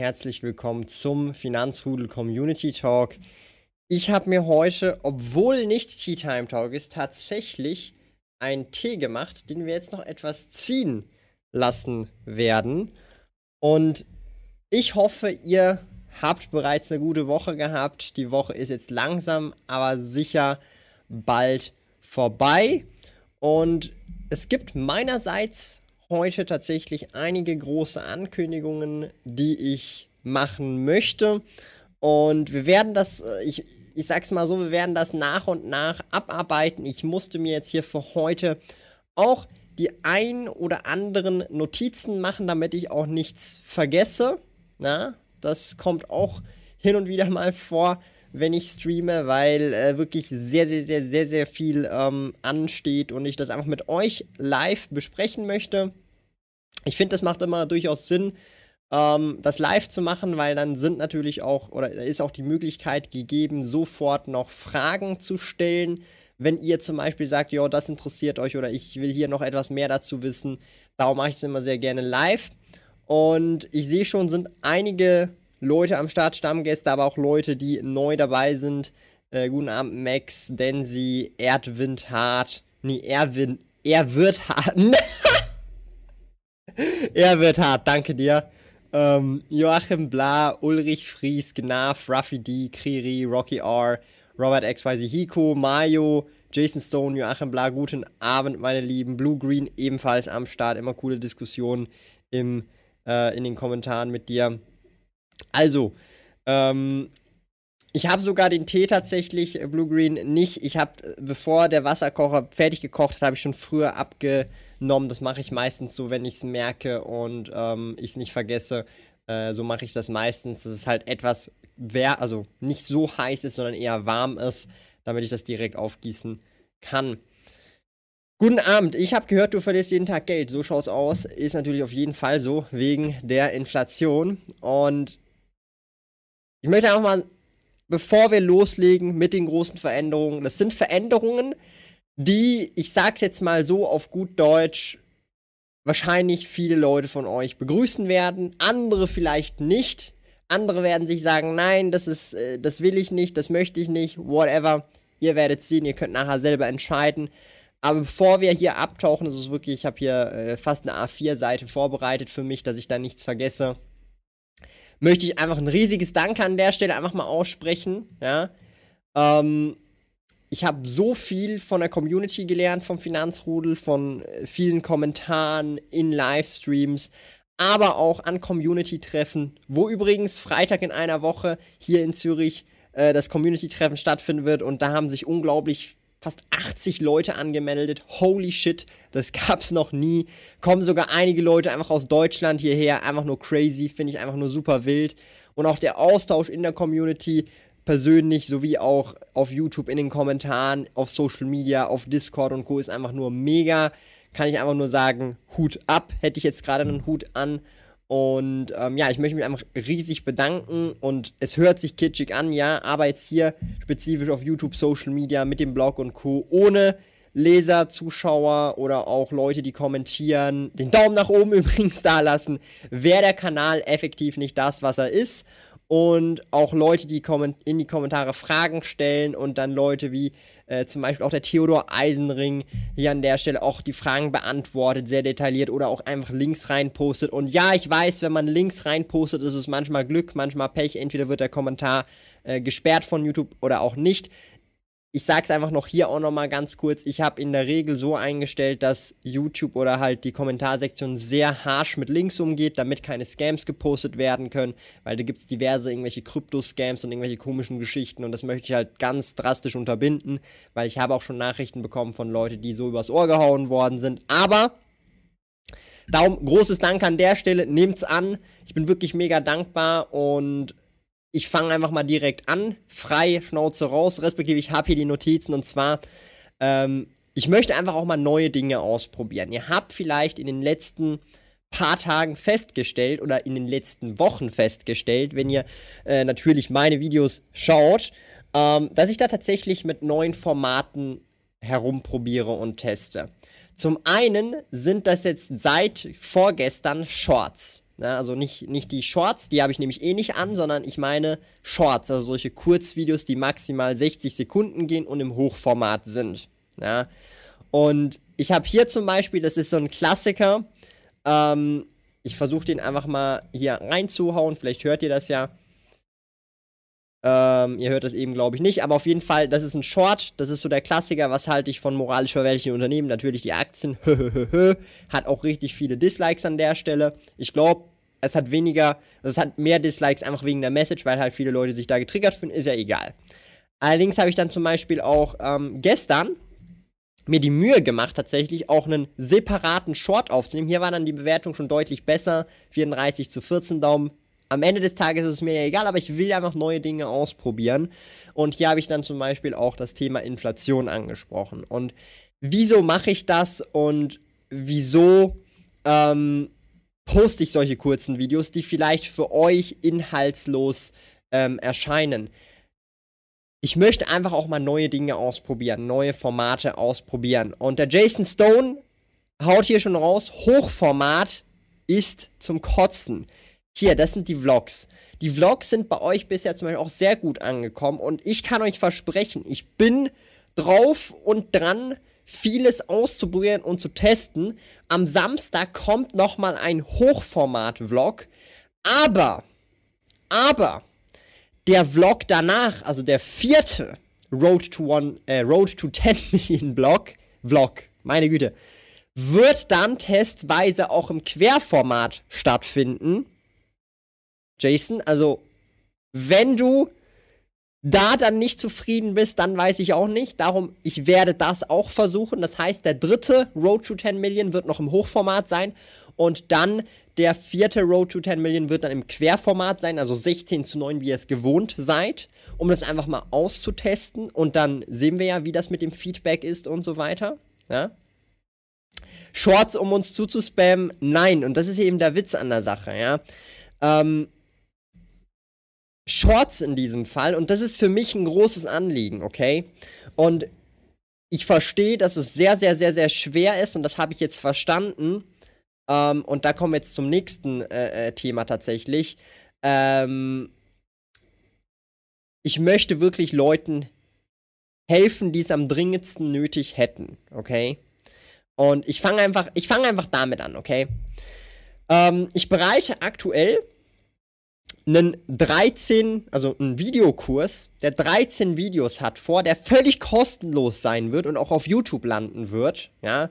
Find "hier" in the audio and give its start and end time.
37.68-37.82, 69.12-69.28, 158.52-158.76, 159.98-160.32, 181.78-182.02, 213.24-213.54, 232.94-233.10, 245.88-246.08, 274.88-274.96, 308.66-308.88, 313.52-313.74, 340.68-340.80, 348.56-348.68, 369.66-369.78, 373.76-373.94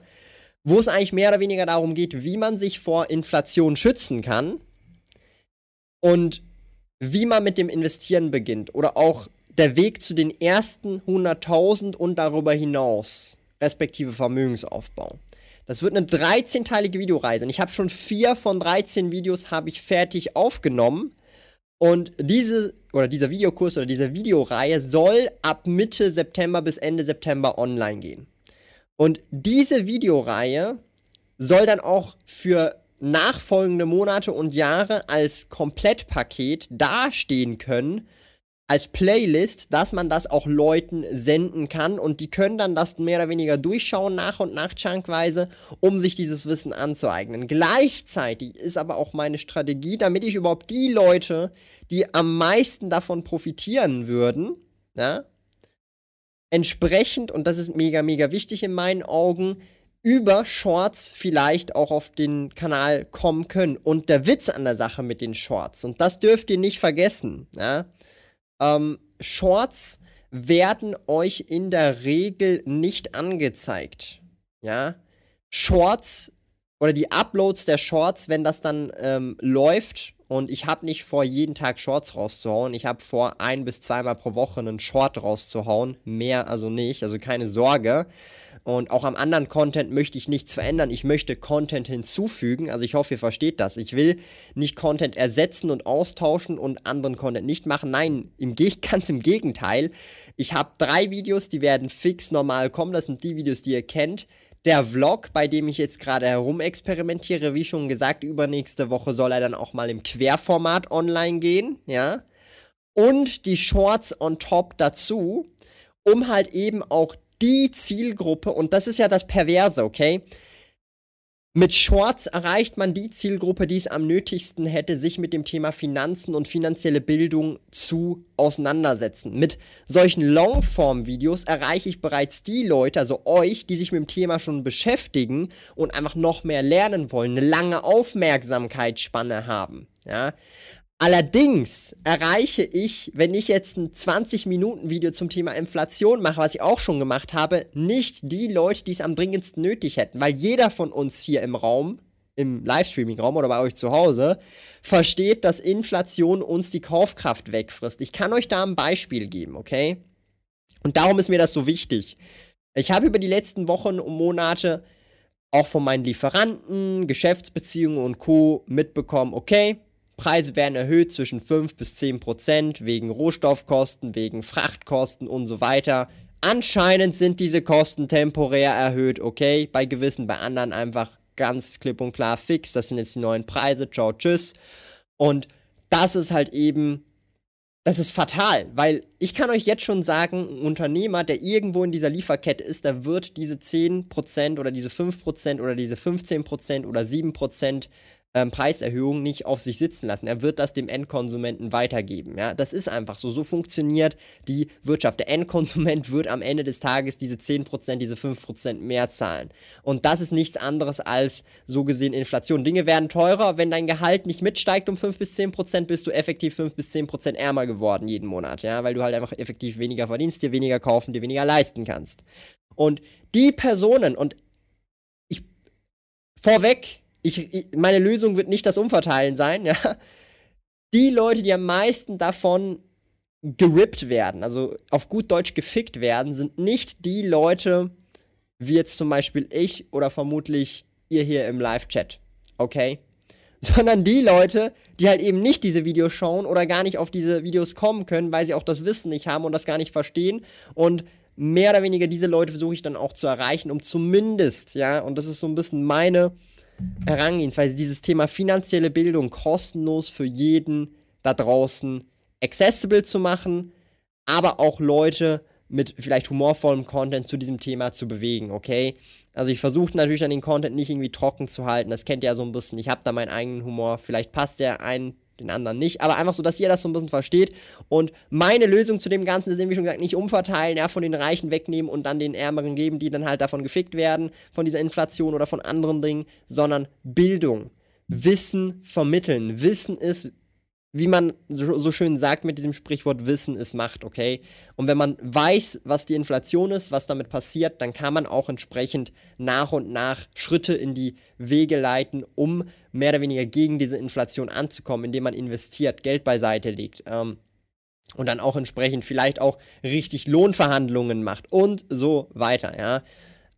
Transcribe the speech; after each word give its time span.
wo 0.64 0.80
es 0.80 0.88
eigentlich 0.88 1.14
mehr 1.14 1.30
oder 1.30 1.40
weniger 1.40 1.66
darum 1.66 1.94
geht, 1.94 2.24
wie 2.24 2.38
man 2.38 2.58
sich 2.58 2.80
vor 2.80 3.10
Inflation 3.10 3.76
schützen 3.76 4.22
kann 4.22 4.60
und 6.02 6.44
wie 7.00 7.26
man 7.26 7.44
mit 7.44 7.58
dem 7.58 7.70
Investieren 7.70 8.32
beginnt 8.32 8.76
oder 8.76 8.98
auch 8.98 9.28
der 9.50 9.76
Weg 9.76 10.02
zu 10.02 10.14
den 10.14 10.32
ersten 10.40 11.02
100.000 11.02 11.96
und 11.96 12.16
darüber 12.16 12.54
hinaus, 12.54 13.38
respektive 13.62 14.14
Vermögensaufbau. 14.14 15.20
Das 15.66 15.84
wird 15.84 15.96
eine 15.96 16.08
13-teilige 16.08 16.98
Videoreise. 16.98 17.46
Und 17.46 17.52
ich 17.52 17.60
habe 17.60 17.72
schon 17.72 17.90
vier 17.90 18.36
von 18.36 18.60
13 18.60 19.12
Videos 19.12 19.52
habe 19.52 19.70
ich 19.70 19.82
fertig 19.82 20.36
aufgenommen. 20.36 21.14
Und 21.80 22.12
diese 22.20 22.74
oder 22.94 23.08
dieser 23.08 23.30
Videokurs 23.30 23.78
oder 23.78 23.86
diese 23.86 24.14
Videoreihe 24.14 24.82
soll 24.82 25.32
ab 25.42 25.66
Mitte 25.66 26.12
September 26.12 26.62
bis 26.62 26.78
Ende 26.78 27.04
September 27.06 27.58
online 27.58 28.00
gehen. 28.00 28.28
Und 28.98 29.22
diese 29.32 29.88
Videoreihe 29.88 30.78
soll 31.38 31.66
dann 31.66 31.80
auch 31.80 32.18
für 32.26 32.76
nachfolgende 33.00 33.86
Monate 33.86 34.34
und 34.34 34.54
Jahre 34.54 35.08
als 35.08 35.48
Komplettpaket 35.48 36.68
dastehen 36.70 37.58
können, 37.58 38.08
als 38.70 38.88
Playlist, 38.88 39.74
dass 39.74 39.94
man 39.94 40.10
das 40.10 40.28
auch 40.28 40.46
Leuten 40.46 41.04
senden 41.12 41.70
kann 41.70 41.98
und 41.98 42.20
die 42.20 42.30
können 42.30 42.60
dann 42.60 42.76
das 42.76 43.00
mehr 43.00 43.18
oder 43.18 43.28
weniger 43.28 43.58
durchschauen 43.58 44.14
nach 44.14 44.40
und 44.40 44.54
nach 44.54 44.76
chunkweise, 44.76 45.48
um 45.80 45.98
sich 45.98 46.16
dieses 46.16 46.46
Wissen 46.46 46.72
anzueignen. 46.72 47.48
Gleichzeitig 47.48 48.56
ist 48.56 48.78
aber 48.78 48.98
auch 48.98 49.14
meine 49.14 49.40
Strategie, 49.40 49.98
damit 49.98 50.24
ich 50.24 50.36
überhaupt 50.36 50.70
die 50.70 50.90
Leute, 50.90 51.52
die 51.90 52.14
am 52.14 52.38
meisten 52.38 52.92
davon 52.92 53.24
profitieren 53.24 54.08
würden, 54.08 54.56
ja, 54.96 55.26
entsprechend, 56.52 57.32
und 57.32 57.48
das 57.48 57.58
ist 57.58 57.76
mega, 57.76 58.04
mega 58.04 58.32
wichtig 58.32 58.62
in 58.62 58.74
meinen 58.74 59.02
Augen, 59.02 59.64
über 60.04 60.46
Shorts 60.46 61.12
vielleicht 61.14 61.76
auch 61.76 61.90
auf 61.90 62.12
den 62.12 62.54
Kanal 62.54 63.06
kommen 63.06 63.48
können. 63.48 63.78
Und 63.78 64.10
der 64.10 64.28
Witz 64.28 64.48
an 64.48 64.64
der 64.64 64.76
Sache 64.76 65.04
mit 65.04 65.22
den 65.22 65.34
Shorts, 65.34 65.84
und 65.84 66.00
das 66.00 66.20
dürft 66.20 66.52
ihr 66.52 66.60
nicht 66.60 66.80
vergessen, 66.80 67.48
ja, 67.56 67.86
ähm, 68.60 69.00
Shorts 69.20 70.00
werden 70.32 70.96
euch 71.08 71.46
in 71.48 71.72
der 71.72 72.04
Regel 72.04 72.62
nicht 72.66 73.16
angezeigt. 73.16 74.22
Ja. 74.62 74.96
Shorts 75.50 76.32
oder 76.80 76.94
die 76.94 77.12
Uploads 77.12 77.66
der 77.66 77.78
Shorts, 77.78 78.30
wenn 78.30 78.44
das 78.44 78.62
dann 78.62 78.92
ähm, 79.00 79.38
läuft 79.42 80.14
und 80.30 80.52
ich 80.52 80.68
habe 80.68 80.86
nicht 80.86 81.04
vor, 81.04 81.24
jeden 81.24 81.56
Tag 81.56 81.80
Shorts 81.80 82.16
rauszuhauen. 82.16 82.76
Ich 82.76 82.86
habe 82.86 83.04
vor, 83.04 83.42
ein 83.42 83.66
bis 83.66 83.82
zweimal 83.82 84.16
pro 84.16 84.36
Woche 84.36 84.60
einen 84.60 84.80
Short 84.80 85.22
rauszuhauen. 85.22 85.98
Mehr 86.06 86.48
also 86.48 86.70
nicht, 86.70 87.02
also 87.02 87.18
keine 87.18 87.48
Sorge. 87.48 88.06
Und 88.64 88.92
auch 88.92 89.04
am 89.04 89.16
anderen 89.16 89.48
Content 89.48 89.92
möchte 89.92 90.18
ich 90.18 90.28
nichts 90.28 90.54
verändern. 90.54 90.92
Ich 90.92 91.04
möchte 91.04 91.36
Content 91.36 91.88
hinzufügen. 91.88 92.70
Also 92.70 92.84
ich 92.84 92.94
hoffe, 92.94 93.16
ihr 93.16 93.20
versteht 93.20 93.60
das. 93.60 93.78
Ich 93.78 93.96
will 93.96 94.20
nicht 94.54 94.76
Content 94.76 95.18
ersetzen 95.18 95.72
und 95.72 95.86
austauschen 95.86 96.60
und 96.60 96.86
anderen 96.86 97.16
Content 97.16 97.46
nicht 97.46 97.66
machen. 97.66 97.92
Nein, 97.92 98.32
im 98.38 98.56
ganz 98.82 99.10
im 99.10 99.22
Gegenteil. 99.22 99.92
Ich 100.36 100.54
habe 100.54 100.72
drei 100.78 101.10
Videos, 101.10 101.50
die 101.50 101.62
werden 101.62 101.90
fix 101.90 102.32
normal 102.32 102.70
kommen. 102.70 102.94
Das 102.94 103.06
sind 103.06 103.24
die 103.24 103.36
Videos, 103.36 103.62
die 103.62 103.72
ihr 103.72 103.82
kennt. 103.82 104.28
Der 104.66 104.84
Vlog, 104.84 105.32
bei 105.32 105.48
dem 105.48 105.70
ich 105.70 105.78
jetzt 105.78 106.00
gerade 106.00 106.28
herumexperimentiere, 106.28 107.54
wie 107.54 107.64
schon 107.64 107.88
gesagt, 107.88 108.26
übernächste 108.26 108.90
Woche 108.90 109.14
soll 109.14 109.32
er 109.32 109.40
dann 109.40 109.54
auch 109.54 109.72
mal 109.72 109.90
im 109.90 110.04
Querformat 110.04 110.92
online 110.92 111.40
gehen, 111.40 111.80
ja. 111.86 112.24
Und 112.94 113.46
die 113.46 113.56
Shorts 113.56 114.20
on 114.20 114.38
top 114.38 114.78
dazu, 114.78 115.46
um 116.04 116.28
halt 116.28 116.50
eben 116.50 116.84
auch 116.84 117.16
die 117.42 117.72
Zielgruppe, 117.72 118.52
und 118.52 118.74
das 118.74 118.88
ist 118.88 119.00
ja 119.00 119.08
das 119.08 119.28
Perverse, 119.28 119.84
okay? 119.84 120.22
Mit 121.56 121.74
Shorts 121.74 122.28
erreicht 122.28 122.78
man 122.78 122.94
die 122.94 123.10
Zielgruppe, 123.10 123.66
die 123.66 123.78
es 123.78 123.88
am 123.88 124.06
nötigsten 124.06 124.68
hätte, 124.68 125.00
sich 125.00 125.18
mit 125.18 125.34
dem 125.34 125.46
Thema 125.46 125.72
Finanzen 125.72 126.36
und 126.36 126.48
finanzielle 126.48 127.02
Bildung 127.02 127.58
zu 127.72 128.24
auseinandersetzen. 128.38 129.38
Mit 129.38 129.58
solchen 129.88 130.22
Longform-Videos 130.22 131.46
erreiche 131.46 131.90
ich 131.90 132.02
bereits 132.02 132.44
die 132.44 132.68
Leute, 132.68 133.00
also 133.00 133.26
euch, 133.26 133.66
die 133.66 133.76
sich 133.76 133.92
mit 133.92 134.00
dem 134.00 134.08
Thema 134.08 134.40
schon 134.40 134.64
beschäftigen 134.64 135.50
und 135.74 135.96
einfach 135.96 136.14
noch 136.14 136.44
mehr 136.44 136.62
lernen 136.62 137.12
wollen, 137.12 137.32
eine 137.32 137.48
lange 137.48 137.84
Aufmerksamkeitsspanne 137.84 139.48
haben. 139.48 139.88
Ja, 140.06 140.34
Allerdings 141.02 141.96
erreiche 142.04 142.64
ich, 142.64 143.14
wenn 143.16 143.34
ich 143.34 143.48
jetzt 143.48 143.78
ein 143.78 143.92
20-Minuten-Video 143.92 145.12
zum 145.12 145.30
Thema 145.30 145.54
Inflation 145.54 146.22
mache, 146.22 146.42
was 146.42 146.56
ich 146.56 146.62
auch 146.62 146.80
schon 146.80 147.00
gemacht 147.00 147.34
habe, 147.34 147.68
nicht 147.74 148.20
die 148.24 148.48
Leute, 148.48 148.84
die 148.84 148.92
es 148.92 149.00
am 149.00 149.16
dringendsten 149.16 149.64
nötig 149.64 149.96
hätten. 149.96 150.20
Weil 150.20 150.36
jeder 150.36 150.70
von 150.70 150.92
uns 150.92 151.22
hier 151.22 151.42
im 151.42 151.56
Raum, 151.56 152.00
im 152.36 152.66
Livestreaming-Raum 152.66 153.38
oder 153.38 153.48
bei 153.48 153.62
euch 153.62 153.76
zu 153.76 153.92
Hause, 153.92 154.40
versteht, 154.82 155.46
dass 155.46 155.62
Inflation 155.62 156.42
uns 156.42 156.70
die 156.70 156.82
Kaufkraft 156.82 157.54
wegfrisst. 157.54 158.02
Ich 158.02 158.12
kann 158.12 158.34
euch 158.34 158.50
da 158.50 158.64
ein 158.64 158.76
Beispiel 158.76 159.28
geben, 159.28 159.56
okay? 159.56 160.04
Und 160.84 160.98
darum 160.98 161.18
ist 161.18 161.30
mir 161.30 161.40
das 161.40 161.54
so 161.54 161.66
wichtig. 161.66 162.18
Ich 162.74 162.92
habe 162.92 163.08
über 163.08 163.20
die 163.20 163.28
letzten 163.28 163.70
Wochen 163.70 164.02
und 164.02 164.14
Monate 164.14 164.84
auch 165.52 165.66
von 165.66 165.84
meinen 165.84 166.04
Lieferanten, 166.04 167.08
Geschäftsbeziehungen 167.08 168.04
und 168.04 168.18
Co. 168.18 168.66
mitbekommen, 168.68 169.34
okay, 169.34 169.78
Preise 170.20 170.58
werden 170.58 170.76
erhöht 170.76 171.14
zwischen 171.14 171.40
5 171.40 171.76
bis 171.76 171.96
10 171.96 172.20
Prozent 172.20 172.84
wegen 172.84 173.10
Rohstoffkosten, 173.10 174.16
wegen 174.16 174.44
Frachtkosten 174.44 175.30
und 175.30 175.48
so 175.48 175.62
weiter. 175.62 176.10
Anscheinend 176.42 177.16
sind 177.16 177.40
diese 177.40 177.62
Kosten 177.62 178.10
temporär 178.10 178.74
erhöht, 178.74 179.22
okay, 179.22 179.70
bei 179.72 179.86
gewissen, 179.86 180.28
bei 180.28 180.38
anderen 180.38 180.74
einfach 180.74 181.18
ganz 181.38 181.80
klipp 181.80 182.02
und 182.02 182.12
klar 182.12 182.36
fix. 182.36 182.74
Das 182.74 182.90
sind 182.90 182.98
jetzt 182.98 183.16
die 183.16 183.20
neuen 183.20 183.46
Preise, 183.46 183.90
ciao, 183.90 184.12
tschüss. 184.12 184.56
Und 185.16 185.48
das 185.88 186.18
ist 186.18 186.32
halt 186.32 186.50
eben, 186.50 187.06
das 187.86 187.98
ist 187.98 188.12
fatal, 188.12 188.68
weil 188.76 189.06
ich 189.20 189.34
kann 189.34 189.50
euch 189.50 189.64
jetzt 189.66 189.84
schon 189.84 190.04
sagen, 190.04 190.50
ein 190.50 190.66
Unternehmer, 190.66 191.24
der 191.24 191.42
irgendwo 191.42 191.86
in 191.86 191.94
dieser 191.94 192.10
Lieferkette 192.10 192.66
ist, 192.66 192.84
der 192.84 193.06
wird 193.06 193.38
diese 193.38 193.56
10% 193.56 194.60
oder 194.60 194.72
diese 194.72 194.90
5% 194.90 195.62
oder 195.62 195.76
diese 195.76 195.96
15% 195.96 196.86
oder 196.86 197.02
7% 197.02 197.88
ähm, 198.36 198.52
Preiserhöhung 198.52 199.24
nicht 199.24 199.48
auf 199.48 199.60
sich 199.60 199.80
sitzen 199.80 200.06
lassen. 200.06 200.28
Er 200.28 200.44
wird 200.44 200.60
das 200.60 200.74
dem 200.74 200.88
Endkonsumenten 200.88 201.74
weitergeben. 201.74 202.38
Ja, 202.38 202.54
das 202.54 202.74
ist 202.74 202.88
einfach 202.88 203.18
so. 203.18 203.32
So 203.32 203.44
funktioniert 203.44 204.18
die 204.48 204.68
Wirtschaft. 204.84 205.20
Der 205.20 205.30
Endkonsument 205.30 206.12
wird 206.12 206.28
am 206.28 206.44
Ende 206.44 206.64
des 206.64 206.80
Tages 206.80 207.18
diese 207.18 207.36
10%, 207.36 207.96
diese 207.96 208.14
5% 208.14 208.74
mehr 208.76 209.10
zahlen. 209.10 209.50
Und 209.82 210.06
das 210.06 210.22
ist 210.22 210.32
nichts 210.32 210.58
anderes 210.58 211.00
als 211.00 211.44
so 211.66 211.84
gesehen 211.84 212.14
Inflation. 212.14 212.64
Dinge 212.64 212.86
werden 212.86 213.10
teurer. 213.10 213.58
Wenn 213.58 213.72
dein 213.72 213.88
Gehalt 213.88 214.28
nicht 214.28 214.44
mitsteigt 214.44 214.90
um 214.90 214.98
5 214.98 215.18
bis 215.18 215.38
10%, 215.38 215.86
bist 215.86 216.06
du 216.06 216.12
effektiv 216.12 216.56
5 216.56 216.76
bis 216.76 216.94
10% 216.94 217.34
ärmer 217.34 217.66
geworden 217.66 218.08
jeden 218.08 218.28
Monat. 218.28 218.62
Ja, 218.62 218.84
weil 218.84 218.94
du 218.94 219.02
halt 219.02 219.16
einfach 219.16 219.34
effektiv 219.34 219.80
weniger 219.80 220.06
verdienst, 220.06 220.44
dir 220.44 220.52
weniger 220.52 220.80
kaufen, 220.80 221.14
dir 221.14 221.24
weniger 221.24 221.46
leisten 221.46 221.84
kannst. 221.84 222.24
Und 222.76 223.02
die 223.34 223.52
Personen 223.52 224.16
und 224.16 224.36
ich 225.30 225.44
vorweg, 226.40 227.02
ich, 227.22 227.68
meine 227.76 228.00
Lösung 228.00 228.38
wird 228.38 228.48
nicht 228.48 228.66
das 228.66 228.78
Umverteilen 228.78 229.36
sein, 229.36 229.66
ja. 229.66 229.76
Die 230.94 231.12
Leute, 231.12 231.44
die 231.44 231.54
am 231.54 231.66
meisten 231.66 232.18
davon 232.18 232.80
gerippt 233.42 234.10
werden, 234.10 234.44
also 234.44 234.76
auf 234.90 235.08
gut 235.08 235.32
Deutsch 235.32 235.54
gefickt 235.54 236.02
werden, 236.02 236.34
sind 236.34 236.58
nicht 236.58 237.06
die 237.06 237.22
Leute, 237.22 237.92
wie 238.58 238.74
jetzt 238.74 238.98
zum 238.98 239.08
Beispiel 239.08 239.48
ich 239.52 239.94
oder 239.94 240.10
vermutlich 240.10 240.86
ihr 241.08 241.24
hier 241.24 241.48
im 241.48 241.60
Live-Chat. 241.60 242.20
Okay? 242.58 243.00
Sondern 243.62 244.04
die 244.04 244.22
Leute, 244.22 244.74
die 245.00 245.08
halt 245.10 245.22
eben 245.22 245.42
nicht 245.42 245.64
diese 245.64 245.86
Videos 245.86 246.14
schauen 246.14 246.46
oder 246.46 246.66
gar 246.66 246.84
nicht 246.84 246.98
auf 246.98 247.12
diese 247.12 247.44
Videos 247.44 247.76
kommen 247.76 248.06
können, 248.06 248.32
weil 248.32 248.46
sie 248.46 248.54
auch 248.54 248.64
das 248.64 248.84
Wissen 248.86 249.10
nicht 249.10 249.28
haben 249.28 249.46
und 249.46 249.52
das 249.52 249.66
gar 249.66 249.78
nicht 249.78 249.94
verstehen. 249.94 250.46
Und 250.74 251.04
mehr 251.36 251.72
oder 251.72 251.84
weniger 251.84 252.08
diese 252.08 252.28
Leute 252.28 252.52
versuche 252.52 252.74
ich 252.74 252.82
dann 252.82 252.96
auch 252.96 253.14
zu 253.14 253.28
erreichen, 253.28 253.72
um 253.72 253.82
zumindest, 253.82 254.76
ja, 254.76 255.00
und 255.00 255.18
das 255.18 255.26
ist 255.26 255.40
so 255.40 255.48
ein 255.48 255.56
bisschen 255.56 255.84
meine 255.84 256.34
Herangehensweise, 257.06 257.76
dieses 257.76 258.02
Thema 258.02 258.28
finanzielle 258.28 258.90
Bildung 258.90 259.30
kostenlos 259.30 260.10
für 260.10 260.26
jeden 260.26 260.96
da 261.24 261.34
draußen 261.34 262.04
accessible 262.42 263.04
zu 263.04 263.20
machen, 263.20 263.72
aber 264.26 264.60
auch 264.60 264.80
Leute 264.80 265.44
mit 265.68 265.94
vielleicht 266.00 266.30
humorvollem 266.30 266.86
Content 266.86 267.28
zu 267.28 267.38
diesem 267.38 267.60
Thema 267.60 267.92
zu 267.92 268.08
bewegen, 268.08 268.52
okay? 268.52 268.96
Also 269.34 269.52
ich 269.52 269.60
versuche 269.60 269.96
natürlich 269.96 270.24
an 270.24 270.32
den 270.32 270.42
Content 270.42 270.76
nicht 270.76 270.90
irgendwie 270.90 271.12
trocken 271.12 271.48
zu 271.48 271.66
halten, 271.66 271.92
das 271.92 272.06
kennt 272.06 272.24
ihr 272.24 272.32
ja 272.32 272.36
so 272.36 272.44
ein 272.44 272.52
bisschen. 272.52 272.80
Ich 272.80 272.90
habe 272.90 273.02
da 273.04 273.12
meinen 273.12 273.30
eigenen 273.30 273.64
Humor, 273.64 273.98
vielleicht 274.00 274.32
passt 274.32 274.60
der 274.60 274.82
einen 274.82 275.16
den 275.40 275.50
anderen 275.50 275.78
nicht. 275.78 276.02
Aber 276.02 276.18
einfach 276.18 276.34
so, 276.34 276.44
dass 276.44 276.60
ihr 276.60 276.70
das 276.70 276.82
so 276.82 276.90
ein 276.90 276.94
bisschen 276.94 277.10
versteht. 277.10 277.54
Und 277.88 278.12
meine 278.30 278.66
Lösung 278.66 279.00
zu 279.00 279.10
dem 279.10 279.26
Ganzen 279.26 279.52
ist, 279.52 279.58
wie 279.58 279.76
schon 279.76 279.84
gesagt, 279.84 280.00
nicht 280.00 280.16
umverteilen, 280.16 280.78
ja, 280.78 280.88
von 280.88 281.02
den 281.02 281.14
Reichen 281.14 281.52
wegnehmen 281.52 281.90
und 281.90 282.04
dann 282.04 282.20
den 282.20 282.34
Ärmeren 282.34 282.76
geben, 282.76 283.00
die 283.00 283.10
dann 283.10 283.26
halt 283.26 283.42
davon 283.42 283.64
gefickt 283.64 283.96
werden, 283.96 284.32
von 284.52 284.66
dieser 284.66 284.80
Inflation 284.80 285.34
oder 285.34 285.48
von 285.48 285.62
anderen 285.62 286.02
Dingen, 286.02 286.26
sondern 286.48 286.88
Bildung. 287.04 287.72
Wissen 288.08 288.82
vermitteln. 288.84 289.62
Wissen 289.62 289.96
ist 289.96 290.32
wie 290.92 291.08
man 291.08 291.34
so 291.48 291.92
schön 291.92 292.18
sagt 292.18 292.46
mit 292.46 292.58
diesem 292.58 292.74
Sprichwort, 292.74 293.28
Wissen 293.28 293.56
ist 293.56 293.76
Macht, 293.76 294.04
okay? 294.04 294.42
Und 294.76 294.88
wenn 294.88 294.98
man 294.98 295.18
weiß, 295.22 295.82
was 295.84 296.08
die 296.08 296.16
Inflation 296.16 296.72
ist, 296.72 296.92
was 296.92 297.06
damit 297.06 297.30
passiert, 297.30 297.80
dann 297.82 297.94
kann 297.94 298.14
man 298.14 298.26
auch 298.26 298.50
entsprechend 298.50 299.12
nach 299.38 299.72
und 299.72 299.92
nach 299.92 300.26
Schritte 300.36 300.74
in 300.74 300.96
die 300.96 301.16
Wege 301.38 301.80
leiten, 301.80 302.26
um 302.34 302.64
mehr 302.92 303.10
oder 303.10 303.22
weniger 303.22 303.46
gegen 303.46 303.78
diese 303.78 303.98
Inflation 303.98 304.50
anzukommen, 304.50 305.06
indem 305.06 305.26
man 305.26 305.36
investiert, 305.36 306.02
Geld 306.02 306.24
beiseite 306.24 306.72
legt. 306.72 307.04
Ähm, 307.06 307.38
und 308.16 308.26
dann 308.26 308.40
auch 308.40 308.56
entsprechend 308.56 309.06
vielleicht 309.06 309.40
auch 309.40 309.60
richtig 309.84 310.28
Lohnverhandlungen 310.28 311.24
macht 311.24 311.52
und 311.52 311.86
so 311.90 312.30
weiter, 312.34 312.76
ja. 312.76 313.04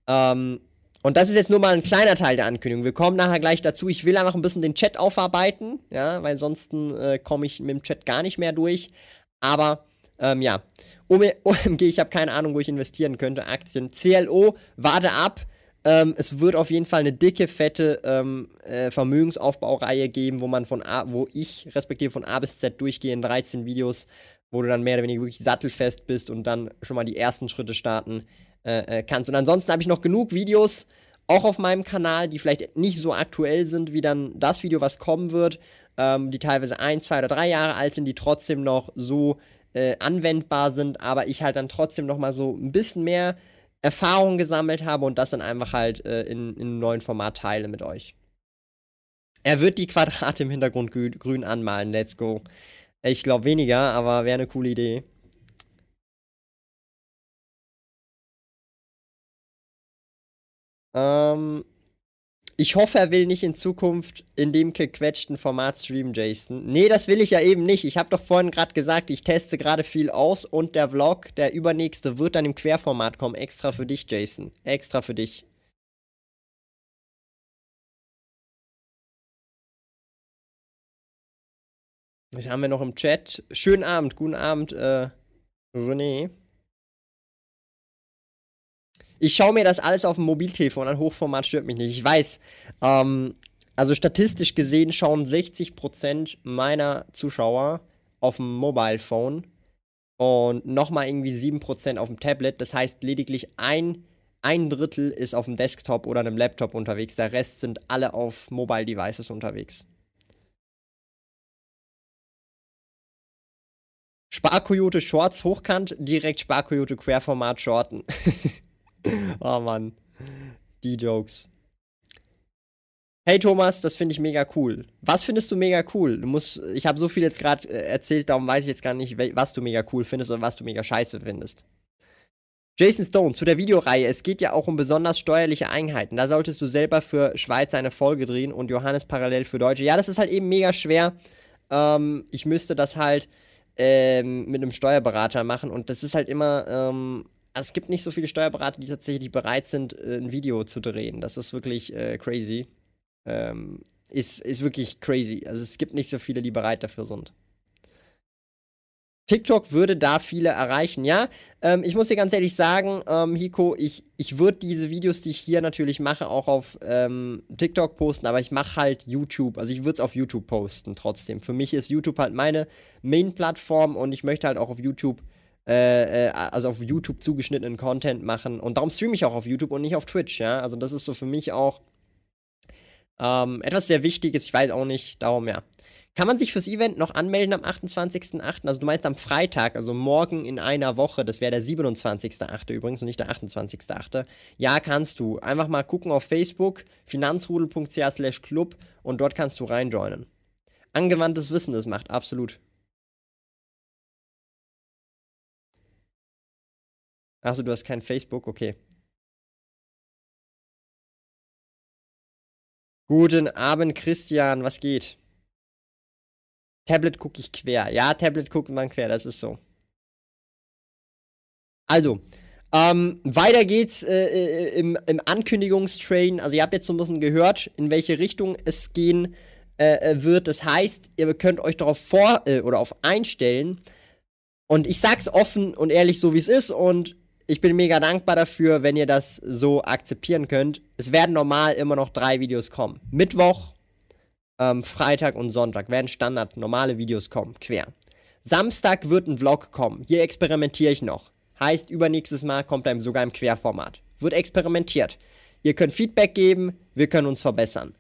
Ähm, 0.07 0.59
und 1.03 1.17
das 1.17 1.29
ist 1.29 1.35
jetzt 1.35 1.49
nur 1.49 1.59
mal 1.59 1.73
ein 1.73 1.83
kleiner 1.83 2.15
Teil 2.15 2.35
der 2.35 2.45
Ankündigung. 2.45 2.83
Wir 2.83 2.91
kommen 2.91 3.17
nachher 3.17 3.39
gleich 3.39 3.61
dazu. 3.61 3.89
Ich 3.89 4.05
will 4.05 4.17
einfach 4.17 4.35
ein 4.35 4.41
bisschen 4.41 4.61
den 4.61 4.75
Chat 4.75 4.97
aufarbeiten, 4.97 5.79
ja, 5.89 6.21
weil 6.21 6.37
sonst 6.37 6.73
äh, 6.73 7.17
komme 7.17 7.45
ich 7.45 7.59
mit 7.59 7.69
dem 7.69 7.83
Chat 7.83 8.05
gar 8.05 8.21
nicht 8.21 8.37
mehr 8.37 8.51
durch. 8.51 8.91
Aber 9.39 9.85
ähm, 10.19 10.41
ja, 10.41 10.61
OMG, 11.07 11.81
ich 11.81 11.99
habe 11.99 12.09
keine 12.09 12.31
Ahnung, 12.31 12.53
wo 12.53 12.59
ich 12.59 12.69
investieren 12.69 13.17
könnte. 13.17 13.47
Aktien. 13.47 13.91
CLO, 13.91 14.55
warte 14.77 15.11
ab. 15.11 15.41
Ähm, 15.83 16.13
es 16.15 16.39
wird 16.39 16.55
auf 16.55 16.69
jeden 16.69 16.85
Fall 16.85 16.99
eine 16.99 17.13
dicke, 17.13 17.47
fette 17.47 17.99
ähm, 18.03 18.49
äh, 18.63 18.91
Vermögensaufbaureihe 18.91 20.09
geben, 20.09 20.39
wo 20.39 20.47
man 20.47 20.65
von 20.65 20.83
A, 20.83 21.11
wo 21.11 21.27
ich 21.33 21.67
respektive 21.73 22.11
von 22.11 22.23
A 22.23 22.37
bis 22.39 22.59
Z 22.59 22.79
durchgehe 22.79 23.13
in 23.13 23.23
13 23.23 23.65
Videos, 23.65 24.07
wo 24.51 24.61
du 24.61 24.67
dann 24.67 24.83
mehr 24.83 24.95
oder 24.95 25.03
weniger 25.03 25.21
wirklich 25.21 25.39
sattelfest 25.39 26.05
bist 26.05 26.29
und 26.29 26.43
dann 26.43 26.69
schon 26.83 26.95
mal 26.95 27.03
die 27.03 27.17
ersten 27.17 27.49
Schritte 27.49 27.73
starten 27.73 28.25
äh, 28.63 28.99
äh, 28.99 29.03
kannst. 29.03 29.29
Und 29.29 29.35
ansonsten 29.35 29.71
habe 29.71 29.81
ich 29.81 29.87
noch 29.87 30.01
genug 30.01 30.31
Videos, 30.31 30.87
auch 31.27 31.45
auf 31.45 31.57
meinem 31.57 31.83
Kanal, 31.83 32.27
die 32.27 32.39
vielleicht 32.39 32.75
nicht 32.75 32.99
so 32.99 33.13
aktuell 33.13 33.65
sind 33.65 33.93
wie 33.93 34.01
dann 34.01 34.37
das 34.39 34.63
Video, 34.63 34.81
was 34.81 34.99
kommen 34.99 35.31
wird, 35.31 35.59
ähm, 35.97 36.31
die 36.31 36.39
teilweise 36.39 36.79
ein, 36.79 37.01
zwei 37.01 37.19
oder 37.19 37.27
drei 37.27 37.47
Jahre 37.47 37.75
alt 37.75 37.95
sind, 37.95 38.05
die 38.05 38.15
trotzdem 38.15 38.63
noch 38.63 38.91
so 38.95 39.37
äh, 39.73 39.95
anwendbar 39.99 40.71
sind, 40.71 41.01
aber 41.01 41.27
ich 41.27 41.41
halt 41.41 41.55
dann 41.55 41.69
trotzdem 41.69 42.05
noch 42.05 42.17
mal 42.17 42.33
so 42.33 42.55
ein 42.55 42.71
bisschen 42.71 43.03
mehr 43.03 43.37
Erfahrung 43.81 44.37
gesammelt 44.37 44.83
habe 44.83 45.05
und 45.05 45.17
das 45.17 45.31
dann 45.31 45.41
einfach 45.41 45.73
halt 45.73 46.05
äh, 46.05 46.23
in, 46.23 46.55
in 46.55 46.61
einem 46.61 46.79
neuen 46.79 47.01
Format 47.01 47.37
teile 47.37 47.67
mit 47.67 47.81
euch. 47.81 48.15
Er 49.43 49.59
wird 49.59 49.77
die 49.77 49.87
Quadrate 49.87 50.43
im 50.43 50.51
Hintergrund 50.51 50.91
grün, 50.91 51.17
grün 51.17 51.43
anmalen. 51.43 51.91
Let's 51.91 52.15
go. 52.15 52.41
Ich 53.01 53.23
glaube 53.23 53.45
weniger, 53.45 53.79
aber 53.79 54.25
wäre 54.25 54.35
eine 54.35 54.47
coole 54.47 54.69
Idee. 54.69 55.03
Ähm, 60.93 61.63
Ich 62.57 62.75
hoffe, 62.75 62.99
er 62.99 63.11
will 63.11 63.25
nicht 63.25 63.43
in 63.43 63.55
Zukunft 63.55 64.23
in 64.35 64.53
dem 64.53 64.73
gequetschten 64.73 65.37
Format 65.37 65.77
streamen, 65.79 66.13
Jason. 66.13 66.65
Nee, 66.67 66.89
das 66.89 67.07
will 67.07 67.19
ich 67.21 67.31
ja 67.31 67.41
eben 67.41 67.63
nicht. 67.63 67.85
Ich 67.85 67.97
habe 67.97 68.09
doch 68.09 68.21
vorhin 68.21 68.51
gerade 68.51 68.73
gesagt, 68.73 69.09
ich 69.09 69.23
teste 69.23 69.57
gerade 69.57 69.83
viel 69.83 70.09
aus 70.11 70.45
und 70.45 70.75
der 70.75 70.89
Vlog, 70.89 71.33
der 71.35 71.53
übernächste, 71.53 72.19
wird 72.19 72.35
dann 72.35 72.45
im 72.45 72.55
Querformat 72.55 73.17
kommen. 73.17 73.35
Extra 73.35 73.71
für 73.71 73.85
dich, 73.87 74.05
Jason. 74.09 74.51
Extra 74.63 75.01
für 75.01 75.15
dich. 75.15 75.45
Was 82.33 82.47
haben 82.47 82.61
wir 82.61 82.69
noch 82.69 82.81
im 82.81 82.95
Chat? 82.95 83.43
Schönen 83.51 83.83
Abend, 83.83 84.15
guten 84.15 84.35
Abend, 84.35 84.71
äh, 84.71 85.09
René. 85.75 86.29
Ich 89.23 89.35
schaue 89.35 89.53
mir 89.53 89.63
das 89.63 89.77
alles 89.77 90.03
auf 90.03 90.15
dem 90.15 90.25
Mobiltelefon 90.25 90.87
an. 90.87 90.97
Hochformat 90.97 91.45
stört 91.45 91.67
mich 91.67 91.77
nicht. 91.77 91.95
Ich 91.95 92.03
weiß. 92.03 92.39
Ähm, 92.81 93.35
also 93.75 93.93
statistisch 93.93 94.55
gesehen 94.55 94.91
schauen 94.91 95.27
60% 95.27 96.39
meiner 96.41 97.05
Zuschauer 97.13 97.81
auf 98.19 98.37
dem 98.37 98.55
Mobile 98.55 98.97
Phone 98.97 99.45
und 100.17 100.65
nochmal 100.65 101.07
irgendwie 101.07 101.33
7% 101.33 101.99
auf 101.99 102.07
dem 102.07 102.19
Tablet. 102.19 102.59
Das 102.61 102.73
heißt, 102.73 103.03
lediglich 103.03 103.49
ein, 103.57 104.05
ein 104.41 104.71
Drittel 104.71 105.11
ist 105.11 105.35
auf 105.35 105.45
dem 105.45 105.55
Desktop 105.55 106.07
oder 106.07 106.21
einem 106.21 106.35
Laptop 106.35 106.73
unterwegs. 106.73 107.15
Der 107.15 107.31
Rest 107.31 107.59
sind 107.59 107.79
alle 107.91 108.15
auf 108.15 108.49
Mobile 108.49 108.85
Devices 108.85 109.29
unterwegs. 109.29 109.85
Sparkoyote 114.33 114.99
Shorts 114.99 115.43
hochkant, 115.43 115.95
direkt 115.99 116.39
Sparkoyote 116.39 116.95
Querformat 116.95 117.61
shorten. 117.61 118.03
oh 119.39 119.59
Mann. 119.59 119.93
Die 120.83 120.95
Jokes. 120.95 121.49
Hey 123.27 123.37
Thomas, 123.37 123.81
das 123.81 123.95
finde 123.95 124.13
ich 124.13 124.19
mega 124.19 124.47
cool. 124.55 124.85
Was 125.01 125.23
findest 125.23 125.51
du 125.51 125.55
mega 125.55 125.83
cool? 125.93 126.19
Du 126.19 126.27
musst, 126.27 126.59
ich 126.73 126.87
habe 126.87 126.97
so 126.97 127.07
viel 127.07 127.21
jetzt 127.21 127.37
gerade 127.37 127.69
äh, 127.69 127.85
erzählt, 127.85 128.29
darum 128.29 128.47
weiß 128.47 128.63
ich 128.63 128.67
jetzt 128.67 128.81
gar 128.81 128.95
nicht, 128.95 129.15
was 129.35 129.53
du 129.53 129.61
mega 129.61 129.83
cool 129.93 130.03
findest 130.03 130.31
oder 130.31 130.41
was 130.41 130.55
du 130.55 130.63
mega 130.63 130.83
scheiße 130.83 131.19
findest. 131.19 131.63
Jason 132.79 133.05
Stone, 133.05 133.35
zu 133.35 133.45
der 133.45 133.57
Videoreihe. 133.57 134.07
Es 134.07 134.23
geht 134.23 134.41
ja 134.41 134.53
auch 134.53 134.67
um 134.67 134.75
besonders 134.75 135.19
steuerliche 135.19 135.69
Einheiten. 135.69 136.17
Da 136.17 136.27
solltest 136.27 136.59
du 136.61 136.65
selber 136.65 137.01
für 137.01 137.37
Schweiz 137.37 137.75
eine 137.75 137.91
Folge 137.91 138.25
drehen 138.25 138.51
und 138.51 138.71
Johannes 138.71 139.05
parallel 139.05 139.45
für 139.45 139.59
Deutsche. 139.59 139.83
Ja, 139.83 139.97
das 139.97 140.09
ist 140.09 140.17
halt 140.17 140.31
eben 140.31 140.49
mega 140.49 140.73
schwer. 140.73 141.13
Ähm, 141.69 142.25
ich 142.31 142.47
müsste 142.47 142.75
das 142.75 142.95
halt 142.95 143.29
ähm, 143.75 144.45
mit 144.45 144.63
einem 144.63 144.71
Steuerberater 144.71 145.43
machen 145.43 145.69
und 145.69 145.91
das 145.91 146.03
ist 146.03 146.15
halt 146.15 146.27
immer 146.27 146.65
ähm, 146.67 147.25
also 147.53 147.67
es 147.67 147.73
gibt 147.73 147.89
nicht 147.89 148.03
so 148.03 148.11
viele 148.11 148.27
Steuerberater, 148.27 148.79
die 148.79 148.87
tatsächlich 148.87 149.31
bereit 149.31 149.67
sind, 149.67 149.97
äh, 149.99 150.17
ein 150.17 150.31
Video 150.31 150.63
zu 150.63 150.79
drehen. 150.79 151.21
Das 151.21 151.37
ist 151.37 151.53
wirklich 151.53 151.93
äh, 151.93 152.17
crazy. 152.17 152.67
Ähm, 153.25 153.83
ist, 154.09 154.41
ist 154.41 154.61
wirklich 154.61 154.99
crazy. 154.99 155.43
Also 155.45 155.63
es 155.63 155.77
gibt 155.77 155.93
nicht 155.93 156.09
so 156.09 156.19
viele, 156.19 156.41
die 156.41 156.51
bereit 156.51 156.83
dafür 156.83 157.05
sind. 157.05 157.33
TikTok 159.27 159.71
würde 159.71 159.95
da 159.95 160.19
viele 160.19 160.49
erreichen. 160.49 161.05
Ja, 161.05 161.29
ähm, 161.61 161.83
ich 161.85 161.95
muss 161.95 162.09
dir 162.09 162.17
ganz 162.17 162.33
ehrlich 162.33 162.53
sagen, 162.53 163.01
ähm, 163.07 163.35
Hiko, 163.37 163.75
ich, 163.77 164.03
ich 164.17 164.37
würde 164.37 164.57
diese 164.57 164.89
Videos, 164.89 165.21
die 165.21 165.29
ich 165.29 165.39
hier 165.39 165.61
natürlich 165.61 166.01
mache, 166.01 166.27
auch 166.27 166.49
auf 166.49 166.77
ähm, 166.81 167.43
TikTok 167.55 167.95
posten, 167.95 168.25
aber 168.25 168.41
ich 168.41 168.51
mache 168.51 168.75
halt 168.75 169.03
YouTube. 169.07 169.57
Also 169.57 169.71
ich 169.71 169.85
würde 169.85 169.93
es 169.93 169.99
auf 170.01 170.15
YouTube 170.15 170.47
posten 170.47 170.95
trotzdem. 170.97 171.41
Für 171.41 171.53
mich 171.53 171.73
ist 171.73 171.89
YouTube 171.89 172.19
halt 172.19 172.33
meine 172.33 172.67
Main-Plattform 173.03 173.95
und 173.95 174.11
ich 174.11 174.25
möchte 174.25 174.47
halt 174.47 174.57
auch 174.57 174.69
auf 174.69 174.79
YouTube 174.79 175.21
äh, 175.71 176.27
äh, 176.27 176.29
also 176.31 176.69
auf 176.69 176.81
YouTube 176.81 177.23
zugeschnittenen 177.23 177.77
Content 177.77 178.23
machen. 178.23 178.59
Und 178.59 178.75
darum 178.75 178.89
streame 178.89 179.15
ich 179.15 179.23
auch 179.23 179.33
auf 179.33 179.45
YouTube 179.45 179.71
und 179.71 179.81
nicht 179.81 179.95
auf 179.95 180.05
Twitch, 180.05 180.39
ja. 180.39 180.59
Also 180.59 180.75
das 180.75 180.91
ist 180.91 181.05
so 181.05 181.13
für 181.13 181.25
mich 181.25 181.53
auch 181.53 181.79
ähm, 183.19 183.61
etwas 183.61 183.87
sehr 183.87 184.03
Wichtiges. 184.03 184.43
Ich 184.43 184.53
weiß 184.53 184.71
auch 184.71 184.83
nicht, 184.83 185.21
darum 185.21 185.47
ja. 185.47 185.63
Kann 186.13 186.27
man 186.27 186.37
sich 186.37 186.51
fürs 186.51 186.67
Event 186.67 186.97
noch 186.97 187.15
anmelden 187.15 187.53
am 187.53 187.61
28.08.? 187.61 188.67
Also 188.67 188.81
du 188.81 188.85
meinst 188.85 189.05
am 189.05 189.15
Freitag, 189.15 189.77
also 189.77 189.93
morgen 189.93 190.43
in 190.43 190.59
einer 190.59 190.97
Woche, 190.97 191.23
das 191.23 191.39
wäre 191.39 191.51
der 191.51 191.63
27.08. 191.63 192.73
übrigens 192.73 193.01
und 193.01 193.05
nicht 193.05 193.21
der 193.21 193.31
28.08. 193.31 194.25
Ja, 194.57 194.81
kannst 194.81 195.21
du. 195.21 195.39
Einfach 195.39 195.69
mal 195.69 195.83
gucken 195.83 196.11
auf 196.11 196.25
Facebook, 196.25 196.83
finanzrudel.ch 197.05 198.11
slash 198.11 198.41
club 198.41 198.75
und 199.03 199.21
dort 199.21 199.35
kannst 199.35 199.57
du 199.61 199.63
reinjoinen. 199.63 200.25
Angewandtes 200.91 201.49
Wissen, 201.49 201.71
das 201.71 201.85
macht, 201.85 202.11
absolut. 202.11 202.59
Achso, 207.41 207.63
du 207.63 207.71
hast 207.71 207.83
kein 207.83 208.01
Facebook, 208.01 208.47
okay. 208.47 208.75
Guten 213.07 213.47
Abend, 213.49 213.95
Christian, 213.95 214.63
was 214.63 214.79
geht? 214.79 215.17
Tablet 216.87 217.17
gucke 217.17 217.39
ich 217.39 217.51
quer. 217.51 217.91
Ja, 217.91 218.13
Tablet 218.13 218.49
guckt 218.49 218.69
man 218.69 218.89
quer, 218.89 219.09
das 219.09 219.25
ist 219.25 219.39
so. 219.39 219.57
Also, 221.87 222.21
ähm, 222.71 223.19
weiter 223.23 223.65
geht's 223.65 224.03
äh, 224.03 224.27
äh, 224.27 224.79
im, 224.79 224.97
im 225.07 225.19
Ankündigungstrain. 225.25 226.39
Also, 226.39 226.55
ihr 226.55 226.61
habt 226.61 226.73
jetzt 226.73 226.87
so 226.87 226.93
ein 226.93 226.97
bisschen 226.97 227.19
gehört, 227.19 227.71
in 227.75 227.89
welche 227.89 228.17
Richtung 228.19 228.55
es 228.65 228.93
gehen 228.93 229.35
äh, 229.77 229.95
äh 229.95 230.23
wird. 230.23 230.47
Das 230.47 230.63
heißt, 230.63 231.09
ihr 231.17 231.33
könnt 231.33 231.59
euch 231.59 231.75
darauf 231.75 231.97
vor 231.97 232.43
äh, 232.45 232.61
oder 232.61 232.79
auf 232.79 232.95
einstellen. 233.03 233.81
Und 234.67 234.87
ich 234.87 235.01
sag's 235.01 235.27
offen 235.27 235.73
und 235.73 235.91
ehrlich, 235.91 236.21
so 236.21 236.33
wie 236.33 236.39
es 236.39 236.47
ist. 236.47 236.69
Und 236.69 237.17
ich 237.51 237.59
bin 237.59 237.75
mega 237.75 237.99
dankbar 237.99 238.37
dafür, 238.37 238.81
wenn 238.81 238.95
ihr 238.95 239.05
das 239.05 239.35
so 239.35 239.83
akzeptieren 239.83 240.47
könnt. 240.47 240.81
Es 240.95 241.11
werden 241.11 241.33
normal 241.33 241.73
immer 241.73 241.97
noch 241.97 242.07
drei 242.07 242.39
Videos 242.39 242.71
kommen. 242.71 243.01
Mittwoch, 243.11 243.73
ähm, 244.57 244.85
Freitag 244.85 245.35
und 245.35 245.49
Sonntag 245.49 245.89
werden 245.89 246.07
Standard 246.07 246.55
normale 246.55 246.97
Videos 246.97 247.29
kommen, 247.29 247.55
quer. 247.59 247.87
Samstag 248.41 249.09
wird 249.09 249.27
ein 249.27 249.37
Vlog 249.37 249.73
kommen. 249.73 250.05
Hier 250.07 250.23
experimentiere 250.23 250.93
ich 250.93 251.01
noch. 251.01 251.33
Heißt, 251.59 251.89
übernächstes 251.89 252.43
Mal 252.43 252.63
kommt 252.63 252.87
er 252.87 253.01
sogar 253.01 253.21
im 253.21 253.33
Querformat. 253.33 253.99
Wird 254.19 254.31
experimentiert. 254.31 255.17
Ihr 255.61 255.73
könnt 255.73 255.91
Feedback 255.91 256.33
geben, 256.33 256.79
wir 256.95 257.07
können 257.07 257.27
uns 257.27 257.41
verbessern. 257.41 257.95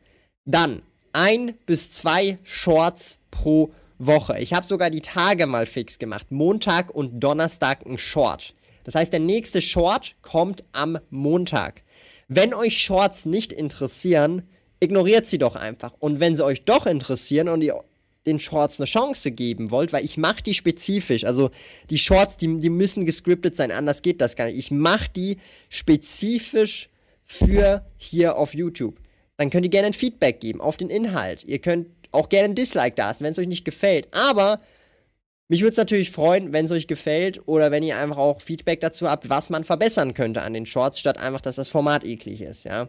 Dann 0.45 0.81
ein 1.11 1.55
bis 1.65 1.91
zwei 1.91 2.37
Shorts 2.43 3.19
pro 3.31 3.73
Woche. 3.99 4.39
Ich 4.39 4.53
habe 4.53 4.65
sogar 4.65 4.89
die 4.89 5.01
Tage 5.01 5.45
mal 5.45 5.65
fix 5.65 5.99
gemacht. 5.99 6.31
Montag 6.31 6.89
und 6.89 7.19
Donnerstag 7.19 7.85
ein 7.85 7.97
Short. 7.97 8.55
Das 8.91 8.99
heißt, 8.99 9.13
der 9.13 9.21
nächste 9.21 9.61
Short 9.61 10.15
kommt 10.21 10.65
am 10.73 10.99
Montag. 11.09 11.83
Wenn 12.27 12.53
euch 12.53 12.81
Shorts 12.81 13.25
nicht 13.25 13.53
interessieren, 13.53 14.41
ignoriert 14.81 15.27
sie 15.27 15.37
doch 15.37 15.55
einfach. 15.55 15.93
Und 15.99 16.19
wenn 16.19 16.35
sie 16.35 16.43
euch 16.43 16.65
doch 16.65 16.85
interessieren 16.85 17.47
und 17.47 17.61
ihr 17.61 17.81
den 18.25 18.41
Shorts 18.41 18.81
eine 18.81 18.85
Chance 18.85 19.31
geben 19.31 19.71
wollt, 19.71 19.93
weil 19.93 20.03
ich 20.03 20.17
mache 20.17 20.43
die 20.43 20.53
spezifisch. 20.53 21.23
Also 21.23 21.51
die 21.89 21.99
Shorts, 21.99 22.35
die, 22.35 22.59
die 22.59 22.69
müssen 22.69 23.05
gescriptet 23.05 23.55
sein, 23.55 23.71
anders 23.71 24.01
geht 24.01 24.19
das 24.19 24.35
gar 24.35 24.45
nicht. 24.45 24.57
Ich 24.57 24.71
mache 24.71 25.09
die 25.15 25.37
spezifisch 25.69 26.89
für 27.23 27.85
hier 27.95 28.37
auf 28.37 28.53
YouTube. 28.53 28.99
Dann 29.37 29.49
könnt 29.49 29.65
ihr 29.65 29.71
gerne 29.71 29.87
ein 29.87 29.93
Feedback 29.93 30.41
geben 30.41 30.59
auf 30.59 30.75
den 30.75 30.89
Inhalt. 30.89 31.45
Ihr 31.45 31.59
könnt 31.59 31.87
auch 32.11 32.27
gerne 32.27 32.49
ein 32.49 32.55
Dislike 32.55 32.95
da 32.97 33.07
lassen, 33.07 33.23
wenn 33.23 33.31
es 33.31 33.39
euch 33.39 33.47
nicht 33.47 33.63
gefällt. 33.63 34.09
Aber 34.13 34.59
mich 35.51 35.63
würde 35.63 35.71
es 35.71 35.77
natürlich 35.77 36.11
freuen, 36.11 36.53
wenn 36.53 36.63
es 36.63 36.71
euch 36.71 36.87
gefällt 36.87 37.45
oder 37.45 37.71
wenn 37.71 37.83
ihr 37.83 37.97
einfach 37.97 38.15
auch 38.15 38.39
Feedback 38.39 38.79
dazu 38.79 39.09
habt, 39.09 39.29
was 39.29 39.49
man 39.49 39.65
verbessern 39.65 40.13
könnte 40.13 40.43
an 40.43 40.53
den 40.53 40.65
Shorts, 40.65 40.97
statt 40.97 41.17
einfach, 41.17 41.41
dass 41.41 41.57
das 41.57 41.67
Format 41.67 42.05
eklig 42.05 42.39
ist, 42.39 42.63
ja. 42.63 42.87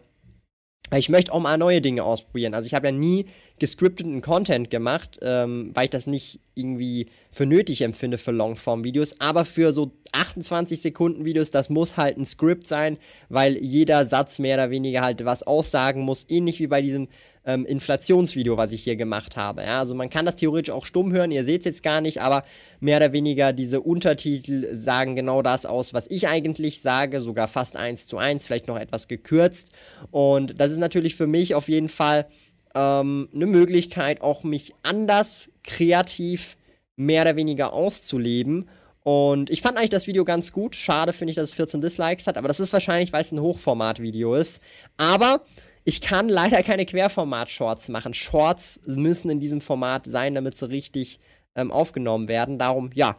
Ich 0.95 1.09
möchte 1.09 1.33
auch 1.33 1.41
mal 1.41 1.57
neue 1.57 1.81
Dinge 1.81 2.03
ausprobieren. 2.03 2.53
Also 2.53 2.67
ich 2.67 2.73
habe 2.73 2.87
ja 2.87 2.91
nie 2.93 3.25
gescripteten 3.59 4.21
Content 4.21 4.69
gemacht, 4.69 5.19
ähm, 5.21 5.71
weil 5.73 5.85
ich 5.85 5.89
das 5.89 6.07
nicht 6.07 6.39
irgendwie 6.55 7.07
für 7.31 7.45
nötig 7.45 7.81
empfinde 7.81 8.17
für 8.17 8.31
Longform-Videos. 8.31 9.19
Aber 9.19 9.43
für 9.43 9.73
so 9.73 9.91
28 10.13 10.81
Sekunden 10.81 11.25
Videos, 11.25 11.51
das 11.51 11.69
muss 11.69 11.97
halt 11.97 12.17
ein 12.17 12.25
Skript 12.25 12.67
sein, 12.67 12.97
weil 13.27 13.57
jeder 13.57 14.05
Satz 14.05 14.39
mehr 14.39 14.55
oder 14.55 14.69
weniger 14.69 15.01
halt 15.01 15.25
was 15.25 15.43
aussagen 15.43 16.01
muss. 16.01 16.25
Ähnlich 16.29 16.59
wie 16.59 16.67
bei 16.67 16.81
diesem 16.81 17.09
ähm, 17.45 17.65
Inflationsvideo, 17.65 18.57
was 18.57 18.71
ich 18.71 18.83
hier 18.83 18.95
gemacht 18.95 19.35
habe. 19.35 19.63
Ja, 19.63 19.79
also 19.79 19.95
man 19.95 20.09
kann 20.09 20.25
das 20.25 20.35
theoretisch 20.35 20.73
auch 20.73 20.85
stumm 20.85 21.11
hören, 21.11 21.31
ihr 21.31 21.43
seht 21.43 21.61
es 21.61 21.65
jetzt 21.65 21.83
gar 21.83 22.01
nicht, 22.01 22.21
aber 22.21 22.43
mehr 22.79 22.97
oder 22.97 23.13
weniger 23.13 23.53
diese 23.53 23.81
Untertitel 23.81 24.73
sagen 24.73 25.15
genau 25.15 25.41
das 25.41 25.65
aus, 25.65 25.93
was 25.93 26.09
ich 26.09 26.27
eigentlich 26.27 26.81
sage, 26.81 27.21
sogar 27.21 27.47
fast 27.47 27.75
eins 27.75 28.07
zu 28.07 28.17
eins, 28.17 28.45
vielleicht 28.45 28.67
noch 28.67 28.79
etwas 28.79 29.07
gekürzt. 29.07 29.71
Und 30.11 30.59
das 30.59 30.71
ist 30.71 30.79
natürlich 30.79 31.15
für 31.15 31.27
mich 31.27 31.55
auf 31.55 31.67
jeden 31.67 31.89
Fall 31.89 32.27
ähm, 32.75 33.29
eine 33.33 33.45
Möglichkeit, 33.45 34.21
auch 34.21 34.43
mich 34.43 34.73
anders 34.83 35.49
kreativ 35.63 36.57
mehr 36.95 37.23
oder 37.23 37.35
weniger 37.35 37.73
auszuleben. 37.73 38.69
Und 39.03 39.49
ich 39.49 39.61
fand 39.61 39.77
eigentlich 39.77 39.89
das 39.89 40.07
Video 40.07 40.23
ganz 40.23 40.53
gut. 40.53 40.75
Schade 40.75 41.11
finde 41.11 41.31
ich, 41.31 41.35
dass 41.35 41.49
es 41.49 41.55
14 41.55 41.81
Dislikes 41.81 42.25
hat, 42.25 42.37
aber 42.37 42.47
das 42.47 42.61
ist 42.61 42.71
wahrscheinlich, 42.71 43.11
weil 43.11 43.21
es 43.21 43.33
ein 43.33 43.41
Hochformat-Video 43.41 44.35
ist. 44.35 44.61
Aber 44.95 45.41
ich 45.83 46.01
kann 46.01 46.29
leider 46.29 46.63
keine 46.63 46.85
Querformat-Shorts 46.85 47.89
machen. 47.89 48.13
Shorts 48.13 48.81
müssen 48.85 49.29
in 49.29 49.39
diesem 49.39 49.61
Format 49.61 50.05
sein, 50.05 50.35
damit 50.35 50.57
sie 50.57 50.69
richtig 50.69 51.19
ähm, 51.55 51.71
aufgenommen 51.71 52.27
werden. 52.27 52.57
Darum, 52.57 52.91
ja. 52.93 53.17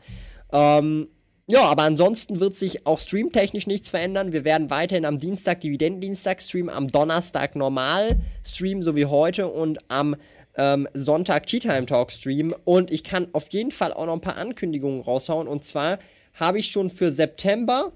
Ähm, 0.53 1.09
ja, 1.46 1.64
aber 1.64 1.83
ansonsten 1.83 2.40
wird 2.40 2.57
sich 2.57 2.87
auch 2.87 2.98
streamtechnisch 2.98 3.66
nichts 3.66 3.90
verändern. 3.90 4.33
Wir 4.33 4.44
werden 4.44 4.70
weiterhin 4.70 5.05
am 5.05 5.18
Dienstag 5.18 5.61
Dividendendienstag 5.61 6.40
streamen, 6.40 6.70
am 6.74 6.88
Donnerstag 6.88 7.55
normal 7.55 8.18
streamen, 8.42 8.83
so 8.83 8.96
wie 8.96 9.05
heute 9.05 9.48
und 9.48 9.79
am 9.88 10.16
ähm, 10.57 10.88
Sonntag 10.94 11.46
Tea 11.46 11.59
Time 11.59 11.85
Talk 11.85 12.12
streamen. 12.12 12.55
Und 12.64 12.90
ich 12.90 13.05
kann 13.05 13.29
auf 13.35 13.48
jeden 13.50 13.72
Fall 13.72 13.92
auch 13.92 14.07
noch 14.07 14.14
ein 14.14 14.22
paar 14.22 14.37
Ankündigungen 14.37 15.03
raushauen. 15.03 15.46
Und 15.46 15.64
zwar 15.64 15.98
habe 16.33 16.59
ich 16.59 16.68
schon 16.68 16.88
für 16.88 17.12
September 17.12 17.92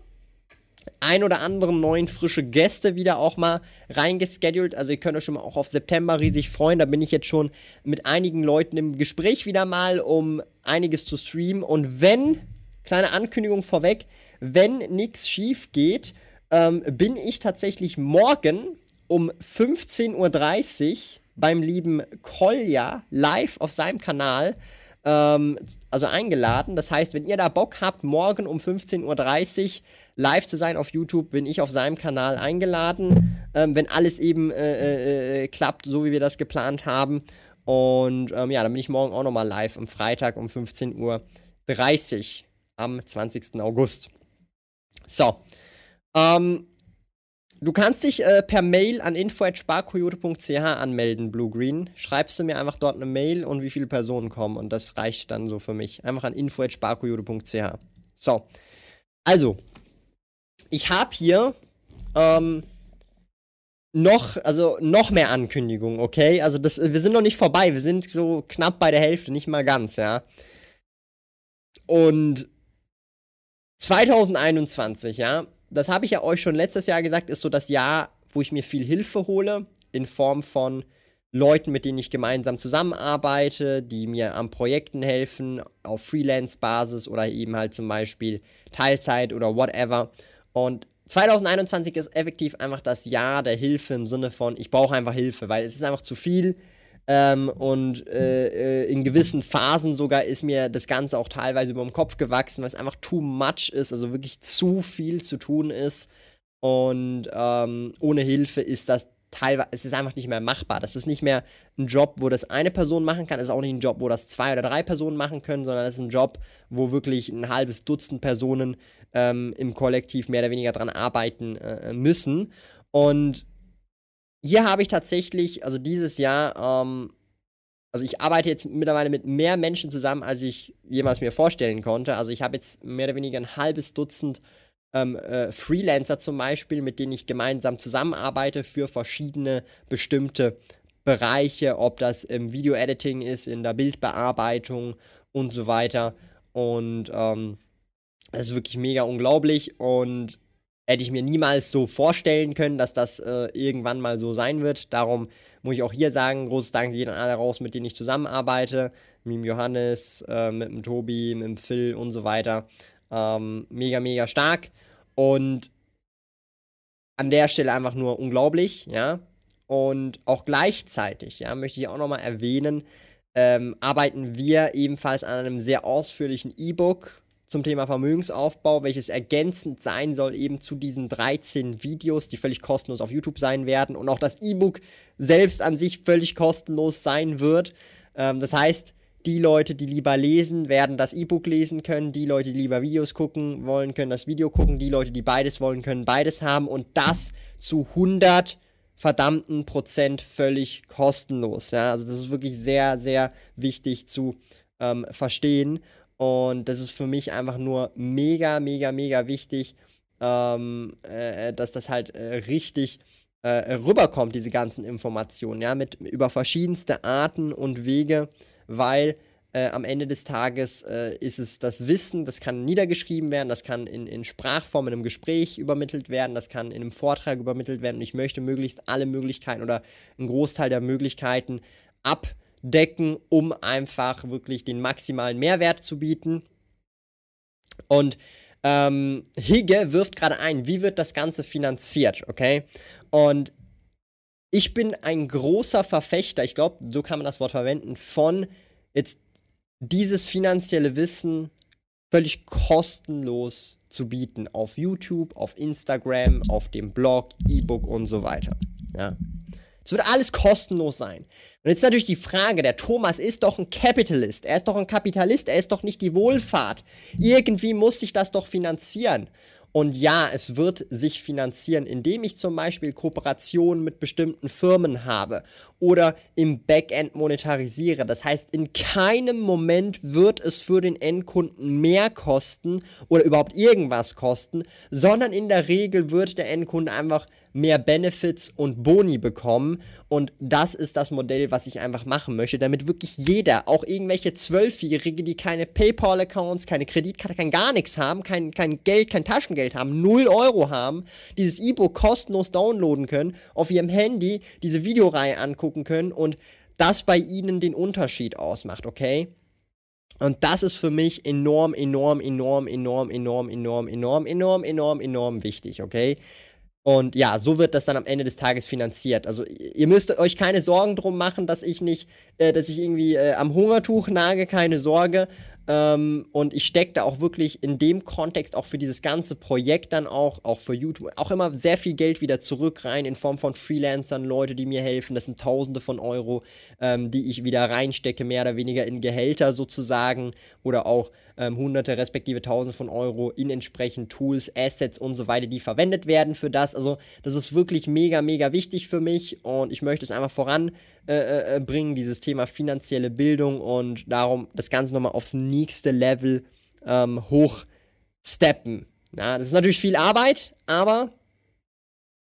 ein 1.00 1.24
oder 1.24 1.40
anderen 1.40 1.80
neuen 1.80 2.08
frische 2.08 2.42
Gäste 2.42 2.94
wieder 2.94 3.18
auch 3.18 3.36
mal 3.36 3.60
reingeschedult. 3.90 4.74
Also 4.74 4.90
ihr 4.90 4.96
könnt 4.98 5.16
euch 5.16 5.24
schon 5.24 5.34
mal 5.34 5.40
auch 5.40 5.56
auf 5.56 5.68
September 5.68 6.20
riesig 6.20 6.50
freuen. 6.50 6.78
Da 6.78 6.84
bin 6.84 7.02
ich 7.02 7.10
jetzt 7.10 7.26
schon 7.26 7.50
mit 7.84 8.06
einigen 8.06 8.42
Leuten 8.42 8.76
im 8.76 8.96
Gespräch 8.96 9.46
wieder 9.46 9.64
mal, 9.64 10.00
um 10.00 10.42
einiges 10.62 11.06
zu 11.06 11.16
streamen. 11.16 11.62
Und 11.62 12.00
wenn, 12.00 12.40
kleine 12.84 13.12
Ankündigung 13.12 13.62
vorweg, 13.62 14.06
wenn 14.40 14.78
nichts 14.78 15.28
schief 15.28 15.72
geht, 15.72 16.14
ähm, 16.50 16.82
bin 16.90 17.16
ich 17.16 17.40
tatsächlich 17.40 17.98
morgen 17.98 18.76
um 19.06 19.30
15.30 19.30 20.92
Uhr 20.92 20.98
beim 21.36 21.62
lieben 21.62 22.02
Kolja 22.22 23.02
live 23.10 23.56
auf 23.60 23.72
seinem 23.72 23.98
Kanal 23.98 24.56
ähm, 25.04 25.58
also 25.90 26.06
eingeladen. 26.06 26.76
Das 26.76 26.90
heißt, 26.90 27.14
wenn 27.14 27.24
ihr 27.24 27.36
da 27.36 27.48
Bock 27.48 27.80
habt, 27.80 28.04
morgen 28.04 28.46
um 28.46 28.58
15.30 28.58 29.64
Uhr 29.64 29.70
live 30.18 30.46
zu 30.46 30.56
sein 30.56 30.76
auf 30.76 30.90
YouTube, 30.92 31.30
bin 31.30 31.46
ich 31.46 31.60
auf 31.60 31.70
seinem 31.70 31.96
Kanal 31.96 32.36
eingeladen, 32.36 33.40
ähm, 33.54 33.74
wenn 33.74 33.88
alles 33.88 34.18
eben 34.18 34.50
äh, 34.50 34.56
äh, 34.56 35.44
äh 35.44 35.48
klappt, 35.48 35.86
so 35.86 36.04
wie 36.04 36.12
wir 36.12 36.20
das 36.20 36.36
geplant 36.36 36.84
haben. 36.84 37.22
Und 37.64 38.32
ähm, 38.34 38.50
ja, 38.50 38.62
dann 38.62 38.72
bin 38.72 38.80
ich 38.80 38.88
morgen 38.88 39.14
auch 39.14 39.22
nochmal 39.22 39.46
live 39.46 39.78
am 39.78 39.86
Freitag 39.86 40.36
um 40.36 40.48
15.30 40.48 40.96
Uhr 40.96 41.22
am 42.76 43.04
20. 43.04 43.60
August. 43.60 44.10
So. 45.06 45.36
Ähm, 46.14 46.66
Du 47.60 47.72
kannst 47.72 48.04
dich 48.04 48.24
äh, 48.24 48.44
per 48.44 48.62
Mail 48.62 49.00
an 49.00 49.16
info.sparkoyote.ch 49.16 50.50
anmelden, 50.60 51.32
Blue 51.32 51.50
Green. 51.50 51.90
Schreibst 51.96 52.38
du 52.38 52.44
mir 52.44 52.56
einfach 52.56 52.76
dort 52.76 52.94
eine 52.94 53.06
Mail 53.06 53.44
und 53.44 53.62
wie 53.62 53.70
viele 53.70 53.88
Personen 53.88 54.28
kommen 54.28 54.56
und 54.56 54.68
das 54.72 54.96
reicht 54.96 55.32
dann 55.32 55.48
so 55.48 55.58
für 55.58 55.74
mich. 55.74 56.04
Einfach 56.04 56.22
an 56.22 56.34
info.sparkoyote.ch. 56.34 57.56
So. 58.14 58.46
Also, 59.24 59.56
ich 60.70 60.90
habe 60.90 61.10
hier 61.12 61.54
ähm, 62.14 62.62
noch, 63.92 64.36
also 64.44 64.78
noch 64.80 65.10
mehr 65.10 65.30
Ankündigungen, 65.30 66.00
okay? 66.00 66.42
Also 66.42 66.58
das, 66.58 66.78
wir 66.78 67.00
sind 67.00 67.12
noch 67.12 67.22
nicht 67.22 67.36
vorbei, 67.36 67.72
wir 67.72 67.80
sind 67.80 68.10
so 68.10 68.44
knapp 68.48 68.78
bei 68.78 68.90
der 68.90 69.00
Hälfte, 69.00 69.32
nicht 69.32 69.46
mal 69.46 69.64
ganz, 69.64 69.96
ja. 69.96 70.22
Und 71.86 72.48
2021, 73.80 75.16
ja, 75.16 75.46
das 75.70 75.88
habe 75.88 76.04
ich 76.04 76.10
ja 76.10 76.22
euch 76.22 76.42
schon 76.42 76.54
letztes 76.54 76.86
Jahr 76.86 77.02
gesagt, 77.02 77.30
ist 77.30 77.42
so 77.42 77.48
das 77.48 77.68
Jahr, 77.68 78.10
wo 78.30 78.42
ich 78.42 78.52
mir 78.52 78.62
viel 78.62 78.84
Hilfe 78.84 79.26
hole, 79.26 79.66
in 79.92 80.06
Form 80.06 80.42
von 80.42 80.84
Leuten, 81.30 81.72
mit 81.72 81.84
denen 81.84 81.98
ich 81.98 82.10
gemeinsam 82.10 82.58
zusammenarbeite, 82.58 83.82
die 83.82 84.06
mir 84.06 84.34
an 84.34 84.50
Projekten 84.50 85.02
helfen, 85.02 85.62
auf 85.82 86.02
Freelance-Basis 86.02 87.06
oder 87.06 87.28
eben 87.28 87.54
halt 87.56 87.74
zum 87.74 87.86
Beispiel 87.86 88.40
Teilzeit 88.72 89.32
oder 89.32 89.54
whatever. 89.54 90.10
Und 90.66 90.86
2021 91.08 91.96
ist 91.96 92.14
effektiv 92.16 92.54
einfach 92.56 92.80
das 92.80 93.04
Jahr 93.04 93.42
der 93.42 93.56
Hilfe 93.56 93.94
im 93.94 94.06
Sinne 94.06 94.30
von, 94.30 94.56
ich 94.58 94.70
brauche 94.70 94.94
einfach 94.94 95.14
Hilfe, 95.14 95.48
weil 95.48 95.64
es 95.64 95.74
ist 95.74 95.82
einfach 95.82 96.02
zu 96.02 96.14
viel 96.14 96.56
ähm, 97.10 97.48
und 97.48 98.06
äh, 98.06 98.82
äh, 98.82 98.92
in 98.92 99.02
gewissen 99.02 99.40
Phasen 99.40 99.96
sogar 99.96 100.24
ist 100.24 100.42
mir 100.42 100.68
das 100.68 100.86
Ganze 100.86 101.16
auch 101.16 101.28
teilweise 101.30 101.72
über 101.72 101.82
den 101.82 101.94
Kopf 101.94 102.18
gewachsen, 102.18 102.60
weil 102.60 102.68
es 102.68 102.74
einfach 102.74 102.96
too 103.00 103.22
much 103.22 103.70
ist, 103.70 103.94
also 103.94 104.12
wirklich 104.12 104.42
zu 104.42 104.82
viel 104.82 105.22
zu 105.22 105.38
tun 105.38 105.70
ist. 105.70 106.10
Und 106.60 107.30
ähm, 107.32 107.94
ohne 108.00 108.20
Hilfe 108.20 108.60
ist 108.60 108.90
das 108.90 109.08
teilweise, 109.30 109.68
es 109.70 109.86
ist 109.86 109.94
einfach 109.94 110.14
nicht 110.16 110.28
mehr 110.28 110.42
machbar. 110.42 110.80
Das 110.80 110.96
ist 110.96 111.06
nicht 111.06 111.22
mehr 111.22 111.44
ein 111.78 111.86
Job, 111.86 112.16
wo 112.18 112.28
das 112.28 112.44
eine 112.44 112.70
Person 112.70 113.04
machen 113.04 113.26
kann. 113.26 113.38
Es 113.38 113.44
ist 113.44 113.50
auch 113.50 113.62
nicht 113.62 113.72
ein 113.74 113.80
Job, 113.80 114.00
wo 114.00 114.10
das 114.10 114.28
zwei 114.28 114.52
oder 114.52 114.62
drei 114.62 114.82
Personen 114.82 115.16
machen 115.16 115.40
können, 115.40 115.64
sondern 115.64 115.86
es 115.86 115.94
ist 115.94 116.00
ein 116.00 116.10
Job, 116.10 116.38
wo 116.68 116.92
wirklich 116.92 117.30
ein 117.30 117.48
halbes 117.48 117.84
Dutzend 117.84 118.20
Personen 118.20 118.76
ähm, 119.12 119.54
im 119.56 119.74
Kollektiv 119.74 120.28
mehr 120.28 120.40
oder 120.42 120.50
weniger 120.50 120.72
dran 120.72 120.88
arbeiten 120.88 121.56
äh, 121.56 121.92
müssen. 121.92 122.52
Und 122.90 123.46
hier 124.42 124.64
habe 124.64 124.82
ich 124.82 124.88
tatsächlich, 124.88 125.64
also 125.64 125.78
dieses 125.78 126.18
Jahr, 126.18 126.56
ähm, 126.56 127.10
also 127.92 128.04
ich 128.04 128.20
arbeite 128.20 128.48
jetzt 128.48 128.66
mittlerweile 128.66 129.10
mit 129.10 129.24
mehr 129.24 129.56
Menschen 129.56 129.90
zusammen, 129.90 130.22
als 130.22 130.42
ich 130.42 130.74
jemals 130.88 131.20
mir 131.20 131.32
vorstellen 131.32 131.82
konnte. 131.82 132.16
Also 132.16 132.30
ich 132.30 132.42
habe 132.42 132.56
jetzt 132.56 132.84
mehr 132.84 133.06
oder 133.06 133.16
weniger 133.16 133.38
ein 133.38 133.56
halbes 133.56 133.94
Dutzend 133.94 134.40
ähm, 134.94 135.16
äh, 135.16 135.52
Freelancer 135.52 136.18
zum 136.18 136.38
Beispiel, 136.38 136.82
mit 136.82 136.98
denen 136.98 137.12
ich 137.12 137.26
gemeinsam 137.26 137.78
zusammenarbeite 137.78 138.64
für 138.64 138.88
verschiedene 138.88 139.64
bestimmte 139.88 140.58
Bereiche, 141.04 141.78
ob 141.78 141.98
das 141.98 142.24
im 142.24 142.52
Video-Editing 142.52 143.22
ist, 143.22 143.46
in 143.46 143.62
der 143.62 143.74
Bildbearbeitung 143.74 144.94
und 145.32 145.52
so 145.52 145.66
weiter. 145.66 146.14
Und 146.52 147.10
ähm, 147.12 147.58
das 148.30 148.48
ist 148.48 148.54
wirklich 148.54 148.76
mega 148.76 149.02
unglaublich 149.02 149.78
und 149.80 150.38
hätte 150.88 151.02
ich 151.02 151.10
mir 151.10 151.22
niemals 151.22 151.70
so 151.70 151.86
vorstellen 151.86 152.54
können, 152.54 152.78
dass 152.78 152.92
das 152.92 153.20
äh, 153.20 153.48
irgendwann 153.52 154.00
mal 154.00 154.18
so 154.18 154.32
sein 154.32 154.62
wird. 154.62 154.92
Darum 154.92 155.28
muss 155.62 155.74
ich 155.74 155.82
auch 155.82 155.92
hier 155.92 156.10
sagen, 156.10 156.48
großes 156.48 156.72
Dank 156.72 156.94
geht 156.94 157.08
an 157.08 157.14
alle 157.14 157.34
raus, 157.34 157.60
mit 157.60 157.74
denen 157.74 157.86
ich 157.86 157.96
zusammenarbeite. 157.96 158.92
Mit 159.24 159.36
dem 159.36 159.44
Johannes, 159.44 160.24
äh, 160.26 160.50
mit 160.50 160.68
dem 160.68 160.82
Tobi, 160.82 161.34
mit 161.34 161.44
dem 161.44 161.56
Phil 161.58 161.94
und 161.94 162.10
so 162.10 162.24
weiter. 162.24 162.66
Ähm, 163.10 163.66
mega, 163.68 164.00
mega 164.00 164.26
stark. 164.26 164.70
Und 165.14 165.70
an 167.18 167.30
der 167.30 167.48
Stelle 167.48 167.72
einfach 167.72 167.94
nur 167.94 168.18
unglaublich, 168.18 168.86
ja. 168.86 169.20
Und 169.66 170.20
auch 170.24 170.46
gleichzeitig, 170.46 171.40
ja, 171.40 171.54
möchte 171.54 171.80
ich 171.80 171.88
auch 171.88 171.98
nochmal 171.98 172.20
erwähnen, 172.20 172.84
ähm, 173.34 173.76
arbeiten 173.80 174.36
wir 174.36 174.74
ebenfalls 174.74 175.24
an 175.24 175.38
einem 175.38 175.60
sehr 175.60 175.84
ausführlichen 175.84 176.54
E-Book 176.56 177.22
zum 177.48 177.62
Thema 177.62 177.86
Vermögensaufbau, 177.86 178.82
welches 178.82 179.08
ergänzend 179.08 179.80
sein 179.80 180.14
soll 180.14 180.34
eben 180.34 180.60
zu 180.60 180.76
diesen 180.76 181.08
13 181.08 181.82
Videos, 181.82 182.28
die 182.28 182.36
völlig 182.36 182.60
kostenlos 182.60 183.00
auf 183.00 183.10
YouTube 183.10 183.38
sein 183.38 183.64
werden 183.64 183.96
und 183.96 184.08
auch 184.10 184.18
das 184.18 184.40
E-Book 184.42 184.80
selbst 185.16 185.62
an 185.62 185.76
sich 185.76 186.00
völlig 186.04 186.34
kostenlos 186.34 187.02
sein 187.02 187.40
wird. 187.40 187.72
Ähm, 188.14 188.38
das 188.38 188.52
heißt, 188.52 188.94
die 189.24 189.38
Leute, 189.38 189.74
die 189.74 189.86
lieber 189.86 190.16
lesen, 190.16 190.68
werden 190.68 190.96
das 190.96 191.12
E-Book 191.14 191.46
lesen 191.46 191.82
können. 191.82 192.12
Die 192.12 192.26
Leute, 192.26 192.52
die 192.52 192.58
lieber 192.58 192.82
Videos 192.82 193.14
gucken 193.14 193.66
wollen, 193.66 193.94
können 193.94 194.10
das 194.10 194.26
Video 194.26 194.50
gucken. 194.50 194.78
Die 194.78 194.90
Leute, 194.90 195.10
die 195.10 195.22
beides 195.22 195.60
wollen, 195.60 195.82
können 195.82 196.04
beides 196.04 196.42
haben. 196.42 196.68
Und 196.68 196.86
das 196.94 197.32
zu 197.58 197.86
100 197.90 198.58
verdammten 198.94 199.64
Prozent 199.64 200.20
völlig 200.20 200.86
kostenlos. 200.86 201.70
Ja, 201.70 201.92
also 201.92 202.04
das 202.04 202.14
ist 202.14 202.30
wirklich 202.30 202.58
sehr, 202.58 202.98
sehr 202.98 203.32
wichtig 203.56 204.06
zu 204.06 204.36
ähm, 204.80 205.06
verstehen. 205.10 205.80
Und 206.18 206.68
das 206.68 206.80
ist 206.80 206.90
für 206.90 207.06
mich 207.06 207.32
einfach 207.32 207.58
nur 207.58 207.92
mega, 207.94 208.60
mega, 208.60 208.92
mega 208.92 209.26
wichtig, 209.26 209.76
ähm, 210.20 210.96
äh, 211.02 211.52
dass 211.52 211.72
das 211.72 211.88
halt 211.88 212.10
äh, 212.10 212.34
richtig 212.48 212.98
äh, 213.42 213.74
rüberkommt, 213.74 214.34
diese 214.34 214.50
ganzen 214.50 214.84
Informationen, 214.84 215.62
ja, 215.62 215.74
mit 215.76 215.94
über 215.94 216.28
verschiedenste 216.28 217.04
Arten 217.04 217.52
und 217.52 217.84
Wege, 217.84 218.28
weil 218.66 219.16
äh, 219.52 219.68
am 219.68 219.84
Ende 219.84 220.08
des 220.08 220.24
Tages 220.24 220.82
äh, 220.82 221.16
ist 221.20 221.38
es 221.38 221.60
das 221.60 221.86
Wissen, 221.86 222.24
das 222.24 222.40
kann 222.40 222.64
niedergeschrieben 222.64 223.30
werden, 223.30 223.48
das 223.48 223.62
kann 223.62 223.86
in, 223.86 224.08
in 224.08 224.24
Sprachform 224.24 224.88
in 224.88 224.94
einem 224.94 225.02
Gespräch 225.04 225.56
übermittelt 225.56 226.10
werden, 226.10 226.34
das 226.34 226.48
kann 226.48 226.72
in 226.72 226.82
einem 226.82 226.90
Vortrag 226.90 227.38
übermittelt 227.38 227.80
werden. 227.80 227.96
Und 227.96 228.02
ich 228.02 228.12
möchte 228.12 228.40
möglichst 228.40 228.88
alle 228.88 229.06
Möglichkeiten 229.06 229.62
oder 229.62 229.82
einen 230.18 230.28
Großteil 230.28 230.68
der 230.68 230.80
Möglichkeiten 230.80 231.60
ab 232.02 232.34
decken, 232.62 233.18
um 233.28 233.52
einfach 233.52 234.28
wirklich 234.28 234.64
den 234.64 234.80
maximalen 234.80 235.38
Mehrwert 235.38 235.82
zu 235.82 235.98
bieten. 235.98 236.42
Und 237.86 238.18
ähm, 238.62 239.26
Higge 239.38 239.92
wirft 239.92 240.16
gerade 240.16 240.40
ein, 240.40 240.66
wie 240.66 240.82
wird 240.82 240.98
das 240.98 241.14
Ganze 241.14 241.44
finanziert, 241.44 242.24
okay? 242.28 242.64
Und 243.10 243.52
ich 244.50 244.74
bin 244.74 244.94
ein 245.02 245.28
großer 245.28 245.84
Verfechter, 245.84 246.42
ich 246.42 246.54
glaube, 246.54 246.78
so 246.88 247.02
kann 247.02 247.18
man 247.18 247.26
das 247.26 247.38
Wort 247.40 247.52
verwenden, 247.52 247.96
von 247.96 248.46
jetzt 248.94 249.18
dieses 249.80 250.26
finanzielle 250.26 250.96
Wissen 250.96 251.50
völlig 252.10 252.46
kostenlos 252.46 253.78
zu 253.88 254.08
bieten 254.08 254.48
auf 254.48 254.76
YouTube, 254.78 255.36
auf 255.36 255.56
Instagram, 255.56 256.42
auf 256.48 256.68
dem 256.68 256.92
Blog, 256.92 257.30
E-Book 257.46 257.86
und 257.86 258.06
so 258.06 258.22
weiter. 258.22 258.56
Ja. 258.96 259.16
Es 259.88 259.92
wird 259.92 260.06
alles 260.06 260.32
kostenlos 260.32 260.98
sein. 260.98 261.24
Und 261.64 261.70
jetzt 261.70 261.78
ist 261.78 261.82
natürlich 261.82 262.04
die 262.04 262.14
Frage, 262.14 262.60
der 262.60 262.76
Thomas 262.76 263.18
ist 263.18 263.42
doch 263.42 263.58
ein 263.58 263.70
Capitalist, 263.70 264.44
er 264.44 264.58
ist 264.58 264.68
doch 264.68 264.76
ein 264.76 264.86
Kapitalist, 264.86 265.48
er 265.48 265.56
ist 265.56 265.72
doch 265.72 265.82
nicht 265.82 266.02
die 266.02 266.14
Wohlfahrt. 266.14 266.84
Irgendwie 267.18 267.72
muss 267.72 268.00
sich 268.00 268.12
das 268.12 268.30
doch 268.30 268.46
finanzieren. 268.46 269.30
Und 269.72 269.96
ja, 269.96 270.28
es 270.30 270.56
wird 270.56 270.84
sich 270.90 271.22
finanzieren, 271.22 271.86
indem 271.86 272.22
ich 272.24 272.36
zum 272.36 272.54
Beispiel 272.54 272.92
Kooperationen 272.92 273.82
mit 273.82 273.98
bestimmten 273.98 274.50
Firmen 274.50 275.06
habe 275.06 275.42
oder 275.78 276.16
im 276.34 276.64
Backend 276.64 277.14
monetarisiere. 277.14 278.04
Das 278.04 278.24
heißt, 278.24 278.50
in 278.50 278.74
keinem 278.74 279.40
Moment 279.40 280.00
wird 280.02 280.40
es 280.40 280.58
für 280.58 280.82
den 280.82 281.00
Endkunden 281.00 281.80
mehr 281.80 282.10
kosten 282.10 282.82
oder 283.08 283.24
überhaupt 283.24 283.54
irgendwas 283.54 284.16
kosten, 284.16 284.64
sondern 284.90 285.32
in 285.32 285.48
der 285.48 285.68
Regel 285.68 286.10
wird 286.10 286.36
der 286.36 286.50
Endkunde 286.50 286.92
einfach 286.92 287.26
mehr 287.60 287.78
Benefits 287.78 288.52
und 288.54 288.82
Boni 288.82 289.18
bekommen. 289.18 289.82
Und 290.08 290.32
das 290.40 290.74
ist 290.74 290.96
das 290.96 291.10
Modell, 291.10 291.50
was 291.50 291.66
ich 291.66 291.80
einfach 291.80 292.06
machen 292.06 292.36
möchte, 292.36 292.58
damit 292.58 292.86
wirklich 292.86 293.18
jeder, 293.18 293.68
auch 293.68 293.84
irgendwelche 293.84 294.32
Zwölfjährige, 294.32 295.22
die 295.22 295.36
keine 295.36 295.66
PayPal-Accounts, 295.66 296.66
keine 296.66 296.86
Kreditkarte, 296.86 297.34
kein 297.34 297.50
gar 297.50 297.72
nichts 297.72 297.98
haben, 297.98 298.22
kein, 298.22 298.52
kein 298.52 298.82
Geld, 298.84 299.10
kein 299.10 299.24
Taschengeld 299.24 299.74
haben, 299.74 300.00
0 300.00 300.28
Euro 300.28 300.70
haben, 300.70 301.04
dieses 301.36 301.58
E-Book 301.58 301.94
kostenlos 301.94 302.50
downloaden 302.50 303.06
können, 303.06 303.36
auf 303.54 303.70
ihrem 303.70 303.88
Handy 303.88 304.40
diese 304.62 304.84
Videoreihe 304.84 305.38
angucken 305.38 305.84
können 305.84 306.12
und 306.12 306.38
das 306.78 307.02
bei 307.02 307.18
ihnen 307.18 307.60
den 307.60 307.74
Unterschied 307.74 308.38
ausmacht, 308.38 308.86
okay? 308.86 309.28
Und 310.20 310.38
das 310.42 310.62
ist 310.62 310.74
für 310.74 310.90
mich 310.90 311.24
enorm, 311.24 311.74
enorm, 311.74 312.20
enorm, 312.20 312.66
enorm, 312.66 313.10
enorm, 313.10 313.48
enorm, 313.48 313.86
enorm, 313.86 314.26
enorm, 314.26 314.64
enorm, 314.64 315.00
enorm 315.00 315.44
wichtig, 315.44 315.82
okay? 315.82 316.16
Und 316.88 317.14
ja, 317.14 317.38
so 317.38 317.58
wird 317.58 317.74
das 317.74 317.84
dann 317.84 317.98
am 317.98 318.06
Ende 318.06 318.24
des 318.24 318.36
Tages 318.36 318.66
finanziert. 318.66 319.26
Also 319.26 319.44
ihr 319.44 319.86
müsst 319.86 320.18
euch 320.18 320.36
keine 320.36 320.62
Sorgen 320.62 320.96
drum 320.96 321.18
machen, 321.18 321.46
dass 321.46 321.62
ich 321.62 321.82
nicht, 321.82 322.08
äh, 322.38 322.50
dass 322.50 322.70
ich 322.70 322.78
irgendwie 322.78 323.14
äh, 323.14 323.34
am 323.34 323.52
Hungertuch 323.52 324.08
nage, 324.08 324.46
keine 324.46 324.80
Sorge. 324.80 325.28
Ähm, 325.68 326.24
und 326.32 326.54
ich 326.54 326.64
stecke 326.64 326.94
da 326.94 327.02
auch 327.02 327.20
wirklich 327.20 327.62
in 327.62 327.78
dem 327.78 328.04
Kontext 328.04 328.56
auch 328.56 328.64
für 328.64 328.78
dieses 328.78 329.02
ganze 329.02 329.34
Projekt 329.34 329.92
dann 329.92 330.06
auch, 330.06 330.42
auch 330.44 330.60
für 330.60 330.72
YouTube, 330.72 331.10
auch 331.16 331.30
immer 331.30 331.54
sehr 331.54 331.76
viel 331.76 331.92
Geld 331.92 332.22
wieder 332.22 332.40
zurück 332.40 332.86
rein 332.86 333.04
in 333.04 333.16
Form 333.16 333.36
von 333.36 333.52
Freelancern, 333.52 334.24
Leute, 334.24 334.54
die 334.54 334.64
mir 334.64 334.80
helfen. 334.80 335.14
Das 335.14 335.26
sind 335.26 335.38
Tausende 335.38 335.82
von 335.82 335.98
Euro, 335.98 336.42
ähm, 336.80 337.10
die 337.10 337.28
ich 337.28 337.44
wieder 337.44 337.68
reinstecke, 337.68 338.24
mehr 338.24 338.40
oder 338.40 338.56
weniger 338.56 338.86
in 338.86 339.02
Gehälter 339.02 339.52
sozusagen 339.52 340.32
oder 340.62 340.86
auch 340.86 341.10
ähm, 341.38 341.56
Hunderte 341.56 341.96
respektive 341.96 342.42
Tausende 342.42 342.76
von 342.76 342.88
Euro 342.88 343.30
in 343.30 343.48
entsprechend 343.48 344.10
Tools, 344.10 344.52
Assets 344.56 344.98
und 344.98 345.14
so 345.14 345.28
weiter, 345.28 345.46
die 345.46 345.60
verwendet 345.60 346.06
werden 346.06 346.34
für 346.34 346.50
das. 346.50 346.74
Also 346.74 346.98
das 347.22 347.34
ist 347.34 347.54
wirklich 347.54 347.86
mega, 347.86 348.20
mega 348.20 348.52
wichtig 348.52 348.88
für 348.88 349.00
mich 349.00 349.44
und 349.44 349.72
ich 349.72 349.80
möchte 349.80 350.04
es 350.04 350.10
einfach 350.10 350.30
voranbringen, 350.30 350.74
äh, 351.06 351.56
äh, 351.56 351.94
dieses 351.94 352.20
Thema 352.20 352.46
finanzielle 352.46 353.08
Bildung 353.08 353.60
und 353.60 354.10
darum 354.10 354.48
das 354.54 354.68
Ganze 354.68 354.92
nochmal 354.92 355.12
aufs 355.12 355.32
nächste 355.32 355.92
Level 355.92 356.44
ähm, 356.84 357.22
hochsteppen. 357.30 358.86
Ja, 359.16 359.38
das 359.38 359.48
ist 359.48 359.54
natürlich 359.54 359.80
viel 359.80 359.96
Arbeit, 359.96 360.54
aber 360.66 361.12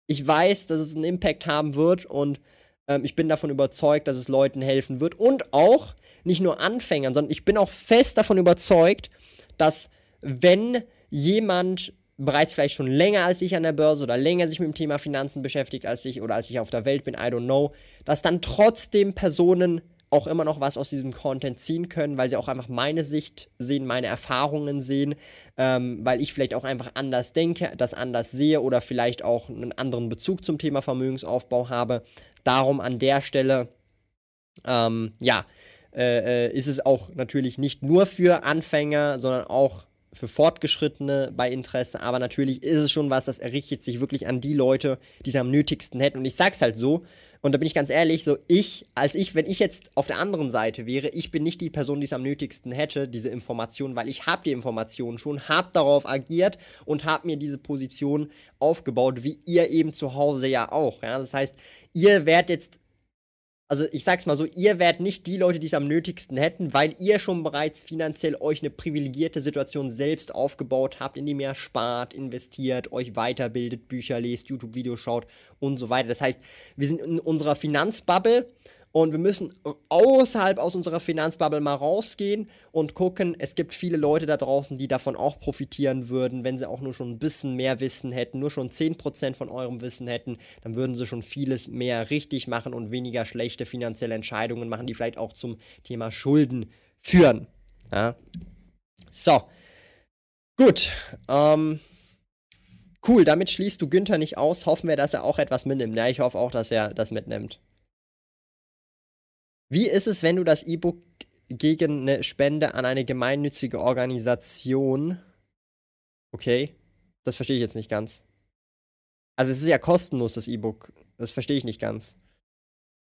ich 0.07 0.27
weiß, 0.27 0.67
dass 0.67 0.79
es 0.79 0.95
einen 0.95 1.05
Impact 1.05 1.47
haben 1.47 1.77
wird 1.77 2.05
und 2.05 2.41
ähm, 2.89 3.05
ich 3.05 3.15
bin 3.15 3.29
davon 3.29 3.51
überzeugt, 3.51 4.09
dass 4.09 4.17
es 4.17 4.29
Leuten 4.29 4.61
helfen 4.61 5.01
wird 5.01 5.19
und 5.19 5.53
auch 5.55 5.95
nicht 6.25 6.41
nur 6.41 6.61
Anfängern, 6.61 7.15
sondern 7.15 7.31
ich 7.31 7.45
bin 7.45 7.57
auch 7.57 7.71
fest 7.71 8.19
davon 8.19 8.39
überzeugt, 8.39 9.11
dass 9.59 9.91
wenn 10.21 10.83
jemand 11.11 11.93
bereits 12.17 12.55
vielleicht 12.55 12.75
schon 12.75 12.87
länger 12.87 13.25
als 13.25 13.43
ich 13.43 13.57
an 13.57 13.65
der 13.65 13.73
Börse 13.73 14.05
oder 14.05 14.17
länger 14.17 14.49
sich 14.49 14.61
mit 14.61 14.69
dem 14.69 14.75
Thema 14.75 14.99
Finanzen 14.99 15.43
beschäftigt 15.43 15.87
als 15.87 16.05
ich 16.05 16.23
oder 16.23 16.37
als 16.37 16.49
ich 16.49 16.61
auf 16.61 16.71
der 16.71 16.85
Welt 16.85 17.05
bin, 17.05 17.15
I 17.15 17.27
don't 17.27 17.45
know, 17.45 17.73
dass 18.05 18.23
dann 18.23 18.41
trotzdem 18.41 19.15
Personen 19.15 19.81
auch 20.11 20.29
immer 20.29 20.45
noch 20.45 20.61
was 20.61 20.79
aus 20.79 20.91
diesem 20.91 21.13
Content 21.13 21.59
ziehen 21.59 21.89
können, 21.89 22.17
weil 22.17 22.31
sie 22.31 22.37
auch 22.37 22.47
einfach 22.47 22.69
meine 22.69 23.03
Sicht 23.03 23.51
sehen, 23.59 23.85
meine 23.85 24.07
Erfahrungen 24.07 24.81
sehen, 24.81 25.17
ähm, 25.57 26.05
weil 26.05 26.21
ich 26.21 26.33
vielleicht 26.33 26.55
auch 26.55 26.63
einfach 26.63 26.93
anders 26.95 27.33
denke, 27.33 27.73
das 27.77 27.95
anders 27.95 28.31
sehe 28.31 28.61
oder 28.61 28.81
vielleicht 28.81 29.25
auch 29.25 29.49
einen 29.49 29.73
anderen 29.73 30.09
Bezug 30.09 30.45
zum 30.45 30.59
Thema 30.59 30.83
Vermögensaufbau 30.83 31.69
habe. 31.69 32.05
Darum 32.45 32.81
an 32.81 33.01
der 33.01 33.23
Stelle, 33.23 33.69
ähm, 34.65 35.15
ja, 35.19 35.45
äh, 35.95 36.47
äh, 36.47 36.53
ist 36.53 36.67
es 36.67 36.85
auch 36.85 37.15
natürlich 37.15 37.59
nicht 37.59 37.83
nur 37.83 38.07
für 38.07 38.45
Anfänger, 38.45 39.19
sondern 39.21 39.45
auch 39.45 39.87
für 40.13 40.29
Fortgeschrittene 40.29 41.33
bei 41.37 41.51
Interesse. 41.51 42.01
Aber 42.01 42.19
natürlich 42.19 42.63
ist 42.63 42.81
es 42.81 42.93
schon 42.93 43.11
was, 43.11 43.25
das 43.25 43.39
errichtet 43.39 43.83
sich 43.83 44.01
wirklich 44.01 44.27
an 44.27 44.41
die 44.41 44.55
Leute, 44.55 44.99
die 45.25 45.31
es 45.31 45.37
am 45.37 45.51
nötigsten 45.51 46.01
hätten. 46.01 46.19
Und 46.19 46.25
ich 46.25 46.37
sag's 46.37 46.63
halt 46.63 46.77
so, 46.77 47.05
und 47.45 47.53
da 47.53 47.59
bin 47.59 47.67
ich 47.67 47.75
ganz 47.75 47.91
ehrlich, 47.91 48.25
so 48.25 48.39
ich, 48.49 48.87
als 48.95 49.15
ich, 49.15 49.35
wenn 49.35 49.45
ich 49.45 49.59
jetzt 49.59 49.91
auf 49.97 50.07
der 50.07 50.19
anderen 50.19 50.51
Seite 50.51 50.87
wäre, 50.87 51.09
ich 51.11 51.31
bin 51.31 51.43
nicht 51.43 51.61
die 51.61 51.69
Person, 51.69 52.01
die 52.01 52.07
es 52.07 52.15
am 52.15 52.23
nötigsten 52.23 52.73
hätte, 52.73 53.07
diese 53.07 53.29
Information, 53.29 53.97
weil 53.97 54.09
ich 54.09 54.25
habe 54.25 54.43
die 54.45 54.53
Informationen 54.53 55.19
schon, 55.19 55.47
habe 55.47 55.69
darauf 55.75 56.09
agiert 56.09 56.57
und 56.87 57.05
habe 57.05 57.27
mir 57.27 57.37
diese 57.37 57.59
Position 57.59 58.31
aufgebaut, 58.61 59.25
wie 59.25 59.41
ihr 59.45 59.69
eben 59.69 59.93
zu 59.93 60.15
Hause 60.15 60.47
ja 60.47 60.73
auch. 60.73 61.03
Ja? 61.03 61.19
Das 61.19 61.35
heißt, 61.35 61.55
ihr 61.93 62.25
werdet 62.25 62.49
jetzt 62.49 62.81
also 63.75 63.87
ich 63.91 64.05
sag's 64.05 64.25
mal 64.25 64.37
so, 64.37 64.45
ihr 64.45 64.79
werdet 64.79 65.01
nicht 65.01 65.27
die 65.27 65.37
Leute, 65.37 65.59
die 65.59 65.67
es 65.67 65.75
am 65.75 65.89
nötigsten 65.89 66.37
hätten, 66.37 66.73
weil 66.73 66.95
ihr 67.01 67.19
schon 67.19 67.43
bereits 67.43 67.83
finanziell 67.83 68.37
euch 68.39 68.63
eine 68.63 68.71
privilegierte 68.71 69.41
Situation 69.41 69.91
selbst 69.91 70.33
aufgebaut 70.33 71.01
habt, 71.01 71.17
indem 71.17 71.41
ihr 71.41 71.57
spart, 71.57 72.15
investiert, 72.15 72.93
euch 72.93 73.17
weiterbildet, 73.17 73.89
Bücher 73.89 74.21
lest, 74.21 74.49
YouTube-Videos 74.49 75.01
schaut 75.01 75.27
und 75.59 75.79
so 75.79 75.89
weiter. 75.89 76.09
Das 76.09 76.21
heißt, 76.21 76.39
wir 76.77 76.87
sind 76.87 77.01
in 77.01 77.19
unserer 77.19 77.57
Finanzbubble 77.57 78.49
und 78.97 79.11
wir 79.11 79.19
müssen 79.19 79.53
außerhalb 79.89 80.59
aus 80.59 80.77
unserer 80.77 81.01
Finanzbubble 81.01 81.61
mal 81.61 81.75
rausgehen 81.75 82.49
und 82.71 82.95
gucken, 82.95 83.35
es 83.37 83.57
gibt 83.57 83.75
viele 83.75 83.97
Leute 83.97 84.25
da 84.25 84.37
draußen, 84.37 84.79
die 84.79 84.87
davon 84.87 85.17
auch 85.17 85.41
profitieren 85.41 86.09
würden, 86.11 86.45
wenn 86.45 86.59
sie 86.59 86.69
auch 86.69 86.81
nur 86.81 86.95
schon 86.95 87.11
ein 87.11 87.19
bisschen 87.19 87.57
mehr 87.57 87.81
Wissen 87.81 88.13
hätten, 88.13 88.39
nur 88.39 88.53
schon 88.53 88.71
10% 88.71 89.35
von 89.35 89.49
eurem 89.49 89.81
Wissen 89.81 90.07
hätten, 90.07 90.39
dann 90.63 90.77
würden 90.77 90.95
sie 90.95 91.09
schon 91.09 91.23
vieles 91.23 91.67
mehr 91.67 92.09
richtig 92.11 92.47
machen 92.47 92.73
und 92.73 92.93
weniger 92.93 93.25
schlechte 93.25 93.67
finanzielle 93.67 94.15
Entscheidungen 94.15 94.69
machen, 94.69 94.87
die 94.87 94.95
vielleicht 94.95 95.19
auch 95.19 95.33
zum 95.33 95.59
Thema 95.83 96.13
Schulden 96.13 96.71
führen. 97.03 97.49
Ja? 97.91 98.15
So. 99.11 99.43
Gut. 100.57 100.93
Ähm, 101.27 101.81
cool, 103.09 103.25
damit 103.25 103.51
schließt 103.51 103.83
du 103.83 103.89
Günther 103.89 104.19
nicht 104.19 104.39
aus. 104.39 104.67
Hoffen 104.67 104.89
wir, 104.89 104.95
dass 104.95 105.15
er 105.15 105.25
auch 105.25 105.41
etwas 105.41 105.67
mitnimmt. 105.67 105.97
Ja, 105.97 106.07
ich 106.07 106.21
hoffe 106.21 106.39
auch, 106.39 106.53
dass 106.53 106.71
er 106.71 106.95
das 106.95 107.11
mitnimmt. 107.11 107.59
Wie 109.69 109.89
ist 109.89 110.07
es, 110.07 110.23
wenn 110.23 110.37
du 110.37 110.45
das 110.45 110.63
E-Book 110.63 110.99
gegen 111.49 112.03
eine 112.03 112.25
Spende 112.25 112.75
an 112.75 112.85
eine 112.85 113.05
gemeinnützige 113.05 113.81
Organisation. 113.81 115.19
Okay, 116.33 116.75
das 117.23 117.37
verstehe 117.37 117.57
ich 117.57 117.63
jetzt 117.63 117.77
nicht 117.77 117.91
ganz. 117.91 118.25
Also 119.37 119.53
es 119.53 119.61
ist 119.61 119.69
ja 119.69 119.79
kostenlos, 119.79 120.35
das 120.35 120.49
E-Book. 120.49 120.93
Das 121.17 121.31
verstehe 121.31 121.57
ich 121.57 121.65
nicht 121.65 121.81
ganz. 121.81 122.17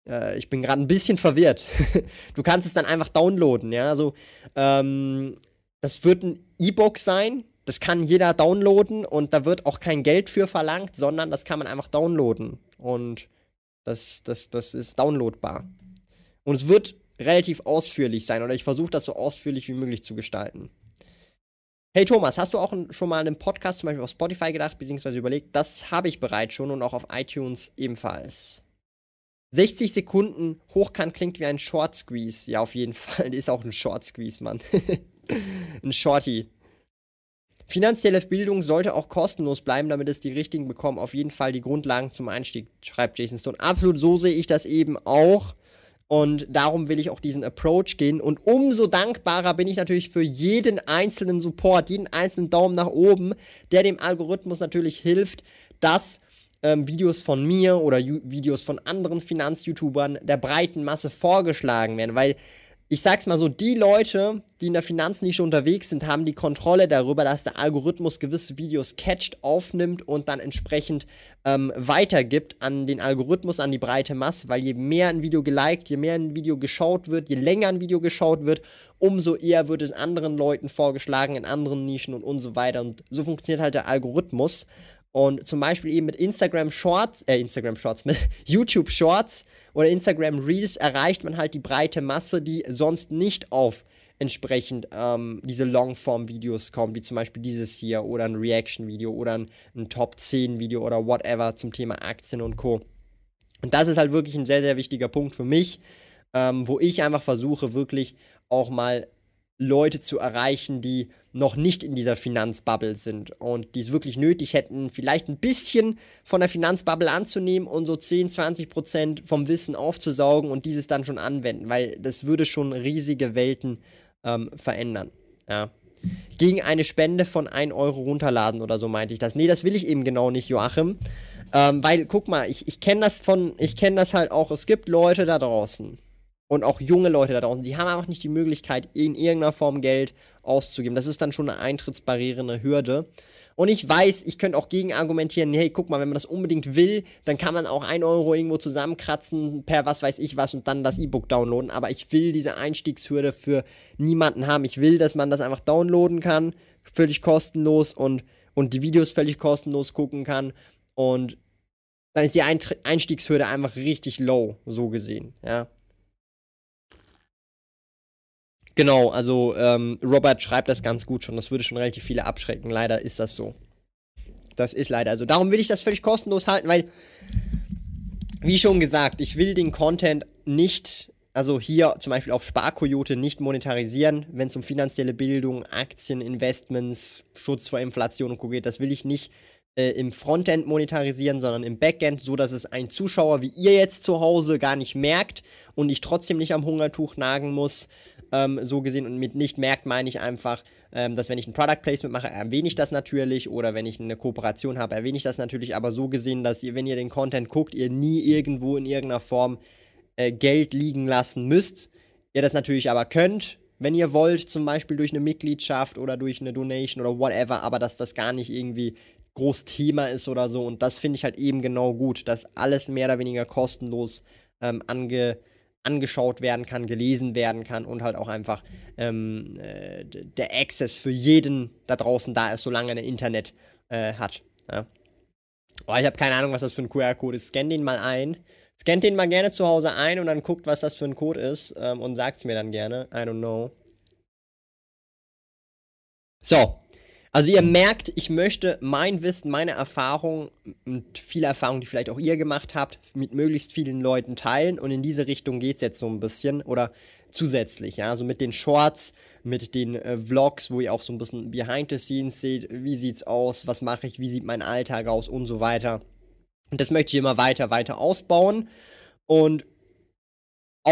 Äh, 0.08 0.38
ich 0.38 0.50
bin 0.50 0.62
gerade 0.62 0.82
ein 0.82 0.88
bisschen 0.88 1.18
verwirrt. 1.18 1.66
du 2.34 2.44
kannst 2.44 2.68
es 2.68 2.74
dann 2.74 2.86
einfach 2.86 3.10
downloaden, 3.10 3.72
ja. 3.72 3.90
Also, 3.90 4.14
ähm, 4.56 5.38
das 5.82 6.04
wird 6.04 6.24
ein 6.24 6.46
E-Book 6.58 6.98
sein. 6.98 7.46
Das 7.66 7.80
kann 7.80 8.04
jeder 8.04 8.34
downloaden 8.34 9.06
und 9.06 9.34
da 9.34 9.46
wird 9.46 9.66
auch 9.66 9.80
kein 9.80 10.04
Geld 10.04 10.30
für 10.30 10.48
verlangt, 10.48 10.96
sondern 10.96 11.30
das 11.30 11.46
kann 11.46 11.60
man 11.60 11.68
einfach 11.68 11.88
downloaden. 11.88 12.58
Und 12.78 13.28
das, 13.84 14.24
das, 14.24 14.50
das 14.50 14.74
ist 14.74 14.98
downloadbar. 14.98 15.66
Und 16.50 16.56
es 16.56 16.68
wird 16.68 16.96
relativ 17.20 17.60
ausführlich 17.60 18.26
sein 18.26 18.42
oder 18.42 18.56
ich 18.56 18.64
versuche 18.64 18.90
das 18.90 19.06
so 19.06 19.16
ausführlich 19.16 19.68
wie 19.68 19.74
möglich 19.74 20.02
zu 20.02 20.16
gestalten. 20.16 20.72
Hey 21.96 22.06
Thomas, 22.06 22.40
hast 22.40 22.56
du 22.56 22.58
auch 22.58 22.74
schon 22.90 23.10
mal 23.10 23.20
einen 23.20 23.38
Podcast 23.38 23.78
zum 23.78 23.86
Beispiel 23.86 24.04
auf 24.04 24.10
Spotify 24.10 24.52
gedacht, 24.52 24.80
beziehungsweise 24.80 25.20
überlegt? 25.20 25.56
Das 25.56 25.92
habe 25.92 26.08
ich 26.08 26.20
bereits 26.20 26.56
schon 26.56 26.72
und 26.72 26.82
auch 26.82 26.94
auf 26.94 27.06
iTunes 27.12 27.72
ebenfalls. 27.78 28.64
60 29.52 29.94
Sekunden 29.94 30.60
hochkant 30.74 31.14
klingt 31.14 31.40
wie 31.40 31.46
ein 31.46 31.60
Short 31.60 31.94
Squeeze. 31.94 32.50
Ja, 32.50 32.62
auf 32.62 32.74
jeden 32.74 32.94
Fall. 32.96 33.32
Ist 33.32 33.52
auch 33.52 33.64
ein 33.64 33.72
Short 33.72 34.04
Squeeze, 34.04 34.44
Mann. 34.44 34.60
ein 35.84 35.94
Shorty. 35.94 36.50
Finanzielle 37.68 38.22
Bildung 38.22 38.64
sollte 38.64 38.96
auch 38.96 39.08
kostenlos 39.08 39.62
bleiben, 39.62 39.90
damit 39.90 40.10
es 40.10 40.20
die 40.20 40.34
Richtigen 40.34 40.68
bekommen. 40.68 40.98
Auf 40.98 41.14
jeden 41.14 41.30
Fall 41.30 41.52
die 41.52 41.62
Grundlagen 41.62 42.10
zum 42.10 42.28
Einstieg, 42.28 42.70
schreibt 42.84 43.20
Jason 43.20 43.38
Stone. 43.38 43.60
Absolut, 43.60 44.00
so 44.00 44.18
sehe 44.18 44.34
ich 44.34 44.48
das 44.48 44.66
eben 44.66 44.98
auch. 45.06 45.54
Und 46.10 46.48
darum 46.50 46.89
will 46.89 46.98
ich 46.98 47.12
auch 47.12 47.19
diesen 47.19 47.43
Approach 47.43 47.98
gehen. 47.98 48.19
Und 48.19 48.39
umso 48.43 48.88
dankbarer 48.88 49.54
bin 49.54 49.67
ich 49.67 49.78
natürlich 49.78 50.10
für 50.10 50.24
jeden 50.24 50.80
einzelnen 50.88 51.39
Support, 51.39 51.91
jeden 51.91 52.08
einzelnen 52.08 52.50
Daumen 52.50 52.74
nach 52.74 52.88
oben, 52.88 53.36
der 53.72 53.84
dem 53.84 54.00
Algorithmus 54.00 54.60
natürlich 54.60 54.98
hilft, 54.98 55.43
dass 55.80 56.19
ähm, 56.63 56.88
Videos 56.88 57.22
von 57.22 57.45
mir 57.45 57.78
oder 57.78 58.00
Ju 58.00 58.22
Videos 58.24 58.63
von 58.63 58.80
anderen 58.80 59.22
Finanz-YouTubern 59.22 60.17
der 60.24 60.38
breiten 60.38 60.84
Masse 60.84 61.12
vorgeschlagen 61.12 61.95
werden. 61.98 62.15
Weil 62.15 62.38
ich 62.91 63.04
sag's 63.04 63.28
mal 63.28 63.38
so, 63.38 63.49
die 63.49 63.75
Leute, 63.75 64.41
die 64.62 64.65
in 64.65 64.73
der 64.73 64.82
Finanznische 64.82 65.43
unterwegs 65.43 65.89
sind, 65.89 66.08
haben 66.08 66.25
die 66.25 66.34
Kontrolle 66.34 66.88
darüber, 66.88 67.23
dass 67.23 67.43
der 67.43 67.60
Algorithmus 67.60 68.19
gewisse 68.19 68.58
Videos 68.58 68.95
catcht, 68.95 69.43
aufnimmt 69.43 70.08
und 70.08 70.28
dann 70.28 70.39
entsprechend 70.39 71.06
ähm, 71.45 71.71
weitergibt 71.75 72.56
an 72.62 72.88
den 72.88 72.99
Algorithmus, 72.99 73.60
an 73.60 73.71
die 73.71 73.78
breite 73.78 74.15
Masse, 74.15 74.49
weil 74.49 74.63
je 74.63 74.73
mehr 74.73 75.10
ein 75.10 75.21
Video 75.21 75.43
geliked, 75.43 75.88
je 75.88 75.97
mehr 75.97 76.15
ein 76.15 76.36
Video 76.36 76.58
geschaut 76.58 77.10
wird, 77.10 77.30
je 77.30 77.36
länger 77.36 77.67
ein 77.67 77.80
Video 77.80 77.99
geschaut 77.99 78.43
wird, 78.43 78.63
umso 78.97 79.36
eher 79.36 79.67
wird 79.67 79.84
es 79.84 79.91
anderen 79.91 80.36
Leuten 80.36 80.67
vorgeschlagen, 80.67 81.36
in 81.36 81.45
anderen 81.45 81.86
Nischen 81.86 82.15
und, 82.15 82.23
und 82.23 82.39
so 82.39 82.56
weiter. 82.56 82.82
Und 82.82 83.04
so 83.12 83.23
funktioniert 83.23 83.62
halt 83.62 83.75
der 83.75 83.88
Algorithmus. 83.88 84.65
Und 85.12 85.48
zum 85.48 85.60
Beispiel 85.60 85.91
eben 85.91 86.06
mit 86.06 86.15
Instagram 86.15 86.69
Shorts, 86.69 87.24
äh, 87.24 87.39
Instagram 87.39 87.76
Shorts, 87.76 88.06
mit 88.06 88.17
YouTube 88.45 88.91
Shorts 88.91 89.45
oder 89.74 89.89
Instagram 89.89 90.39
Reels 90.39 90.76
erreicht 90.76 91.24
man 91.24 91.38
halt 91.38 91.54
die 91.54 91.60
breite 91.60 92.02
Masse, 92.02 92.41
die 92.41 92.63
sonst 92.67 93.12
nicht 93.12 93.52
auf 93.52 93.86
entsprechend 94.19 94.88
ähm, 94.91 95.41
diese 95.43 95.63
Longform-Videos 95.63 96.72
kommt, 96.74 96.95
wie 96.95 97.02
zum 97.02 97.15
Beispiel 97.15 97.41
dieses 97.41 97.78
hier 97.78 98.04
oder 98.04 98.26
ein 98.26 98.36
Reaction-Video 98.36 99.12
oder 99.12 99.38
ein, 99.38 99.50
ein 99.76 99.89
Top-10-Video 99.89 100.86
oder 100.86 101.06
whatever 101.06 101.56
zum 101.56 101.72
Thema 101.72 101.95
Aktien 102.04 102.41
und 102.41 102.58
Co. 102.58 102.82
Und 103.62 103.74
das 103.74 103.88
ist 103.88 103.98
halt 103.98 104.12
wirklich 104.12 104.36
ein 104.36 104.45
sehr, 104.45 104.62
sehr 104.62 104.78
wichtiger 104.78 105.08
Punkt 105.08 105.36
für 105.36 105.45
mich, 105.45 105.80
ähm, 106.34 106.67
wo 106.67 106.80
ich 106.80 107.02
einfach 107.02 107.22
versuche, 107.22 107.74
wirklich 107.74 108.15
auch 108.50 108.69
mal 108.69 109.08
Leute 109.60 110.00
zu 110.00 110.19
erreichen, 110.19 110.82
die 110.82 111.10
noch 111.34 111.56
nicht 111.56 111.84
in 111.84 111.93
dieser 111.93 112.15
Finanzbubble 112.15 112.95
sind 112.95 113.39
und 113.39 113.76
die 113.76 113.82
es 113.82 113.91
wirklich 113.91 114.17
nötig 114.17 114.54
hätten, 114.54 114.89
vielleicht 114.89 115.28
ein 115.28 115.38
bisschen 115.38 116.00
von 116.24 116.39
der 116.39 116.50
Finanzbubble 116.50 117.12
anzunehmen 117.12 117.67
und 117.67 117.86
so 117.86 117.95
10, 117.95 118.30
20 118.30 118.69
Prozent 118.69 119.24
vom 119.26 119.48
Wissen 119.48 119.76
aufzusaugen 119.76 120.50
und 120.50 120.65
dieses 120.65 120.88
dann 120.88 121.06
schon 121.06 121.17
anwenden, 121.17 121.69
weil 121.69 121.98
das 122.00 122.26
würde 122.26 122.45
schon 122.45 122.74
riesige 122.74 123.36
Welten 123.36 123.80
ähm, 124.24 124.50
verändern. 124.56 125.12
Ja. 125.48 125.69
Gegen 126.38 126.62
eine 126.62 126.86
Spende 126.86 127.26
von 127.26 127.48
1 127.48 127.74
Euro 127.74 128.02
runterladen 128.02 128.62
oder 128.62 128.80
so 128.80 128.88
meinte 128.88 129.13
ich 129.13 129.19
das. 129.19 129.36
Nee, 129.36 129.48
das 129.48 129.65
will 129.65 129.76
ich 129.76 129.86
eben 129.86 130.06
genau 130.06 130.32
nicht, 130.32 130.48
Joachim. 130.48 130.98
Ähm, 131.52 131.84
weil, 131.84 132.06
guck 132.06 132.28
mal, 132.30 132.50
ich, 132.50 132.67
ich 132.67 132.80
kenne 132.80 133.02
das 133.02 133.19
von, 133.19 133.54
ich 133.58 133.76
kenne 133.76 133.98
das 133.98 134.13
halt 134.13 134.32
auch, 134.32 134.52
es 134.52 134.65
gibt 134.65 134.88
Leute 134.88 135.26
da 135.26 135.38
draußen, 135.38 135.98
und 136.50 136.64
auch 136.64 136.82
junge 136.82 137.10
Leute 137.10 137.34
da 137.34 137.42
draußen, 137.42 137.64
die 137.64 137.78
haben 137.78 137.88
einfach 137.88 138.08
nicht 138.08 138.24
die 138.24 138.28
Möglichkeit, 138.28 138.90
in 138.94 139.14
irgendeiner 139.14 139.52
Form 139.54 139.82
Geld 139.82 140.16
auszugeben. 140.42 140.96
Das 140.96 141.06
ist 141.06 141.22
dann 141.22 141.32
schon 141.32 141.48
eine 141.48 141.60
Eintrittsbarriere, 141.60 142.42
eine 142.42 142.64
Hürde. 142.64 143.08
Und 143.56 143.68
ich 143.68 143.88
weiß, 143.88 144.24
ich 144.24 144.40
könnte 144.40 144.58
auch 144.58 144.68
gegen 144.68 144.92
argumentieren, 144.92 145.54
hey, 145.54 145.70
guck 145.70 145.92
mal, 145.92 146.00
wenn 146.00 146.10
man 146.10 146.16
das 146.16 146.26
unbedingt 146.26 146.76
will, 146.76 147.04
dann 147.24 147.38
kann 147.38 147.54
man 147.54 147.68
auch 147.68 147.88
ein 147.88 148.04
Euro 148.04 148.34
irgendwo 148.34 148.58
zusammenkratzen 148.58 149.64
per 149.64 149.86
was 149.86 150.02
weiß 150.02 150.18
ich 150.18 150.38
was 150.38 150.56
und 150.56 150.68
dann 150.68 150.84
das 150.84 150.98
E-Book 150.98 151.30
downloaden. 151.30 151.70
Aber 151.70 151.92
ich 151.92 152.12
will 152.12 152.32
diese 152.32 152.58
Einstiegshürde 152.58 153.32
für 153.32 153.64
niemanden 153.98 154.48
haben. 154.48 154.66
Ich 154.66 154.82
will, 154.82 154.98
dass 154.98 155.14
man 155.14 155.30
das 155.30 155.42
einfach 155.42 155.60
downloaden 155.60 156.20
kann, 156.20 156.56
völlig 156.82 157.22
kostenlos 157.22 157.94
und, 157.94 158.24
und 158.56 158.74
die 158.74 158.82
Videos 158.82 159.12
völlig 159.12 159.38
kostenlos 159.38 159.94
gucken 159.94 160.24
kann. 160.24 160.52
Und 160.96 161.38
dann 162.14 162.26
ist 162.26 162.34
die 162.34 162.42
Einstiegshürde 162.42 163.46
einfach 163.46 163.76
richtig 163.76 164.18
low, 164.20 164.58
so 164.66 164.90
gesehen, 164.90 165.36
ja. 165.46 165.68
Genau, 168.80 169.10
also 169.10 169.58
ähm, 169.58 170.00
Robert 170.02 170.42
schreibt 170.42 170.70
das 170.70 170.82
ganz 170.82 171.06
gut 171.06 171.26
schon. 171.26 171.36
Das 171.36 171.52
würde 171.52 171.65
schon 171.65 171.78
relativ 171.78 172.02
viele 172.02 172.24
abschrecken. 172.24 172.70
Leider 172.70 173.02
ist 173.02 173.20
das 173.20 173.36
so. 173.36 173.54
Das 174.56 174.72
ist 174.72 174.88
leider 174.88 175.18
so. 175.18 175.26
Darum 175.26 175.52
will 175.52 175.60
ich 175.60 175.68
das 175.68 175.82
völlig 175.82 176.02
kostenlos 176.02 176.48
halten, 176.48 176.70
weil, 176.70 176.86
wie 178.39 178.58
schon 178.58 178.80
gesagt, 178.80 179.20
ich 179.20 179.36
will 179.36 179.54
den 179.54 179.72
Content 179.72 180.26
nicht, 180.46 181.12
also 181.34 181.60
hier 181.60 181.96
zum 182.00 182.12
Beispiel 182.12 182.32
auf 182.32 182.46
Sparkoyote 182.46 183.18
nicht 183.18 183.42
monetarisieren, 183.42 184.26
wenn 184.32 184.48
es 184.48 184.56
um 184.56 184.63
finanzielle 184.63 185.13
Bildung, 185.13 185.65
Aktien, 185.65 186.22
Investments, 186.22 187.26
Schutz 187.36 187.68
vor 187.68 187.82
Inflation 187.82 188.32
und 188.32 188.38
Co. 188.38 188.48
geht. 188.48 188.65
Das 188.65 188.80
will 188.80 188.94
ich 188.94 189.04
nicht 189.04 189.34
äh, 189.76 189.89
im 189.89 190.13
Frontend 190.13 190.68
monetarisieren, 190.68 191.42
sondern 191.42 191.63
im 191.63 191.80
Backend, 191.80 192.22
so 192.22 192.38
dass 192.38 192.54
es 192.54 192.65
ein 192.65 192.89
Zuschauer 192.89 193.42
wie 193.42 193.52
ihr 193.58 193.74
jetzt 193.74 194.06
zu 194.06 194.22
Hause 194.22 194.58
gar 194.58 194.78
nicht 194.78 194.96
merkt 194.96 195.44
und 195.76 195.89
ich 195.89 196.00
trotzdem 196.00 196.38
nicht 196.38 196.54
am 196.54 196.63
Hungertuch 196.63 197.18
nagen 197.18 197.52
muss 197.52 197.89
ähm, 198.32 198.60
so 198.63 198.82
gesehen. 198.82 199.06
Und 199.06 199.18
mit 199.18 199.36
nicht 199.36 199.58
merkt 199.58 199.86
meine 199.86 200.10
ich 200.10 200.20
einfach, 200.20 200.63
ähm, 200.92 201.15
dass 201.15 201.30
wenn 201.30 201.38
ich 201.38 201.48
ein 201.48 201.54
Product 201.54 201.82
Placement 201.82 202.13
mache, 202.13 202.28
erwähne 202.28 202.68
ich 202.68 202.76
das 202.76 202.92
natürlich. 202.92 203.50
Oder 203.50 203.74
wenn 203.74 203.86
ich 203.86 204.00
eine 204.00 204.15
Kooperation 204.15 204.78
habe, 204.78 204.96
erwähne 204.96 205.18
ich 205.18 205.24
das 205.24 205.38
natürlich. 205.38 205.76
Aber 205.76 205.92
so 205.92 206.08
gesehen, 206.08 206.44
dass 206.44 206.63
ihr, 206.63 206.76
wenn 206.76 206.88
ihr 206.88 206.96
den 206.96 207.10
Content 207.10 207.50
guckt, 207.50 207.76
ihr 207.76 207.89
nie 207.89 208.22
irgendwo 208.22 208.78
in 208.78 208.86
irgendeiner 208.86 209.20
Form 209.20 209.60
äh, 210.15 210.32
Geld 210.32 210.74
liegen 210.74 211.08
lassen 211.08 211.48
müsst. 211.48 211.89
Ihr 212.34 212.42
das 212.42 212.54
natürlich 212.54 212.89
aber 212.89 213.06
könnt, 213.06 213.58
wenn 213.80 213.96
ihr 213.96 214.13
wollt, 214.13 214.50
zum 214.50 214.65
Beispiel 214.65 214.98
durch 214.98 215.12
eine 215.12 215.22
Mitgliedschaft 215.22 215.98
oder 215.98 216.18
durch 216.18 216.42
eine 216.42 216.54
Donation 216.54 217.06
oder 217.06 217.18
whatever, 217.18 217.63
aber 217.63 217.80
dass 217.80 217.96
das 217.96 218.13
gar 218.13 218.34
nicht 218.34 218.50
irgendwie 218.50 218.96
groß 219.36 219.63
Thema 219.63 220.08
ist 220.08 220.28
oder 220.28 220.50
so. 220.50 220.65
Und 220.65 220.82
das 220.82 221.00
finde 221.00 221.15
ich 221.15 221.24
halt 221.24 221.38
eben 221.38 221.62
genau 221.62 221.94
gut, 221.94 222.28
dass 222.28 222.46
alles 222.58 222.89
mehr 222.89 223.06
oder 223.08 223.20
weniger 223.20 223.46
kostenlos 223.46 224.24
ähm, 224.62 224.84
ange, 224.88 225.38
angeschaut 225.84 226.42
werden 226.42 226.65
kann, 226.65 226.86
gelesen 226.86 227.36
werden 227.36 227.63
kann 227.63 227.86
und 227.86 228.02
halt 228.02 228.15
auch 228.15 228.28
einfach 228.28 228.63
ähm, 228.98 229.58
äh, 229.60 230.04
der 230.06 230.54
Access 230.54 230.94
für 230.94 231.10
jeden 231.10 231.72
da 231.88 231.96
draußen 231.96 232.34
da 232.34 232.54
ist, 232.54 232.63
solange 232.63 232.92
er 232.92 232.98
ein 232.98 233.04
Internet 233.04 233.54
äh, 233.89 234.13
hat. 234.13 234.44
Ja. 234.72 234.86
Oh, 235.88 235.96
ich 235.96 236.06
habe 236.06 236.18
keine 236.18 236.36
Ahnung, 236.36 236.52
was 236.52 236.62
das 236.62 236.74
für 236.74 236.82
ein 236.82 236.89
QR-Code 236.89 237.38
ist. 237.38 237.48
Scan 237.48 237.70
den 237.70 237.84
mal 237.84 238.00
ein. 238.00 238.38
Scannt 238.80 239.04
den 239.04 239.15
mal 239.15 239.28
gerne 239.28 239.52
zu 239.52 239.68
Hause 239.68 239.94
ein 239.94 240.20
und 240.20 240.28
dann 240.28 240.42
guckt, 240.42 240.65
was 240.65 240.80
das 240.80 240.96
für 240.96 241.06
ein 241.06 241.15
Code 241.15 241.39
ist 241.39 241.76
ähm, 241.78 242.02
und 242.02 242.15
sagt 242.15 242.38
es 242.38 242.46
mir 242.46 242.56
dann 242.56 242.72
gerne. 242.72 243.08
I 243.13 243.18
don't 243.18 243.39
know. 243.39 243.72
So, 246.42 246.80
also 247.32 247.52
ihr 247.52 247.62
merkt, 247.62 248.12
ich 248.15 248.30
möchte 248.30 248.78
mein 248.82 249.22
Wissen, 249.22 249.52
meine 249.52 249.72
Erfahrung 249.72 250.50
und 250.86 251.20
viele 251.20 251.46
Erfahrungen, 251.46 251.82
die 251.82 251.88
vielleicht 251.88 252.10
auch 252.10 252.20
ihr 252.20 252.38
gemacht 252.38 252.74
habt, 252.74 253.00
mit 253.13 253.34
möglichst 253.34 253.72
vielen 253.72 254.02
Leuten 254.02 254.36
teilen. 254.36 254.80
Und 254.80 254.89
in 254.89 255.04
diese 255.04 255.28
Richtung 255.28 255.60
geht 255.60 255.76
es 255.76 255.82
jetzt 255.82 256.00
so 256.00 256.08
ein 256.08 256.20
bisschen 256.20 256.63
oder 256.63 256.92
zusätzlich, 257.30 257.98
ja, 257.98 258.10
also 258.10 258.26
mit 258.26 258.42
den 258.42 258.52
Shorts, 258.52 259.13
mit 259.44 259.76
den 259.76 259.96
äh, 259.96 260.18
Vlogs, 260.18 260.72
wo 260.72 260.82
ihr 260.82 260.92
auch 260.92 261.04
so 261.04 261.13
ein 261.13 261.20
bisschen 261.20 261.52
behind 261.52 261.92
the 261.92 262.00
scenes 262.00 262.42
seht, 262.42 262.68
wie 262.72 262.98
sieht's 262.98 263.22
aus, 263.22 263.68
was 263.68 263.84
mache 263.84 264.08
ich, 264.08 264.18
wie 264.18 264.30
sieht 264.30 264.44
mein 264.44 264.63
Alltag 264.63 265.08
aus 265.08 265.30
und 265.30 265.46
so 265.46 265.60
weiter. 265.60 266.02
Und 266.72 266.82
das 266.82 266.89
möchte 266.89 267.15
ich 267.15 267.20
immer 267.20 267.38
weiter, 267.38 267.70
weiter 267.70 268.00
ausbauen. 268.00 268.70
Und 269.28 269.65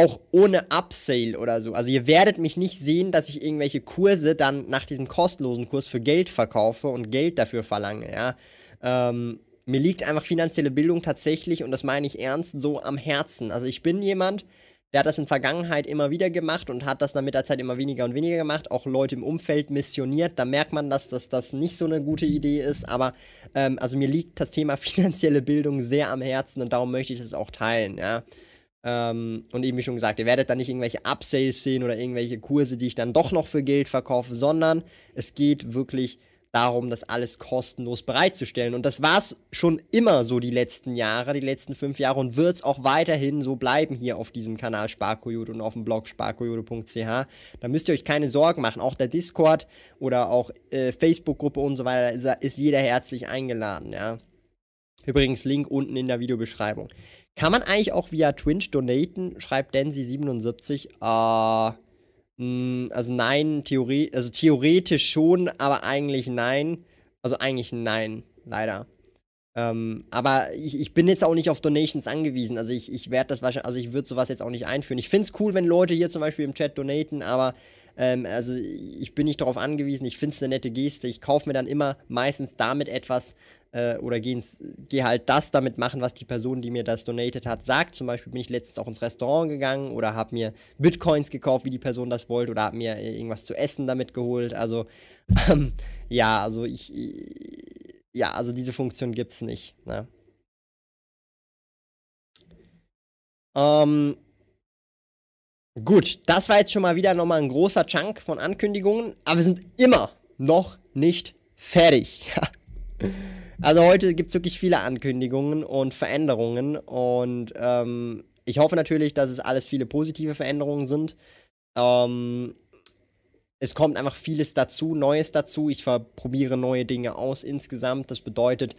auch 0.03 0.19
ohne 0.31 0.67
Upsale 0.69 1.37
oder 1.37 1.61
so. 1.61 1.73
Also 1.73 1.89
ihr 1.89 2.07
werdet 2.07 2.37
mich 2.37 2.57
nicht 2.57 2.79
sehen, 2.79 3.11
dass 3.11 3.29
ich 3.29 3.43
irgendwelche 3.43 3.81
Kurse 3.81 4.35
dann 4.35 4.69
nach 4.69 4.85
diesem 4.85 5.07
kostenlosen 5.07 5.67
Kurs 5.67 5.87
für 5.87 5.99
Geld 5.99 6.29
verkaufe 6.29 6.87
und 6.87 7.11
Geld 7.11 7.39
dafür 7.39 7.63
verlange, 7.63 8.11
ja. 8.11 8.35
Ähm, 8.81 9.39
mir 9.65 9.81
liegt 9.81 10.03
einfach 10.03 10.23
finanzielle 10.23 10.71
Bildung 10.71 11.01
tatsächlich, 11.01 11.63
und 11.63 11.71
das 11.71 11.83
meine 11.83 12.07
ich 12.07 12.19
ernst, 12.19 12.61
so 12.61 12.81
am 12.81 12.97
Herzen. 12.97 13.51
Also 13.51 13.65
ich 13.65 13.83
bin 13.83 14.01
jemand, 14.01 14.45
der 14.93 14.99
hat 15.01 15.05
das 15.05 15.17
in 15.17 15.27
Vergangenheit 15.27 15.85
immer 15.85 16.09
wieder 16.09 16.29
gemacht 16.29 16.69
und 16.69 16.85
hat 16.85 17.01
das 17.01 17.11
dann 17.11 17.25
mit 17.25 17.33
der 17.33 17.43
Zeit 17.43 17.59
immer 17.59 17.77
weniger 17.77 18.05
und 18.05 18.13
weniger 18.13 18.37
gemacht. 18.37 18.71
Auch 18.71 18.85
Leute 18.85 19.15
im 19.15 19.23
Umfeld 19.23 19.69
missioniert. 19.69 20.39
Da 20.39 20.45
merkt 20.45 20.71
man, 20.71 20.89
dass 20.89 21.09
das, 21.09 21.27
das 21.27 21.51
nicht 21.51 21.77
so 21.77 21.85
eine 21.85 22.01
gute 22.01 22.25
Idee 22.25 22.61
ist. 22.61 22.87
Aber 22.87 23.13
ähm, 23.53 23.77
also 23.79 23.97
mir 23.97 24.07
liegt 24.07 24.39
das 24.39 24.51
Thema 24.51 24.77
finanzielle 24.77 25.41
Bildung 25.41 25.81
sehr 25.81 26.09
am 26.09 26.21
Herzen 26.21 26.61
und 26.61 26.71
darum 26.71 26.91
möchte 26.91 27.11
ich 27.13 27.19
es 27.19 27.33
auch 27.33 27.51
teilen, 27.51 27.97
ja. 27.97 28.23
Ähm, 28.89 29.43
und 29.51 29.65
eben 29.65 29.77
wie 29.77 29.83
schon 29.83 29.95
gesagt, 29.95 30.17
ihr 30.17 30.25
werdet 30.25 30.49
dann 30.49 30.59
nicht 30.59 30.69
irgendwelche 30.69 31.01
Upsales 31.03 31.61
sehen 31.61 31.83
oder 31.83 31.97
irgendwelche 31.97 32.39
Kurse, 32.39 32.77
die 32.77 32.87
ich 32.87 32.95
dann 32.95 33.11
doch 33.11 33.33
noch 33.33 33.45
für 33.45 33.61
Geld 33.61 33.89
verkaufe, 33.89 34.33
sondern 34.33 34.81
es 35.13 35.35
geht 35.35 35.73
wirklich 35.73 36.19
darum, 36.53 36.89
das 36.89 37.03
alles 37.03 37.37
kostenlos 37.37 38.03
bereitzustellen. 38.03 38.73
Und 38.73 38.85
das 38.85 39.01
war 39.01 39.17
es 39.17 39.35
schon 39.51 39.81
immer 39.91 40.23
so 40.23 40.39
die 40.39 40.51
letzten 40.51 40.95
Jahre, 40.95 41.33
die 41.33 41.41
letzten 41.41 41.75
fünf 41.75 41.99
Jahre 41.99 42.21
und 42.21 42.37
wird 42.37 42.55
es 42.55 42.63
auch 42.63 42.85
weiterhin 42.85 43.41
so 43.41 43.57
bleiben 43.57 43.93
hier 43.93 44.17
auf 44.17 44.31
diesem 44.31 44.55
Kanal 44.55 44.87
Sparkoyote 44.87 45.51
und 45.51 45.59
auf 45.59 45.73
dem 45.73 45.83
Blog 45.83 46.07
sparkoyote.ch. 46.07 47.27
Da 47.59 47.67
müsst 47.67 47.89
ihr 47.89 47.93
euch 47.93 48.05
keine 48.05 48.29
Sorgen 48.29 48.61
machen. 48.61 48.81
Auch 48.81 48.95
der 48.95 49.09
Discord 49.09 49.67
oder 49.99 50.29
auch 50.29 50.49
äh, 50.69 50.93
Facebook-Gruppe 50.93 51.59
und 51.59 51.75
so 51.75 51.83
weiter 51.83 52.13
ist, 52.13 52.25
ist 52.39 52.57
jeder 52.57 52.79
herzlich 52.79 53.27
eingeladen, 53.27 53.91
ja. 53.91 54.19
Übrigens 55.05 55.43
Link 55.43 55.67
unten 55.69 55.95
in 55.97 56.07
der 56.07 56.19
Videobeschreibung. 56.19 56.89
Kann 57.37 57.51
man 57.51 57.61
eigentlich 57.61 57.93
auch 57.93 58.11
via 58.11 58.33
Twitch 58.33 58.71
donaten? 58.71 59.35
Schreibt 59.39 59.75
Densi77. 59.75 60.87
Äh, 60.99 61.73
mh, 62.37 62.93
also 62.93 63.13
nein, 63.13 63.63
Theorie, 63.63 64.11
also 64.13 64.29
theoretisch 64.29 65.09
schon, 65.09 65.47
aber 65.59 65.83
eigentlich 65.83 66.27
nein. 66.27 66.83
Also 67.21 67.37
eigentlich 67.37 67.71
nein, 67.71 68.23
leider. 68.43 68.87
Ähm, 69.55 70.05
aber 70.09 70.53
ich, 70.55 70.79
ich 70.79 70.93
bin 70.93 71.07
jetzt 71.07 71.23
auch 71.23 71.35
nicht 71.35 71.49
auf 71.49 71.61
Donations 71.61 72.07
angewiesen. 72.07 72.57
Also 72.57 72.71
ich, 72.73 72.91
ich 72.91 73.11
werde 73.11 73.29
das 73.29 73.41
wahrscheinlich, 73.41 73.65
also 73.65 73.79
ich 73.79 73.93
würde 73.93 74.07
sowas 74.07 74.29
jetzt 74.29 74.41
auch 74.41 74.49
nicht 74.49 74.65
einführen. 74.65 74.99
Ich 74.99 75.09
finde 75.09 75.27
es 75.27 75.39
cool, 75.39 75.53
wenn 75.53 75.65
Leute 75.65 75.93
hier 75.93 76.09
zum 76.09 76.21
Beispiel 76.21 76.45
im 76.45 76.55
Chat 76.55 76.77
donaten, 76.77 77.21
aber 77.21 77.53
Ähm, 77.99 78.27
also 78.27 78.53
ich 78.53 79.15
bin 79.15 79.25
nicht 79.25 79.41
darauf 79.41 79.57
angewiesen, 79.57 80.05
ich 80.05 80.17
finde 80.17 80.35
es 80.35 80.41
eine 80.43 80.49
nette 80.49 80.69
Geste. 80.69 81.07
Ich 81.07 81.19
kaufe 81.19 81.49
mir 81.49 81.53
dann 81.53 81.65
immer 81.65 81.97
meistens 82.07 82.55
damit 82.55 82.89
etwas 82.89 83.33
äh, 83.71 83.97
oder 83.97 84.19
gehe 84.19 84.41
geh 84.89 85.03
halt 85.03 85.29
das 85.29 85.51
damit 85.51 85.77
machen, 85.77 86.01
was 86.01 86.13
die 86.13 86.25
Person, 86.25 86.61
die 86.61 86.71
mir 86.71 86.83
das 86.83 87.03
donated 87.03 87.45
hat, 87.45 87.65
sagt. 87.65 87.95
Zum 87.95 88.07
Beispiel 88.07 88.31
bin 88.31 88.41
ich 88.41 88.49
letztens 88.49 88.79
auch 88.79 88.87
ins 88.87 89.01
Restaurant 89.01 89.49
gegangen 89.49 89.91
oder 89.91 90.13
habe 90.15 90.35
mir 90.35 90.53
Bitcoins 90.77 91.29
gekauft, 91.29 91.65
wie 91.65 91.69
die 91.69 91.79
Person 91.79 92.09
das 92.09 92.29
wollte, 92.29 92.51
oder 92.51 92.63
habe 92.63 92.77
mir 92.77 92.95
äh, 92.95 93.15
irgendwas 93.15 93.45
zu 93.45 93.53
essen 93.55 93.87
damit 93.87 94.13
geholt. 94.13 94.53
Also 94.53 94.87
ähm, 95.49 95.73
ja, 96.09 96.41
also 96.41 96.63
ich, 96.65 96.91
ja, 98.13 98.31
also 98.31 98.51
diese 98.51 98.73
Funktion 98.73 99.13
gibt 99.13 99.31
es 99.31 99.41
nicht. 99.41 99.75
Ne? 99.85 100.07
Ähm, 103.55 104.17
gut, 105.83 106.19
das 106.27 106.47
war 106.47 106.59
jetzt 106.59 106.71
schon 106.71 106.83
mal 106.83 106.95
wieder 106.95 107.13
nochmal 107.13 107.41
ein 107.41 107.49
großer 107.49 107.85
Chunk 107.85 108.21
von 108.21 108.39
Ankündigungen, 108.39 109.15
aber 109.25 109.37
wir 109.37 109.43
sind 109.43 109.61
immer 109.77 110.11
noch 110.37 110.77
nicht 110.93 111.35
fertig. 111.55 112.31
also 113.61 113.83
heute 113.83 114.13
gibt 114.13 114.29
es 114.29 114.33
wirklich 114.33 114.59
viele 114.59 114.79
Ankündigungen 114.79 115.63
und 115.63 115.93
Veränderungen 115.93 116.77
und 116.77 117.53
ähm, 117.55 118.23
ich 118.45 118.59
hoffe 118.59 118.75
natürlich, 118.75 119.13
dass 119.13 119.29
es 119.29 119.39
alles 119.39 119.67
viele 119.67 119.85
positive 119.85 120.35
Veränderungen 120.35 120.87
sind. 120.87 121.17
Ähm, 121.75 122.55
es 123.59 123.75
kommt 123.75 123.97
einfach 123.97 124.15
vieles 124.15 124.53
dazu, 124.53 124.95
Neues 124.95 125.31
dazu. 125.31 125.69
Ich 125.69 125.83
probiere 125.83 126.57
neue 126.57 126.85
Dinge 126.85 127.15
aus 127.15 127.43
insgesamt. 127.43 128.11
Das 128.11 128.21
bedeutet, 128.21 128.75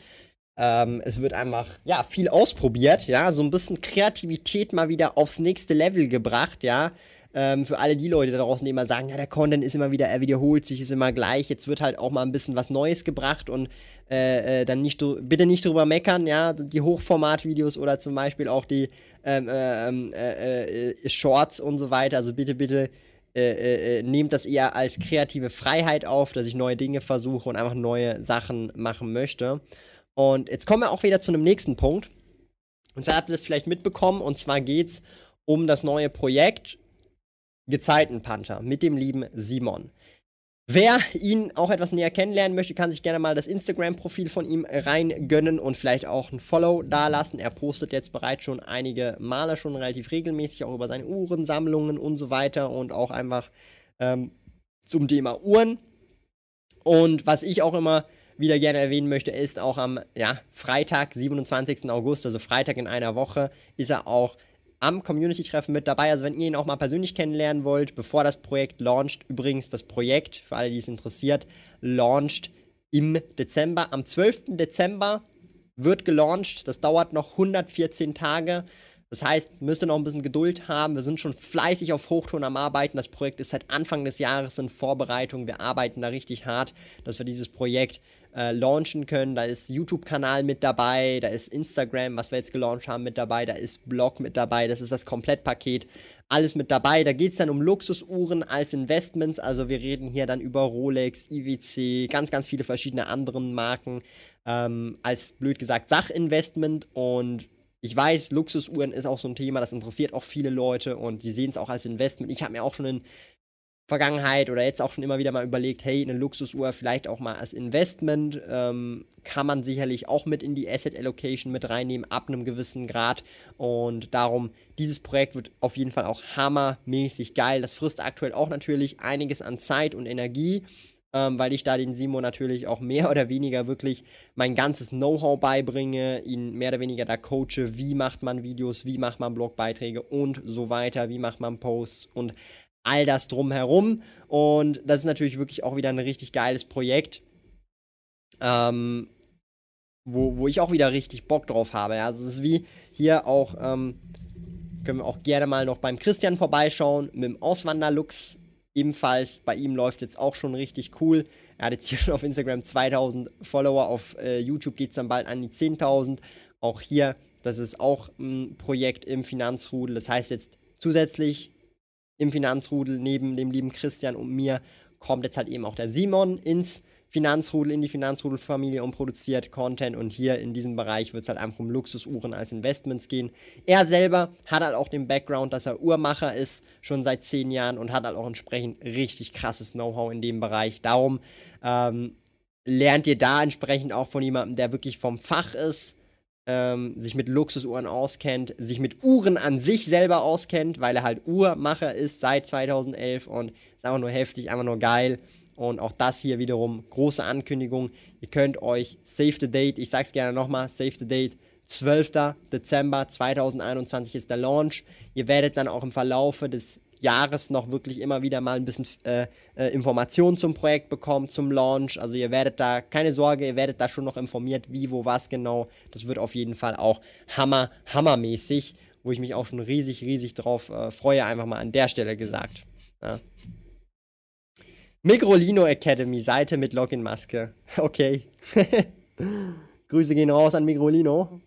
ähm, 0.56 1.00
es 1.04 1.20
wird 1.20 1.32
einfach, 1.34 1.68
ja, 1.84 2.02
viel 2.02 2.28
ausprobiert, 2.28 3.06
ja, 3.06 3.30
so 3.32 3.42
ein 3.42 3.50
bisschen 3.50 3.80
Kreativität 3.80 4.72
mal 4.72 4.88
wieder 4.88 5.16
aufs 5.16 5.38
nächste 5.38 5.74
Level 5.74 6.08
gebracht, 6.08 6.62
ja. 6.64 6.92
Ähm, 7.34 7.66
für 7.66 7.78
alle 7.78 7.96
die 7.96 8.08
Leute 8.08 8.32
da 8.32 8.38
draußen, 8.38 8.64
die 8.64 8.70
immer 8.70 8.86
sagen, 8.86 9.10
ja, 9.10 9.16
der 9.16 9.26
Content 9.26 9.62
ist 9.62 9.74
immer 9.74 9.90
wieder, 9.90 10.06
er 10.06 10.22
wiederholt 10.22 10.64
sich, 10.64 10.80
ist 10.80 10.90
immer 10.90 11.12
gleich. 11.12 11.50
Jetzt 11.50 11.68
wird 11.68 11.82
halt 11.82 11.98
auch 11.98 12.10
mal 12.10 12.22
ein 12.22 12.32
bisschen 12.32 12.56
was 12.56 12.70
Neues 12.70 13.04
gebracht 13.04 13.50
und 13.50 13.68
äh, 14.10 14.62
äh, 14.62 14.64
dann 14.64 14.80
nicht, 14.80 15.04
bitte 15.20 15.44
nicht 15.44 15.64
drüber 15.64 15.84
meckern, 15.84 16.26
ja. 16.26 16.54
Die 16.54 16.80
Hochformat-Videos 16.80 17.76
oder 17.76 17.98
zum 17.98 18.14
Beispiel 18.14 18.48
auch 18.48 18.64
die 18.64 18.88
ähm, 19.24 19.48
äh, 19.48 19.88
ähm, 19.88 20.12
äh, 20.14 20.90
äh, 20.90 21.08
Shorts 21.08 21.60
und 21.60 21.78
so 21.78 21.90
weiter. 21.90 22.16
Also 22.16 22.32
bitte, 22.32 22.54
bitte 22.54 22.88
äh, 23.34 24.02
nehmt 24.02 24.32
das 24.32 24.46
eher 24.46 24.74
als 24.74 24.98
kreative 24.98 25.50
Freiheit 25.50 26.06
auf, 26.06 26.32
dass 26.32 26.46
ich 26.46 26.54
neue 26.54 26.76
Dinge 26.76 27.02
versuche 27.02 27.48
und 27.48 27.56
einfach 27.56 27.74
neue 27.74 28.22
Sachen 28.22 28.72
machen 28.74 29.12
möchte. 29.12 29.60
Und 30.14 30.48
jetzt 30.48 30.66
kommen 30.66 30.82
wir 30.82 30.90
auch 30.90 31.02
wieder 31.02 31.20
zu 31.20 31.30
einem 31.30 31.42
nächsten 31.42 31.76
Punkt. 31.76 32.10
Und 32.94 33.04
zwar 33.04 33.16
habt 33.16 33.28
ihr 33.28 33.34
das 33.34 33.42
vielleicht 33.42 33.68
mitbekommen, 33.68 34.20
und 34.20 34.38
zwar 34.38 34.60
geht 34.60 34.88
es 34.88 35.02
um 35.44 35.66
das 35.68 35.84
neue 35.84 36.08
Projekt 36.08 36.78
Gezeitenpanther 37.68 38.62
mit 38.62 38.82
dem 38.82 38.96
lieben 38.96 39.26
Simon. 39.34 39.90
Wer 40.70 40.98
ihn 41.14 41.50
auch 41.54 41.70
etwas 41.70 41.92
näher 41.92 42.10
kennenlernen 42.10 42.54
möchte, 42.54 42.74
kann 42.74 42.90
sich 42.90 43.02
gerne 43.02 43.18
mal 43.18 43.34
das 43.34 43.46
Instagram-Profil 43.46 44.28
von 44.28 44.44
ihm 44.44 44.66
reingönnen 44.68 45.58
und 45.58 45.78
vielleicht 45.78 46.04
auch 46.04 46.30
ein 46.30 46.40
Follow 46.40 46.82
dalassen. 46.82 47.38
Er 47.38 47.48
postet 47.48 47.90
jetzt 47.90 48.12
bereits 48.12 48.44
schon 48.44 48.60
einige 48.60 49.16
Male, 49.18 49.56
schon 49.56 49.74
relativ 49.76 50.10
regelmäßig, 50.10 50.64
auch 50.64 50.74
über 50.74 50.86
seine 50.86 51.06
Uhrensammlungen 51.06 51.96
und 51.96 52.18
so 52.18 52.28
weiter 52.28 52.70
und 52.70 52.92
auch 52.92 53.10
einfach 53.10 53.50
ähm, 53.98 54.32
zum 54.86 55.08
Thema 55.08 55.42
Uhren. 55.42 55.78
Und 56.84 57.26
was 57.26 57.42
ich 57.42 57.62
auch 57.62 57.72
immer 57.72 58.04
wieder 58.36 58.58
gerne 58.58 58.78
erwähnen 58.78 59.08
möchte, 59.08 59.30
ist 59.30 59.58
auch 59.58 59.78
am 59.78 60.00
ja, 60.14 60.38
Freitag, 60.50 61.14
27. 61.14 61.90
August, 61.90 62.26
also 62.26 62.38
Freitag 62.38 62.76
in 62.76 62.86
einer 62.86 63.14
Woche, 63.14 63.50
ist 63.78 63.88
er 63.88 64.06
auch 64.06 64.36
am 64.80 65.02
Community-Treffen 65.02 65.72
mit 65.72 65.88
dabei. 65.88 66.10
Also 66.10 66.24
wenn 66.24 66.38
ihr 66.38 66.48
ihn 66.48 66.56
auch 66.56 66.66
mal 66.66 66.76
persönlich 66.76 67.14
kennenlernen 67.14 67.64
wollt, 67.64 67.94
bevor 67.94 68.24
das 68.24 68.38
Projekt 68.42 68.80
launcht, 68.80 69.24
übrigens 69.28 69.70
das 69.70 69.82
Projekt, 69.82 70.36
für 70.36 70.56
alle, 70.56 70.70
die 70.70 70.78
es 70.78 70.88
interessiert, 70.88 71.46
launcht 71.80 72.50
im 72.90 73.18
Dezember. 73.38 73.92
Am 73.92 74.04
12. 74.04 74.44
Dezember 74.48 75.22
wird 75.76 76.04
gelauncht. 76.04 76.66
Das 76.68 76.80
dauert 76.80 77.12
noch 77.12 77.32
114 77.32 78.14
Tage. 78.14 78.64
Das 79.10 79.22
heißt, 79.22 79.62
müsst 79.62 79.82
ihr 79.82 79.86
noch 79.86 79.96
ein 79.96 80.04
bisschen 80.04 80.22
Geduld 80.22 80.68
haben. 80.68 80.94
Wir 80.94 81.02
sind 81.02 81.18
schon 81.18 81.32
fleißig 81.32 81.94
auf 81.94 82.10
Hochton 82.10 82.44
am 82.44 82.58
Arbeiten. 82.58 82.98
Das 82.98 83.08
Projekt 83.08 83.40
ist 83.40 83.50
seit 83.50 83.70
Anfang 83.70 84.04
des 84.04 84.18
Jahres 84.18 84.58
in 84.58 84.68
Vorbereitung. 84.68 85.46
Wir 85.46 85.60
arbeiten 85.60 86.02
da 86.02 86.08
richtig 86.08 86.44
hart, 86.44 86.74
dass 87.04 87.18
wir 87.18 87.24
dieses 87.24 87.48
Projekt 87.48 88.00
äh, 88.36 88.52
launchen 88.52 89.06
können. 89.06 89.34
Da 89.34 89.44
ist 89.44 89.68
YouTube-Kanal 89.68 90.42
mit 90.42 90.62
dabei, 90.62 91.20
da 91.20 91.28
ist 91.28 91.48
Instagram, 91.48 92.16
was 92.16 92.30
wir 92.30 92.38
jetzt 92.38 92.52
gelauncht 92.52 92.88
haben, 92.88 93.02
mit 93.04 93.18
dabei, 93.18 93.46
da 93.46 93.54
ist 93.54 93.88
Blog 93.88 94.20
mit 94.20 94.36
dabei, 94.36 94.68
das 94.68 94.80
ist 94.80 94.92
das 94.92 95.06
Komplettpaket. 95.06 95.86
Alles 96.30 96.54
mit 96.54 96.70
dabei. 96.70 97.04
Da 97.04 97.14
geht 97.14 97.32
es 97.32 97.38
dann 97.38 97.48
um 97.48 97.62
Luxusuhren 97.62 98.42
als 98.42 98.74
Investments. 98.74 99.38
Also 99.38 99.70
wir 99.70 99.80
reden 99.80 100.08
hier 100.08 100.26
dann 100.26 100.40
über 100.40 100.60
Rolex, 100.60 101.26
IWC, 101.30 102.10
ganz, 102.10 102.30
ganz 102.30 102.46
viele 102.46 102.64
verschiedene 102.64 103.06
anderen 103.06 103.54
Marken 103.54 104.02
ähm, 104.44 104.98
als 105.02 105.32
blöd 105.32 105.58
gesagt 105.58 105.88
Sachinvestment. 105.88 106.86
Und 106.92 107.48
ich 107.80 107.96
weiß, 107.96 108.32
Luxusuhren 108.32 108.92
ist 108.92 109.06
auch 109.06 109.18
so 109.18 109.28
ein 109.28 109.36
Thema, 109.36 109.60
das 109.60 109.72
interessiert 109.72 110.12
auch 110.12 110.24
viele 110.24 110.50
Leute 110.50 110.96
und 110.96 111.22
die 111.22 111.30
sehen 111.30 111.50
es 111.50 111.56
auch 111.56 111.68
als 111.68 111.86
Investment. 111.86 112.32
Ich 112.32 112.42
habe 112.42 112.52
mir 112.52 112.64
auch 112.64 112.74
schon 112.74 112.86
in 112.86 113.02
Vergangenheit 113.89 114.51
oder 114.51 114.62
jetzt 114.62 114.82
auch 114.82 114.93
schon 114.93 115.03
immer 115.03 115.16
wieder 115.16 115.32
mal 115.32 115.47
überlegt, 115.47 115.82
hey, 115.82 116.03
eine 116.03 116.12
Luxusuhr 116.12 116.74
vielleicht 116.74 117.09
auch 117.09 117.20
mal 117.20 117.36
als 117.36 117.55
Investment 117.55 118.39
ähm, 118.47 119.07
kann 119.24 119.47
man 119.47 119.62
sicherlich 119.62 120.07
auch 120.07 120.26
mit 120.26 120.43
in 120.43 120.55
die 120.55 120.68
Asset 120.68 120.97
Allocation 120.97 121.51
mit 121.51 121.70
reinnehmen 121.70 122.09
ab 122.11 122.28
einem 122.28 122.45
gewissen 122.45 122.86
Grad 122.86 123.24
und 123.57 124.12
darum 124.12 124.51
dieses 124.78 125.01
Projekt 125.01 125.34
wird 125.34 125.53
auf 125.61 125.78
jeden 125.78 125.91
Fall 125.91 126.05
auch 126.05 126.22
hammermäßig 126.36 127.32
geil. 127.32 127.62
Das 127.62 127.72
frisst 127.72 128.05
aktuell 128.05 128.34
auch 128.34 128.51
natürlich 128.51 129.01
einiges 129.01 129.41
an 129.41 129.59
Zeit 129.59 129.95
und 129.95 130.05
Energie. 130.05 130.64
Ähm, 131.14 131.39
weil 131.39 131.55
ich 131.55 131.64
da 131.64 131.78
den 131.78 131.95
Simon 131.95 132.20
natürlich 132.20 132.66
auch 132.66 132.80
mehr 132.80 133.11
oder 133.11 133.30
weniger 133.30 133.66
wirklich 133.66 134.05
mein 134.34 134.55
ganzes 134.55 134.91
Know-how 134.91 135.41
beibringe, 135.41 136.20
ihn 136.24 136.53
mehr 136.53 136.68
oder 136.68 136.80
weniger 136.80 137.07
da 137.07 137.16
coache, 137.16 137.78
wie 137.78 137.95
macht 137.95 138.22
man 138.22 138.43
Videos, 138.43 138.84
wie 138.84 138.99
macht 138.99 139.18
man 139.18 139.32
Blogbeiträge 139.32 140.03
und 140.03 140.43
so 140.45 140.68
weiter, 140.68 141.09
wie 141.09 141.18
macht 141.18 141.41
man 141.41 141.61
Posts 141.61 142.11
und 142.12 142.34
all 142.84 143.06
das 143.06 143.28
drumherum. 143.28 144.02
Und 144.28 144.80
das 144.84 145.00
ist 145.00 145.06
natürlich 145.06 145.38
wirklich 145.38 145.64
auch 145.64 145.76
wieder 145.76 145.88
ein 145.88 145.98
richtig 145.98 146.32
geiles 146.32 146.64
Projekt, 146.64 147.22
ähm, 148.40 149.08
wo, 150.04 150.36
wo 150.36 150.48
ich 150.48 150.60
auch 150.60 150.72
wieder 150.72 150.92
richtig 150.92 151.26
Bock 151.26 151.46
drauf 151.46 151.72
habe. 151.72 151.96
Ja. 151.96 152.06
Also 152.06 152.24
es 152.24 152.34
ist 152.34 152.42
wie 152.42 152.66
hier 152.92 153.26
auch, 153.26 153.54
ähm, 153.60 153.94
können 154.84 155.00
wir 155.00 155.04
auch 155.04 155.22
gerne 155.22 155.46
mal 155.46 155.64
noch 155.64 155.78
beim 155.78 155.98
Christian 155.98 156.36
vorbeischauen, 156.36 157.10
mit 157.12 157.24
dem 157.24 157.42
Auswanderlux 157.42 158.38
ebenfalls. 158.74 159.40
Bei 159.40 159.54
ihm 159.54 159.74
läuft 159.76 160.02
jetzt 160.02 160.18
auch 160.18 160.34
schon 160.34 160.54
richtig 160.54 161.00
cool. 161.00 161.24
Er 161.58 161.66
hat 161.66 161.72
jetzt 161.72 161.88
hier 161.88 161.98
schon 161.98 162.14
auf 162.14 162.22
Instagram 162.22 162.62
2000 162.62 163.30
Follower, 163.42 163.88
auf 163.88 164.16
äh, 164.18 164.38
YouTube 164.38 164.76
geht 164.76 164.90
es 164.90 164.96
dann 164.96 165.08
bald 165.08 165.26
an 165.26 165.42
die 165.42 165.48
10.000. 165.48 166.18
Auch 166.60 166.80
hier, 166.80 167.16
das 167.42 167.58
ist 167.58 167.80
auch 167.80 168.10
ein 168.18 168.56
Projekt 168.56 169.04
im 169.04 169.24
Finanzrudel. 169.24 169.94
Das 169.94 170.08
heißt 170.08 170.30
jetzt 170.30 170.58
zusätzlich 170.78 171.52
im 172.18 172.32
Finanzrudel 172.32 172.98
neben 172.98 173.36
dem 173.36 173.50
lieben 173.50 173.72
Christian 173.72 174.16
und 174.16 174.28
mir 174.28 174.60
kommt 174.98 175.24
jetzt 175.24 175.36
halt 175.36 175.48
eben 175.48 175.64
auch 175.64 175.76
der 175.76 175.88
Simon 175.88 176.38
ins 176.38 176.82
Finanzrudel, 177.10 177.72
in 177.72 177.80
die 177.80 177.88
Finanzrudelfamilie 177.88 178.84
und 178.84 178.90
produziert 178.90 179.50
Content. 179.50 179.96
Und 179.96 180.12
hier 180.12 180.38
in 180.38 180.52
diesem 180.52 180.76
Bereich 180.76 181.14
wird 181.14 181.22
es 181.22 181.28
halt 181.28 181.38
einfach 181.38 181.58
um 181.58 181.70
Luxusuhren 181.70 182.34
als 182.34 182.52
Investments 182.52 183.08
gehen. 183.08 183.30
Er 183.64 183.86
selber 183.86 184.30
hat 184.44 184.62
halt 184.62 184.74
auch 184.74 184.88
den 184.88 185.08
Background, 185.08 185.52
dass 185.52 185.66
er 185.66 185.80
Uhrmacher 185.80 186.34
ist, 186.34 186.64
schon 186.82 187.02
seit 187.02 187.22
zehn 187.22 187.50
Jahren 187.50 187.78
und 187.78 187.92
hat 187.92 188.04
halt 188.04 188.16
auch 188.16 188.26
entsprechend 188.26 188.84
richtig 188.84 189.32
krasses 189.32 189.72
Know-how 189.72 190.12
in 190.12 190.20
dem 190.20 190.40
Bereich. 190.40 190.82
Darum 190.82 191.20
ähm, 191.62 192.16
lernt 192.66 193.06
ihr 193.06 193.16
da 193.16 193.42
entsprechend 193.42 193.92
auch 193.92 194.08
von 194.08 194.22
jemandem, 194.22 194.56
der 194.56 194.72
wirklich 194.72 194.98
vom 194.98 195.18
Fach 195.18 195.54
ist, 195.54 195.96
ähm, 196.49 196.94
sich 196.99 197.14
mit 197.14 197.28
Luxusuhren 197.28 197.86
auskennt, 197.86 198.55
sich 198.59 198.80
mit 198.80 199.05
Uhren 199.05 199.36
an 199.36 199.59
sich 199.59 199.84
selber 199.84 200.22
auskennt, 200.22 200.80
weil 200.80 200.96
er 200.96 201.03
halt 201.03 201.20
Uhrmacher 201.26 201.94
ist 201.94 202.20
seit 202.20 202.46
2011 202.46 203.26
und 203.26 203.53
ist 203.76 203.84
einfach 203.84 203.99
nur 203.99 204.11
heftig, 204.11 204.51
einfach 204.51 204.64
nur 204.64 204.78
geil. 204.78 205.18
Und 205.57 205.78
auch 205.78 205.92
das 205.92 206.20
hier 206.20 206.38
wiederum 206.38 206.84
große 206.88 207.22
Ankündigung. 207.22 207.90
Ihr 208.20 208.28
könnt 208.28 208.62
euch 208.62 208.96
Save 209.03 209.34
the 209.38 209.51
Date, 209.51 209.78
ich 209.78 209.90
sag's 209.90 210.12
gerne 210.12 210.32
nochmal, 210.32 210.68
Save 210.68 210.92
the 210.99 211.07
Date, 211.07 211.36
12. 211.66 212.12
Dezember 212.51 213.07
2021 213.09 214.14
ist 214.14 214.30
der 214.30 214.38
Launch. 214.38 214.84
Ihr 215.12 215.28
werdet 215.28 215.59
dann 215.59 215.68
auch 215.68 215.82
im 215.82 215.92
Verlaufe 215.92 216.49
des 216.49 216.80
Jahres 217.01 217.51
noch 217.51 217.70
wirklich 217.70 218.01
immer 218.01 218.22
wieder 218.22 218.40
mal 218.40 218.57
ein 218.57 218.64
bisschen 218.64 218.86
äh, 219.05 219.26
äh, 219.57 219.68
Informationen 219.72 220.36
zum 220.36 220.55
Projekt 220.55 220.88
bekommen, 220.88 221.28
zum 221.28 221.51
Launch. 221.51 222.01
Also 222.01 222.14
ihr 222.14 222.30
werdet 222.30 222.61
da, 222.61 222.80
keine 222.80 223.12
Sorge, 223.12 223.46
ihr 223.46 223.57
werdet 223.57 223.80
da 223.80 223.88
schon 223.88 224.05
noch 224.05 224.16
informiert, 224.16 224.66
wie, 224.68 224.90
wo, 224.90 225.05
was 225.05 225.28
genau. 225.28 225.68
Das 225.90 226.07
wird 226.07 226.18
auf 226.18 226.34
jeden 226.34 226.55
Fall 226.55 226.76
auch 226.76 227.01
hammer, 227.36 227.70
hammermäßig, 227.86 228.74
wo 229.03 229.12
ich 229.12 229.20
mich 229.20 229.34
auch 229.34 229.46
schon 229.46 229.61
riesig, 229.61 230.03
riesig 230.03 230.34
drauf 230.34 230.70
äh, 230.70 230.90
freue, 230.90 231.24
einfach 231.24 231.46
mal 231.46 231.59
an 231.59 231.72
der 231.72 231.88
Stelle 231.88 232.16
gesagt. 232.16 232.64
Ja. 233.03 233.20
Migrolino 235.03 235.66
Academy, 235.66 236.20
Seite 236.20 236.57
mit 236.57 236.72
Login-Maske. 236.72 237.55
Okay. 237.76 238.24
Grüße 239.88 240.14
gehen 240.14 240.30
raus 240.30 240.55
an 240.55 240.64
Migrolino. 240.64 241.40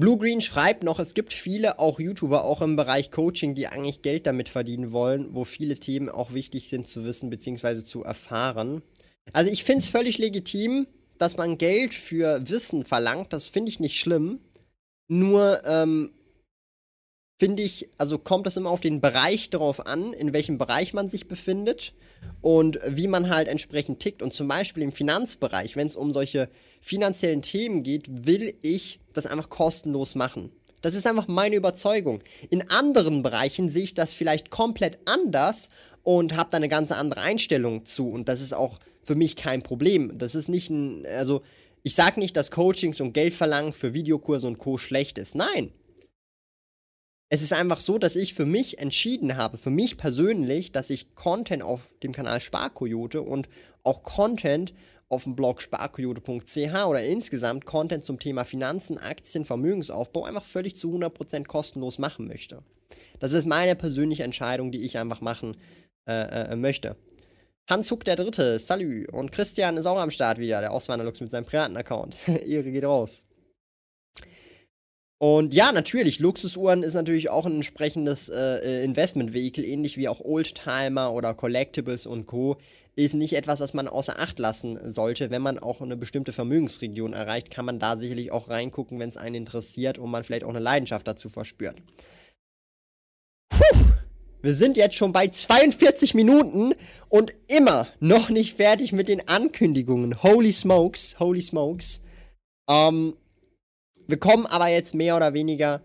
Blue 0.00 0.16
Green 0.16 0.40
schreibt 0.40 0.82
noch, 0.82 0.98
es 0.98 1.12
gibt 1.12 1.34
viele, 1.34 1.78
auch 1.78 2.00
YouTuber, 2.00 2.42
auch 2.42 2.62
im 2.62 2.74
Bereich 2.74 3.10
Coaching, 3.10 3.54
die 3.54 3.66
eigentlich 3.66 4.00
Geld 4.00 4.26
damit 4.26 4.48
verdienen 4.48 4.92
wollen, 4.92 5.34
wo 5.34 5.44
viele 5.44 5.74
Themen 5.74 6.08
auch 6.08 6.32
wichtig 6.32 6.70
sind 6.70 6.88
zu 6.88 7.04
wissen 7.04 7.28
bzw. 7.28 7.84
zu 7.84 8.02
erfahren. 8.02 8.80
Also 9.34 9.50
ich 9.50 9.62
finde 9.62 9.80
es 9.80 9.88
völlig 9.88 10.16
legitim, 10.16 10.86
dass 11.18 11.36
man 11.36 11.58
Geld 11.58 11.92
für 11.92 12.48
Wissen 12.48 12.84
verlangt. 12.84 13.34
Das 13.34 13.46
finde 13.46 13.68
ich 13.68 13.78
nicht 13.78 14.00
schlimm. 14.00 14.40
Nur 15.08 15.60
ähm, 15.66 16.12
finde 17.40 17.62
ich, 17.62 17.88
also 17.96 18.18
kommt 18.18 18.46
es 18.46 18.58
immer 18.58 18.68
auf 18.68 18.82
den 18.82 19.00
Bereich 19.00 19.48
darauf 19.48 19.86
an, 19.86 20.12
in 20.12 20.34
welchem 20.34 20.58
Bereich 20.58 20.92
man 20.92 21.08
sich 21.08 21.26
befindet 21.26 21.94
und 22.42 22.78
wie 22.86 23.08
man 23.08 23.30
halt 23.30 23.48
entsprechend 23.48 23.98
tickt. 23.98 24.20
Und 24.20 24.34
zum 24.34 24.46
Beispiel 24.46 24.82
im 24.82 24.92
Finanzbereich, 24.92 25.74
wenn 25.74 25.86
es 25.86 25.96
um 25.96 26.12
solche 26.12 26.50
finanziellen 26.82 27.40
Themen 27.40 27.82
geht, 27.82 28.26
will 28.26 28.54
ich 28.60 29.00
das 29.14 29.24
einfach 29.24 29.48
kostenlos 29.48 30.14
machen. 30.14 30.52
Das 30.82 30.94
ist 30.94 31.06
einfach 31.06 31.28
meine 31.28 31.56
Überzeugung. 31.56 32.20
In 32.50 32.68
anderen 32.68 33.22
Bereichen 33.22 33.70
sehe 33.70 33.84
ich 33.84 33.94
das 33.94 34.12
vielleicht 34.12 34.50
komplett 34.50 34.98
anders 35.06 35.70
und 36.02 36.36
habe 36.36 36.50
da 36.50 36.58
eine 36.58 36.68
ganz 36.68 36.92
andere 36.92 37.22
Einstellung 37.22 37.86
zu. 37.86 38.10
Und 38.10 38.28
das 38.28 38.42
ist 38.42 38.52
auch 38.52 38.80
für 39.02 39.14
mich 39.14 39.34
kein 39.34 39.62
Problem. 39.62 40.18
Das 40.18 40.34
ist 40.34 40.50
nicht 40.50 40.68
ein, 40.68 41.06
also 41.06 41.40
ich 41.82 41.94
sage 41.94 42.20
nicht, 42.20 42.36
dass 42.36 42.50
Coachings 42.50 43.00
und 43.00 43.14
Geldverlangen 43.14 43.72
für 43.72 43.94
Videokurse 43.94 44.46
und 44.46 44.58
Co. 44.58 44.76
schlecht 44.76 45.16
ist. 45.16 45.34
Nein, 45.34 45.72
es 47.32 47.42
ist 47.42 47.52
einfach 47.52 47.80
so, 47.80 47.96
dass 47.96 48.16
ich 48.16 48.34
für 48.34 48.44
mich 48.44 48.78
entschieden 48.78 49.36
habe, 49.36 49.56
für 49.56 49.70
mich 49.70 49.96
persönlich, 49.96 50.72
dass 50.72 50.90
ich 50.90 51.14
Content 51.14 51.62
auf 51.62 51.88
dem 52.02 52.12
Kanal 52.12 52.40
Sparkoyote 52.40 53.22
und 53.22 53.48
auch 53.84 54.02
Content 54.02 54.74
auf 55.08 55.24
dem 55.24 55.36
Blog 55.36 55.62
sparkoyote.ch 55.62 56.86
oder 56.86 57.04
insgesamt 57.04 57.66
Content 57.66 58.04
zum 58.04 58.18
Thema 58.18 58.44
Finanzen, 58.44 58.98
Aktien, 58.98 59.44
Vermögensaufbau 59.44 60.24
einfach 60.24 60.44
völlig 60.44 60.76
zu 60.76 60.92
100% 60.92 61.46
kostenlos 61.46 61.98
machen 61.98 62.26
möchte. 62.26 62.64
Das 63.20 63.32
ist 63.32 63.46
meine 63.46 63.76
persönliche 63.76 64.24
Entscheidung, 64.24 64.72
die 64.72 64.82
ich 64.82 64.98
einfach 64.98 65.20
machen 65.20 65.56
äh, 66.08 66.52
äh, 66.52 66.56
möchte. 66.56 66.96
Hans 67.68 67.88
Huck 67.92 68.04
der 68.04 68.16
Dritte, 68.16 68.58
Salü. 68.58 69.06
Und 69.10 69.30
Christian 69.30 69.76
ist 69.76 69.86
auch 69.86 70.00
am 70.00 70.10
Start 70.10 70.38
wieder, 70.38 70.60
der 70.60 70.72
Auswanderlux 70.72 71.20
mit 71.20 71.30
seinem 71.30 71.44
privaten 71.44 71.76
Account. 71.76 72.16
Ehre 72.26 72.72
geht 72.72 72.84
raus. 72.84 73.24
Und 75.22 75.52
ja, 75.52 75.70
natürlich, 75.70 76.18
Luxusuhren 76.18 76.82
ist 76.82 76.94
natürlich 76.94 77.28
auch 77.28 77.44
ein 77.44 77.56
entsprechendes 77.56 78.30
äh, 78.30 78.82
Investmentvehikel, 78.82 79.62
ähnlich 79.66 79.98
wie 79.98 80.08
auch 80.08 80.20
Oldtimer 80.20 81.12
oder 81.12 81.34
Collectibles 81.34 82.06
und 82.06 82.24
Co. 82.24 82.56
Ist 82.96 83.12
nicht 83.12 83.34
etwas, 83.34 83.60
was 83.60 83.74
man 83.74 83.86
außer 83.86 84.18
Acht 84.18 84.38
lassen 84.38 84.78
sollte. 84.90 85.30
Wenn 85.30 85.42
man 85.42 85.58
auch 85.58 85.82
eine 85.82 85.98
bestimmte 85.98 86.32
Vermögensregion 86.32 87.12
erreicht, 87.12 87.50
kann 87.50 87.66
man 87.66 87.78
da 87.78 87.98
sicherlich 87.98 88.32
auch 88.32 88.48
reingucken, 88.48 88.98
wenn 88.98 89.10
es 89.10 89.18
einen 89.18 89.34
interessiert 89.34 89.98
und 89.98 90.10
man 90.10 90.24
vielleicht 90.24 90.44
auch 90.44 90.48
eine 90.50 90.58
Leidenschaft 90.58 91.06
dazu 91.06 91.28
verspürt. 91.28 91.76
Puh, 93.50 93.92
wir 94.40 94.54
sind 94.54 94.78
jetzt 94.78 94.96
schon 94.96 95.12
bei 95.12 95.28
42 95.28 96.14
Minuten 96.14 96.72
und 97.10 97.34
immer 97.46 97.88
noch 98.00 98.30
nicht 98.30 98.56
fertig 98.56 98.92
mit 98.92 99.08
den 99.08 99.28
Ankündigungen. 99.28 100.22
Holy 100.22 100.52
smokes, 100.52 101.16
holy 101.20 101.42
smokes. 101.42 102.00
Ähm, 102.70 103.16
wir 104.10 104.18
kommen 104.18 104.46
aber 104.46 104.68
jetzt 104.68 104.94
mehr 104.94 105.16
oder 105.16 105.34
weniger 105.34 105.80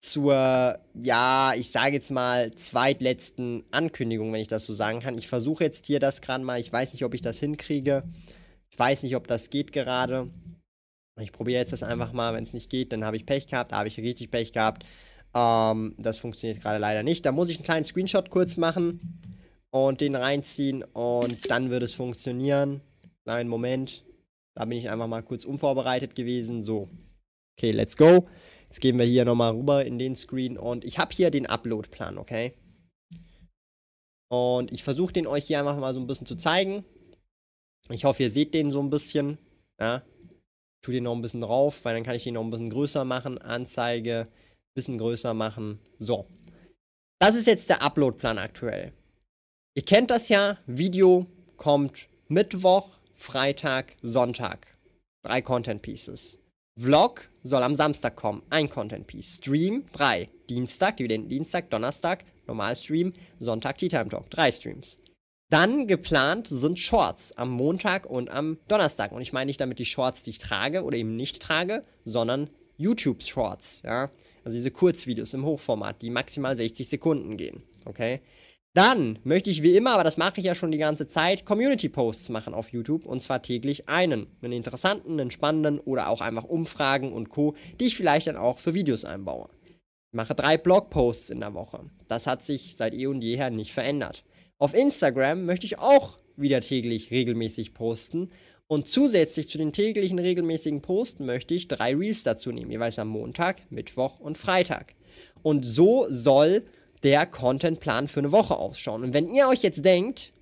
zur, 0.00 0.78
ja, 1.00 1.52
ich 1.56 1.70
sage 1.70 1.94
jetzt 1.94 2.10
mal, 2.10 2.52
zweitletzten 2.54 3.64
Ankündigung, 3.70 4.32
wenn 4.32 4.40
ich 4.40 4.48
das 4.48 4.66
so 4.66 4.74
sagen 4.74 5.00
kann. 5.00 5.16
Ich 5.16 5.28
versuche 5.28 5.64
jetzt 5.64 5.86
hier 5.86 6.00
das 6.00 6.20
gerade 6.20 6.44
mal. 6.44 6.60
Ich 6.60 6.72
weiß 6.72 6.92
nicht, 6.92 7.04
ob 7.04 7.14
ich 7.14 7.22
das 7.22 7.38
hinkriege. 7.38 8.02
Ich 8.70 8.78
weiß 8.78 9.04
nicht, 9.04 9.14
ob 9.14 9.28
das 9.28 9.48
geht 9.48 9.72
gerade. 9.72 10.28
Ich 11.20 11.30
probiere 11.30 11.60
jetzt 11.60 11.72
das 11.72 11.84
einfach 11.84 12.12
mal. 12.12 12.34
Wenn 12.34 12.42
es 12.42 12.52
nicht 12.52 12.68
geht, 12.68 12.92
dann 12.92 13.04
habe 13.04 13.16
ich 13.16 13.26
Pech 13.26 13.46
gehabt. 13.46 13.72
Da 13.72 13.76
habe 13.76 13.88
ich 13.88 13.98
richtig 13.98 14.30
Pech 14.30 14.52
gehabt. 14.52 14.84
Ähm, 15.34 15.94
das 15.98 16.18
funktioniert 16.18 16.60
gerade 16.60 16.78
leider 16.78 17.02
nicht. 17.02 17.24
Da 17.24 17.32
muss 17.32 17.48
ich 17.48 17.56
einen 17.56 17.64
kleinen 17.64 17.84
Screenshot 17.84 18.28
kurz 18.28 18.56
machen 18.56 18.98
und 19.70 20.00
den 20.00 20.16
reinziehen 20.16 20.82
und 20.82 21.48
dann 21.50 21.70
wird 21.70 21.82
es 21.82 21.94
funktionieren. 21.94 22.80
Kleinen 23.24 23.48
Moment. 23.48 24.04
Da 24.54 24.64
bin 24.64 24.78
ich 24.78 24.90
einfach 24.90 25.06
mal 25.06 25.22
kurz 25.22 25.44
unvorbereitet 25.44 26.14
gewesen. 26.14 26.62
So, 26.62 26.88
Okay, 27.58 27.70
let's 27.70 27.96
go. 27.96 28.28
Jetzt 28.64 28.80
gehen 28.80 28.98
wir 28.98 29.04
hier 29.04 29.24
nochmal 29.24 29.54
rüber 29.54 29.84
in 29.84 29.98
den 29.98 30.16
Screen 30.16 30.56
und 30.56 30.84
ich 30.84 30.98
habe 30.98 31.14
hier 31.14 31.30
den 31.30 31.46
Upload-Plan, 31.46 32.16
okay? 32.16 32.54
Und 34.30 34.72
ich 34.72 34.82
versuche 34.82 35.12
den 35.12 35.26
euch 35.26 35.44
hier 35.44 35.58
einfach 35.58 35.76
mal 35.76 35.92
so 35.92 36.00
ein 36.00 36.06
bisschen 36.06 36.26
zu 36.26 36.36
zeigen. 36.36 36.84
Ich 37.90 38.04
hoffe, 38.04 38.22
ihr 38.22 38.30
seht 38.30 38.54
den 38.54 38.70
so 38.70 38.80
ein 38.80 38.88
bisschen. 38.88 39.36
Ja. 39.78 40.02
Ich 40.30 40.86
tue 40.86 40.94
den 40.94 41.04
noch 41.04 41.14
ein 41.14 41.20
bisschen 41.20 41.42
drauf, 41.42 41.84
weil 41.84 41.94
dann 41.94 42.02
kann 42.02 42.14
ich 42.14 42.24
den 42.24 42.34
noch 42.34 42.42
ein 42.42 42.50
bisschen 42.50 42.70
größer 42.70 43.04
machen. 43.04 43.36
Anzeige, 43.36 44.28
ein 44.30 44.74
bisschen 44.74 44.96
größer 44.96 45.34
machen. 45.34 45.78
So. 45.98 46.26
Das 47.20 47.34
ist 47.34 47.46
jetzt 47.46 47.68
der 47.68 47.82
Upload-Plan 47.82 48.38
aktuell. 48.38 48.94
Ihr 49.76 49.84
kennt 49.84 50.10
das 50.10 50.30
ja. 50.30 50.58
Video 50.66 51.26
kommt 51.58 52.08
Mittwoch, 52.28 52.98
Freitag, 53.12 53.96
Sonntag. 54.00 54.78
Drei 55.24 55.42
Content 55.42 55.82
Pieces. 55.82 56.38
Vlog 56.80 57.30
soll 57.42 57.62
am 57.62 57.74
Samstag 57.74 58.16
kommen. 58.16 58.42
Ein 58.50 58.68
Content 58.68 59.06
Piece. 59.06 59.36
Stream 59.36 59.84
3. 59.92 60.28
Dienstag, 60.48 60.96
Dividenden-Dienstag, 60.96 61.70
Donnerstag, 61.70 62.24
Normalstream, 62.46 63.12
Sonntag, 63.40 63.78
Tea 63.78 63.88
Time 63.88 64.08
Talk. 64.08 64.30
Drei 64.30 64.50
Streams. 64.50 64.98
Dann 65.50 65.86
geplant 65.86 66.48
sind 66.48 66.78
Shorts 66.78 67.36
am 67.36 67.50
Montag 67.50 68.06
und 68.06 68.30
am 68.30 68.58
Donnerstag. 68.68 69.12
Und 69.12 69.20
ich 69.20 69.32
meine 69.32 69.46
nicht 69.46 69.60
damit 69.60 69.78
die 69.78 69.84
Shorts, 69.84 70.22
die 70.22 70.30
ich 70.30 70.38
trage 70.38 70.82
oder 70.82 70.96
eben 70.96 71.14
nicht 71.16 71.42
trage, 71.42 71.82
sondern 72.04 72.48
YouTube 72.78 73.22
Shorts. 73.22 73.82
Ja? 73.84 74.10
Also 74.44 74.56
diese 74.56 74.70
Kurzvideos 74.70 75.34
im 75.34 75.44
Hochformat, 75.44 76.00
die 76.00 76.10
maximal 76.10 76.56
60 76.56 76.88
Sekunden 76.88 77.36
gehen. 77.36 77.62
Okay? 77.84 78.20
Dann 78.74 79.18
möchte 79.22 79.50
ich 79.50 79.62
wie 79.62 79.76
immer, 79.76 79.92
aber 79.92 80.04
das 80.04 80.16
mache 80.16 80.40
ich 80.40 80.46
ja 80.46 80.54
schon 80.54 80.70
die 80.70 80.78
ganze 80.78 81.06
Zeit, 81.06 81.44
Community-Posts 81.44 82.30
machen 82.30 82.54
auf 82.54 82.70
YouTube 82.72 83.04
und 83.04 83.20
zwar 83.20 83.42
täglich 83.42 83.88
einen. 83.88 84.28
Einen 84.40 84.54
interessanten, 84.54 85.20
einen 85.20 85.30
spannenden 85.30 85.78
oder 85.78 86.08
auch 86.08 86.22
einfach 86.22 86.44
Umfragen 86.44 87.12
und 87.12 87.28
Co., 87.28 87.54
die 87.78 87.86
ich 87.86 87.96
vielleicht 87.96 88.28
dann 88.28 88.36
auch 88.36 88.58
für 88.58 88.72
Videos 88.72 89.04
einbaue. 89.04 89.50
Ich 89.66 90.16
mache 90.16 90.34
drei 90.34 90.56
Blogposts 90.56 91.28
in 91.28 91.40
der 91.40 91.52
Woche. 91.52 91.84
Das 92.08 92.26
hat 92.26 92.42
sich 92.42 92.76
seit 92.76 92.94
eh 92.94 93.06
und 93.06 93.22
jeher 93.22 93.50
nicht 93.50 93.72
verändert. 93.72 94.24
Auf 94.58 94.74
Instagram 94.74 95.44
möchte 95.44 95.66
ich 95.66 95.78
auch 95.78 96.18
wieder 96.36 96.62
täglich 96.62 97.10
regelmäßig 97.10 97.74
posten 97.74 98.30
und 98.68 98.88
zusätzlich 98.88 99.50
zu 99.50 99.58
den 99.58 99.74
täglichen 99.74 100.18
regelmäßigen 100.18 100.80
Posten 100.80 101.26
möchte 101.26 101.52
ich 101.52 101.68
drei 101.68 101.94
Reels 101.94 102.22
dazu 102.22 102.52
nehmen, 102.52 102.70
jeweils 102.70 102.98
am 102.98 103.08
Montag, 103.08 103.70
Mittwoch 103.70 104.18
und 104.18 104.38
Freitag. 104.38 104.94
Und 105.42 105.64
so 105.64 106.06
soll 106.08 106.64
der 107.02 107.26
Contentplan 107.26 108.08
für 108.08 108.20
eine 108.20 108.32
Woche 108.32 108.56
ausschauen. 108.56 109.02
Und 109.02 109.12
wenn 109.14 109.26
ihr 109.26 109.48
euch 109.48 109.62
jetzt 109.62 109.84
denkt, 109.84 110.32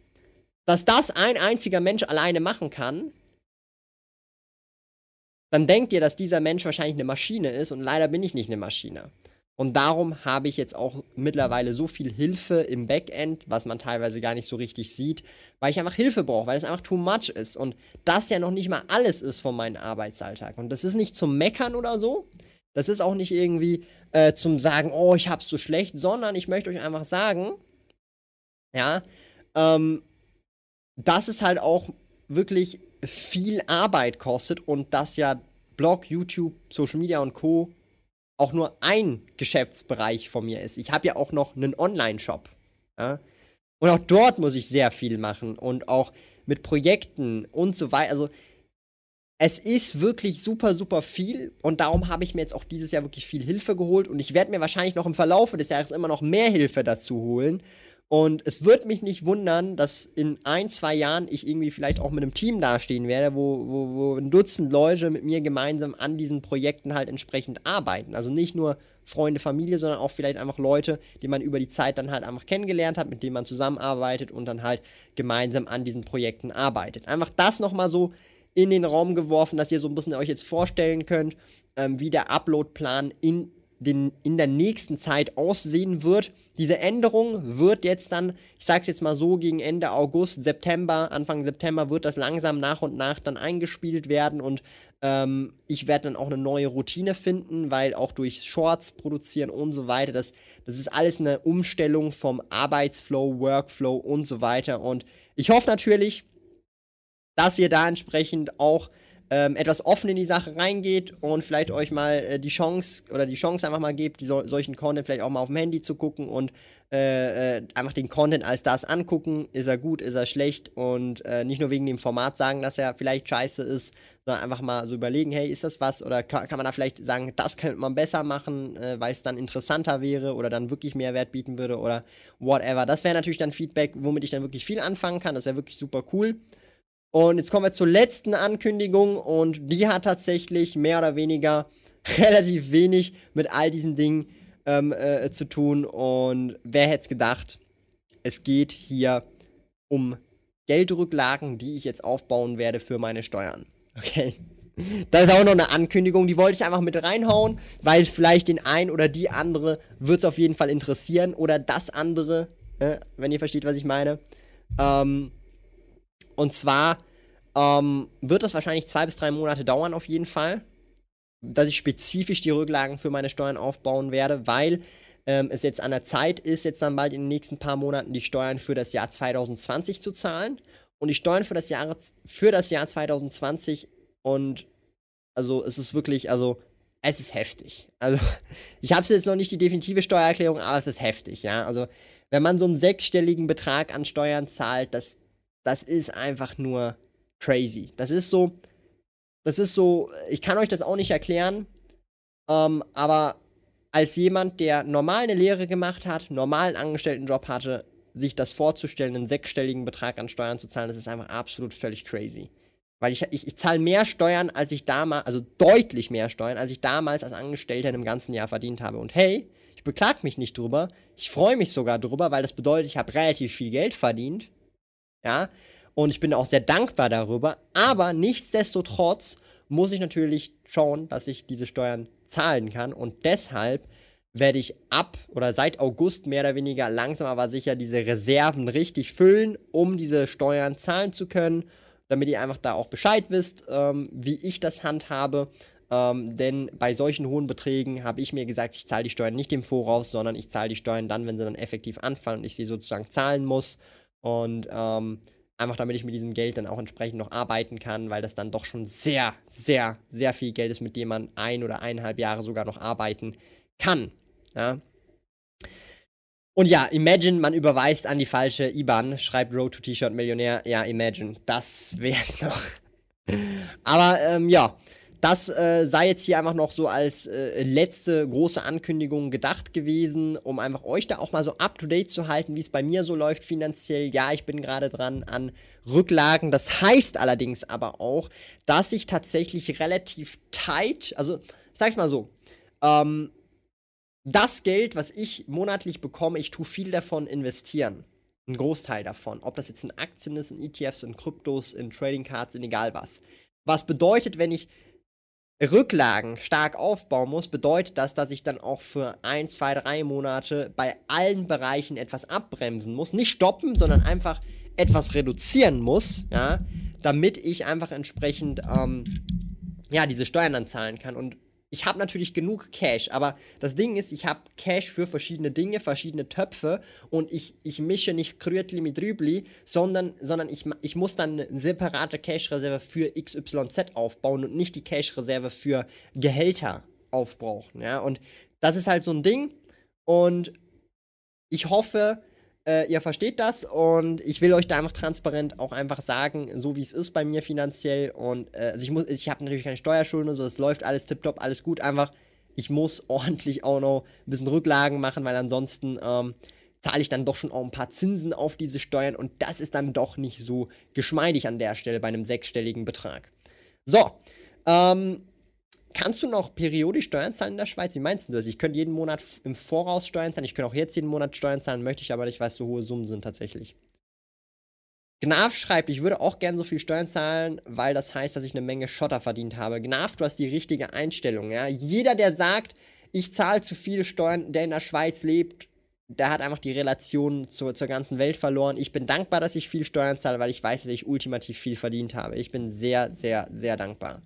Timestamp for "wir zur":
137.65-137.89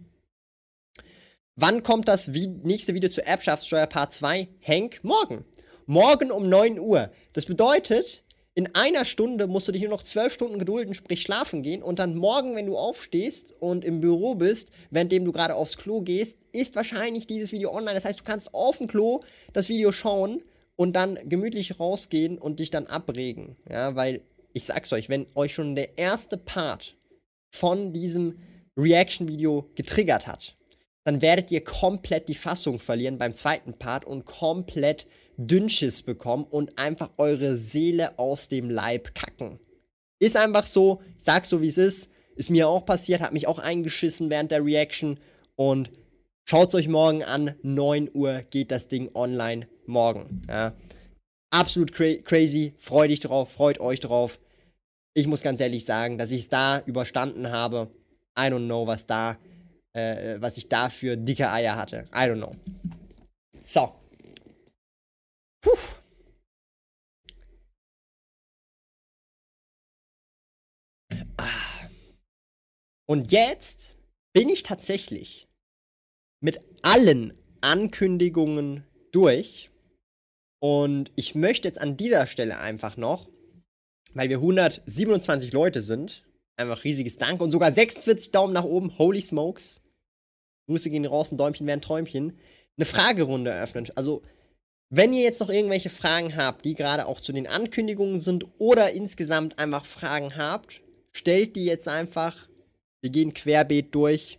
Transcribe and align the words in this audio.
Wann 1.57 1.85
kommt 1.85 2.09
das 2.09 2.27
nächste 2.27 2.95
Video 2.95 3.09
zur 3.09 3.23
Erbschaftssteuer 3.27 3.87
Part 3.87 4.13
2? 4.13 4.49
Henk, 4.59 4.99
morgen. 5.05 5.45
Morgen 5.87 6.33
um 6.33 6.49
9 6.49 6.81
Uhr. 6.81 7.13
Das 7.33 7.47
bedeutet, 7.47 8.25
in 8.55 8.75
einer 8.75 9.05
Stunde 9.05 9.47
musst 9.47 9.69
du 9.69 9.73
dich 9.73 9.83
nur 9.83 9.93
noch 9.93 10.03
zwölf 10.03 10.35
Stunden 10.35 10.59
gedulden, 10.59 10.95
sprich 10.95 11.23
schlafen 11.23 11.63
gehen. 11.63 11.85
Und 11.85 12.01
dann 12.01 12.17
morgen, 12.17 12.57
wenn 12.57 12.67
du 12.67 12.77
aufstehst 12.77 13.55
und 13.61 13.85
im 13.85 14.01
Büro 14.01 14.35
bist, 14.35 14.73
währenddem 14.91 15.25
du 15.25 15.31
gerade 15.31 15.55
aufs 15.55 15.77
Klo 15.77 16.01
gehst, 16.01 16.39
ist 16.51 16.75
wahrscheinlich 16.75 17.29
dieses 17.29 17.53
Video 17.53 17.73
online. 17.73 17.95
Das 17.95 18.05
heißt, 18.05 18.19
du 18.19 18.25
kannst 18.25 18.53
auf 18.53 18.79
dem 18.79 18.89
Klo 18.89 19.21
das 19.53 19.69
Video 19.69 19.93
schauen 19.93 20.43
und 20.75 20.97
dann 20.97 21.21
gemütlich 21.23 21.79
rausgehen 21.79 22.37
und 22.37 22.59
dich 22.59 22.71
dann 22.71 22.89
abregen. 22.89 23.55
Ja, 23.71 23.95
weil 23.95 24.23
ich 24.55 24.65
sag's 24.65 24.93
euch, 24.93 25.09
wenn 25.09 25.27
euch 25.37 25.55
schon 25.55 25.77
der 25.77 25.99
erste 25.99 26.37
Part 26.37 26.97
von 27.53 27.93
diesem 27.93 28.41
Reaction-Video 28.77 29.71
getriggert 29.77 30.27
hat, 30.27 30.57
dann 31.05 31.21
werdet 31.23 31.51
ihr 31.51 31.63
komplett 31.63 32.29
die 32.29 32.35
Fassung 32.35 32.79
verlieren 32.79 33.19
beim 33.19 33.35
zweiten 33.35 33.75
Part 33.75 34.05
und 34.05 34.25
komplett 34.25 35.07
Dünnschiss 35.37 36.03
bekommen 36.03 36.45
und 36.45 36.79
einfach 36.79 37.11
eure 37.19 37.57
Seele 37.57 38.19
aus 38.19 38.49
dem 38.49 38.71
Leib 38.71 39.15
kacken. 39.15 39.59
Ist 40.19 40.37
einfach 40.37 40.67
so, 40.67 41.03
ich 41.19 41.25
sag's 41.25 41.51
so 41.51 41.61
wie 41.61 41.69
es 41.69 41.79
ist, 41.79 42.11
ist 42.37 42.51
mir 42.51 42.69
auch 42.69 42.87
passiert, 42.87 43.21
hat 43.21 43.33
mich 43.33 43.47
auch 43.47 43.59
eingeschissen 43.59 44.31
während 44.31 44.51
der 44.51 44.65
Reaction 44.65 45.21
und 45.57 45.91
schaut's 46.45 46.75
euch 46.75 46.89
morgen 46.89 47.23
an, 47.23 47.55
9 47.63 48.11
Uhr 48.15 48.43
geht 48.51 48.71
das 48.71 48.89
Ding 48.89 49.11
online 49.15 49.69
morgen. 49.87 50.43
Ja. 50.49 50.73
Absolut 51.51 51.93
cra 51.93 52.15
crazy, 52.25 52.75
freu 52.79 53.09
dich 53.09 53.21
drauf, 53.21 53.53
freut 53.53 53.79
euch 53.79 54.01
drauf. 54.01 54.41
Ich 55.15 55.27
muss 55.27 55.43
ganz 55.43 55.61
ehrlich 55.61 55.85
sagen, 55.85 56.19
dass 56.19 56.33
ich 56.33 56.43
es 56.43 56.49
da 56.49 56.81
überstanden 56.81 57.53
habe. 57.53 57.89
I 58.37 58.47
don't 58.47 58.67
know, 58.67 58.87
was 58.87 59.07
da, 59.07 59.37
äh, 59.95 60.41
was 60.41 60.57
ich 60.57 60.69
da 60.69 60.91
für 60.91 61.17
dicke 61.17 61.51
Eier 61.51 61.77
hatte. 61.77 62.07
I 62.13 62.27
don't 62.27 62.37
know. 62.37 62.55
So. 63.61 63.95
Puh. 65.63 65.79
Ah. 71.37 71.89
Und 73.07 73.33
jetzt 73.33 74.03
bin 74.35 74.49
ich 74.49 74.63
tatsächlich 74.63 75.49
mit 76.41 76.61
allen 76.83 77.33
Ankündigungen 77.61 78.85
durch. 79.13 79.71
Und 80.61 81.13
ich 81.17 81.35
möchte 81.35 81.69
jetzt 81.69 81.81
an 81.81 81.97
dieser 81.97 82.27
Stelle 82.27 82.59
einfach 82.59 82.97
noch, 82.97 83.29
weil 84.15 84.29
wir 84.29 84.39
127 84.39 85.53
Leute 85.53 85.83
sind, 85.83 86.27
einfach 86.57 86.85
riesiges 86.85 87.17
Dank 87.17 87.41
und 87.41 87.51
sogar 87.51 87.73
46 87.73 88.31
Daumen 88.31 88.53
nach 88.53 88.65
oben, 88.65 88.99
holy 88.99 89.21
smokes. 89.21 89.84
Grüße 90.67 90.91
gehen 90.91 91.07
raus, 91.07 91.31
ein 91.31 91.39
Däumchen 91.39 91.67
wäre 91.67 91.79
ein 91.79 91.83
Träumchen. 91.83 92.39
Eine 92.77 92.87
Fragerunde 92.87 93.51
eröffnen. 93.51 93.87
Also 93.95 94.23
wenn 94.91 95.13
ihr 95.13 95.23
jetzt 95.23 95.41
noch 95.41 95.51
irgendwelche 95.51 95.91
Fragen 95.91 96.37
habt, 96.37 96.65
die 96.65 96.75
gerade 96.75 97.07
auch 97.07 97.21
zu 97.21 97.33
den 97.33 97.47
Ankündigungen 97.47 98.21
sind 98.21 98.47
oder 98.59 98.93
insgesamt 98.93 99.59
einfach 99.59 99.85
Fragen 99.85 100.37
habt, 100.37 100.83
stellt 101.13 101.57
die 101.57 101.65
jetzt 101.65 101.89
einfach. 101.89 102.49
Wir 103.01 103.11
gehen 103.11 103.35
querbeet 103.35 103.95
durch. 103.95 104.39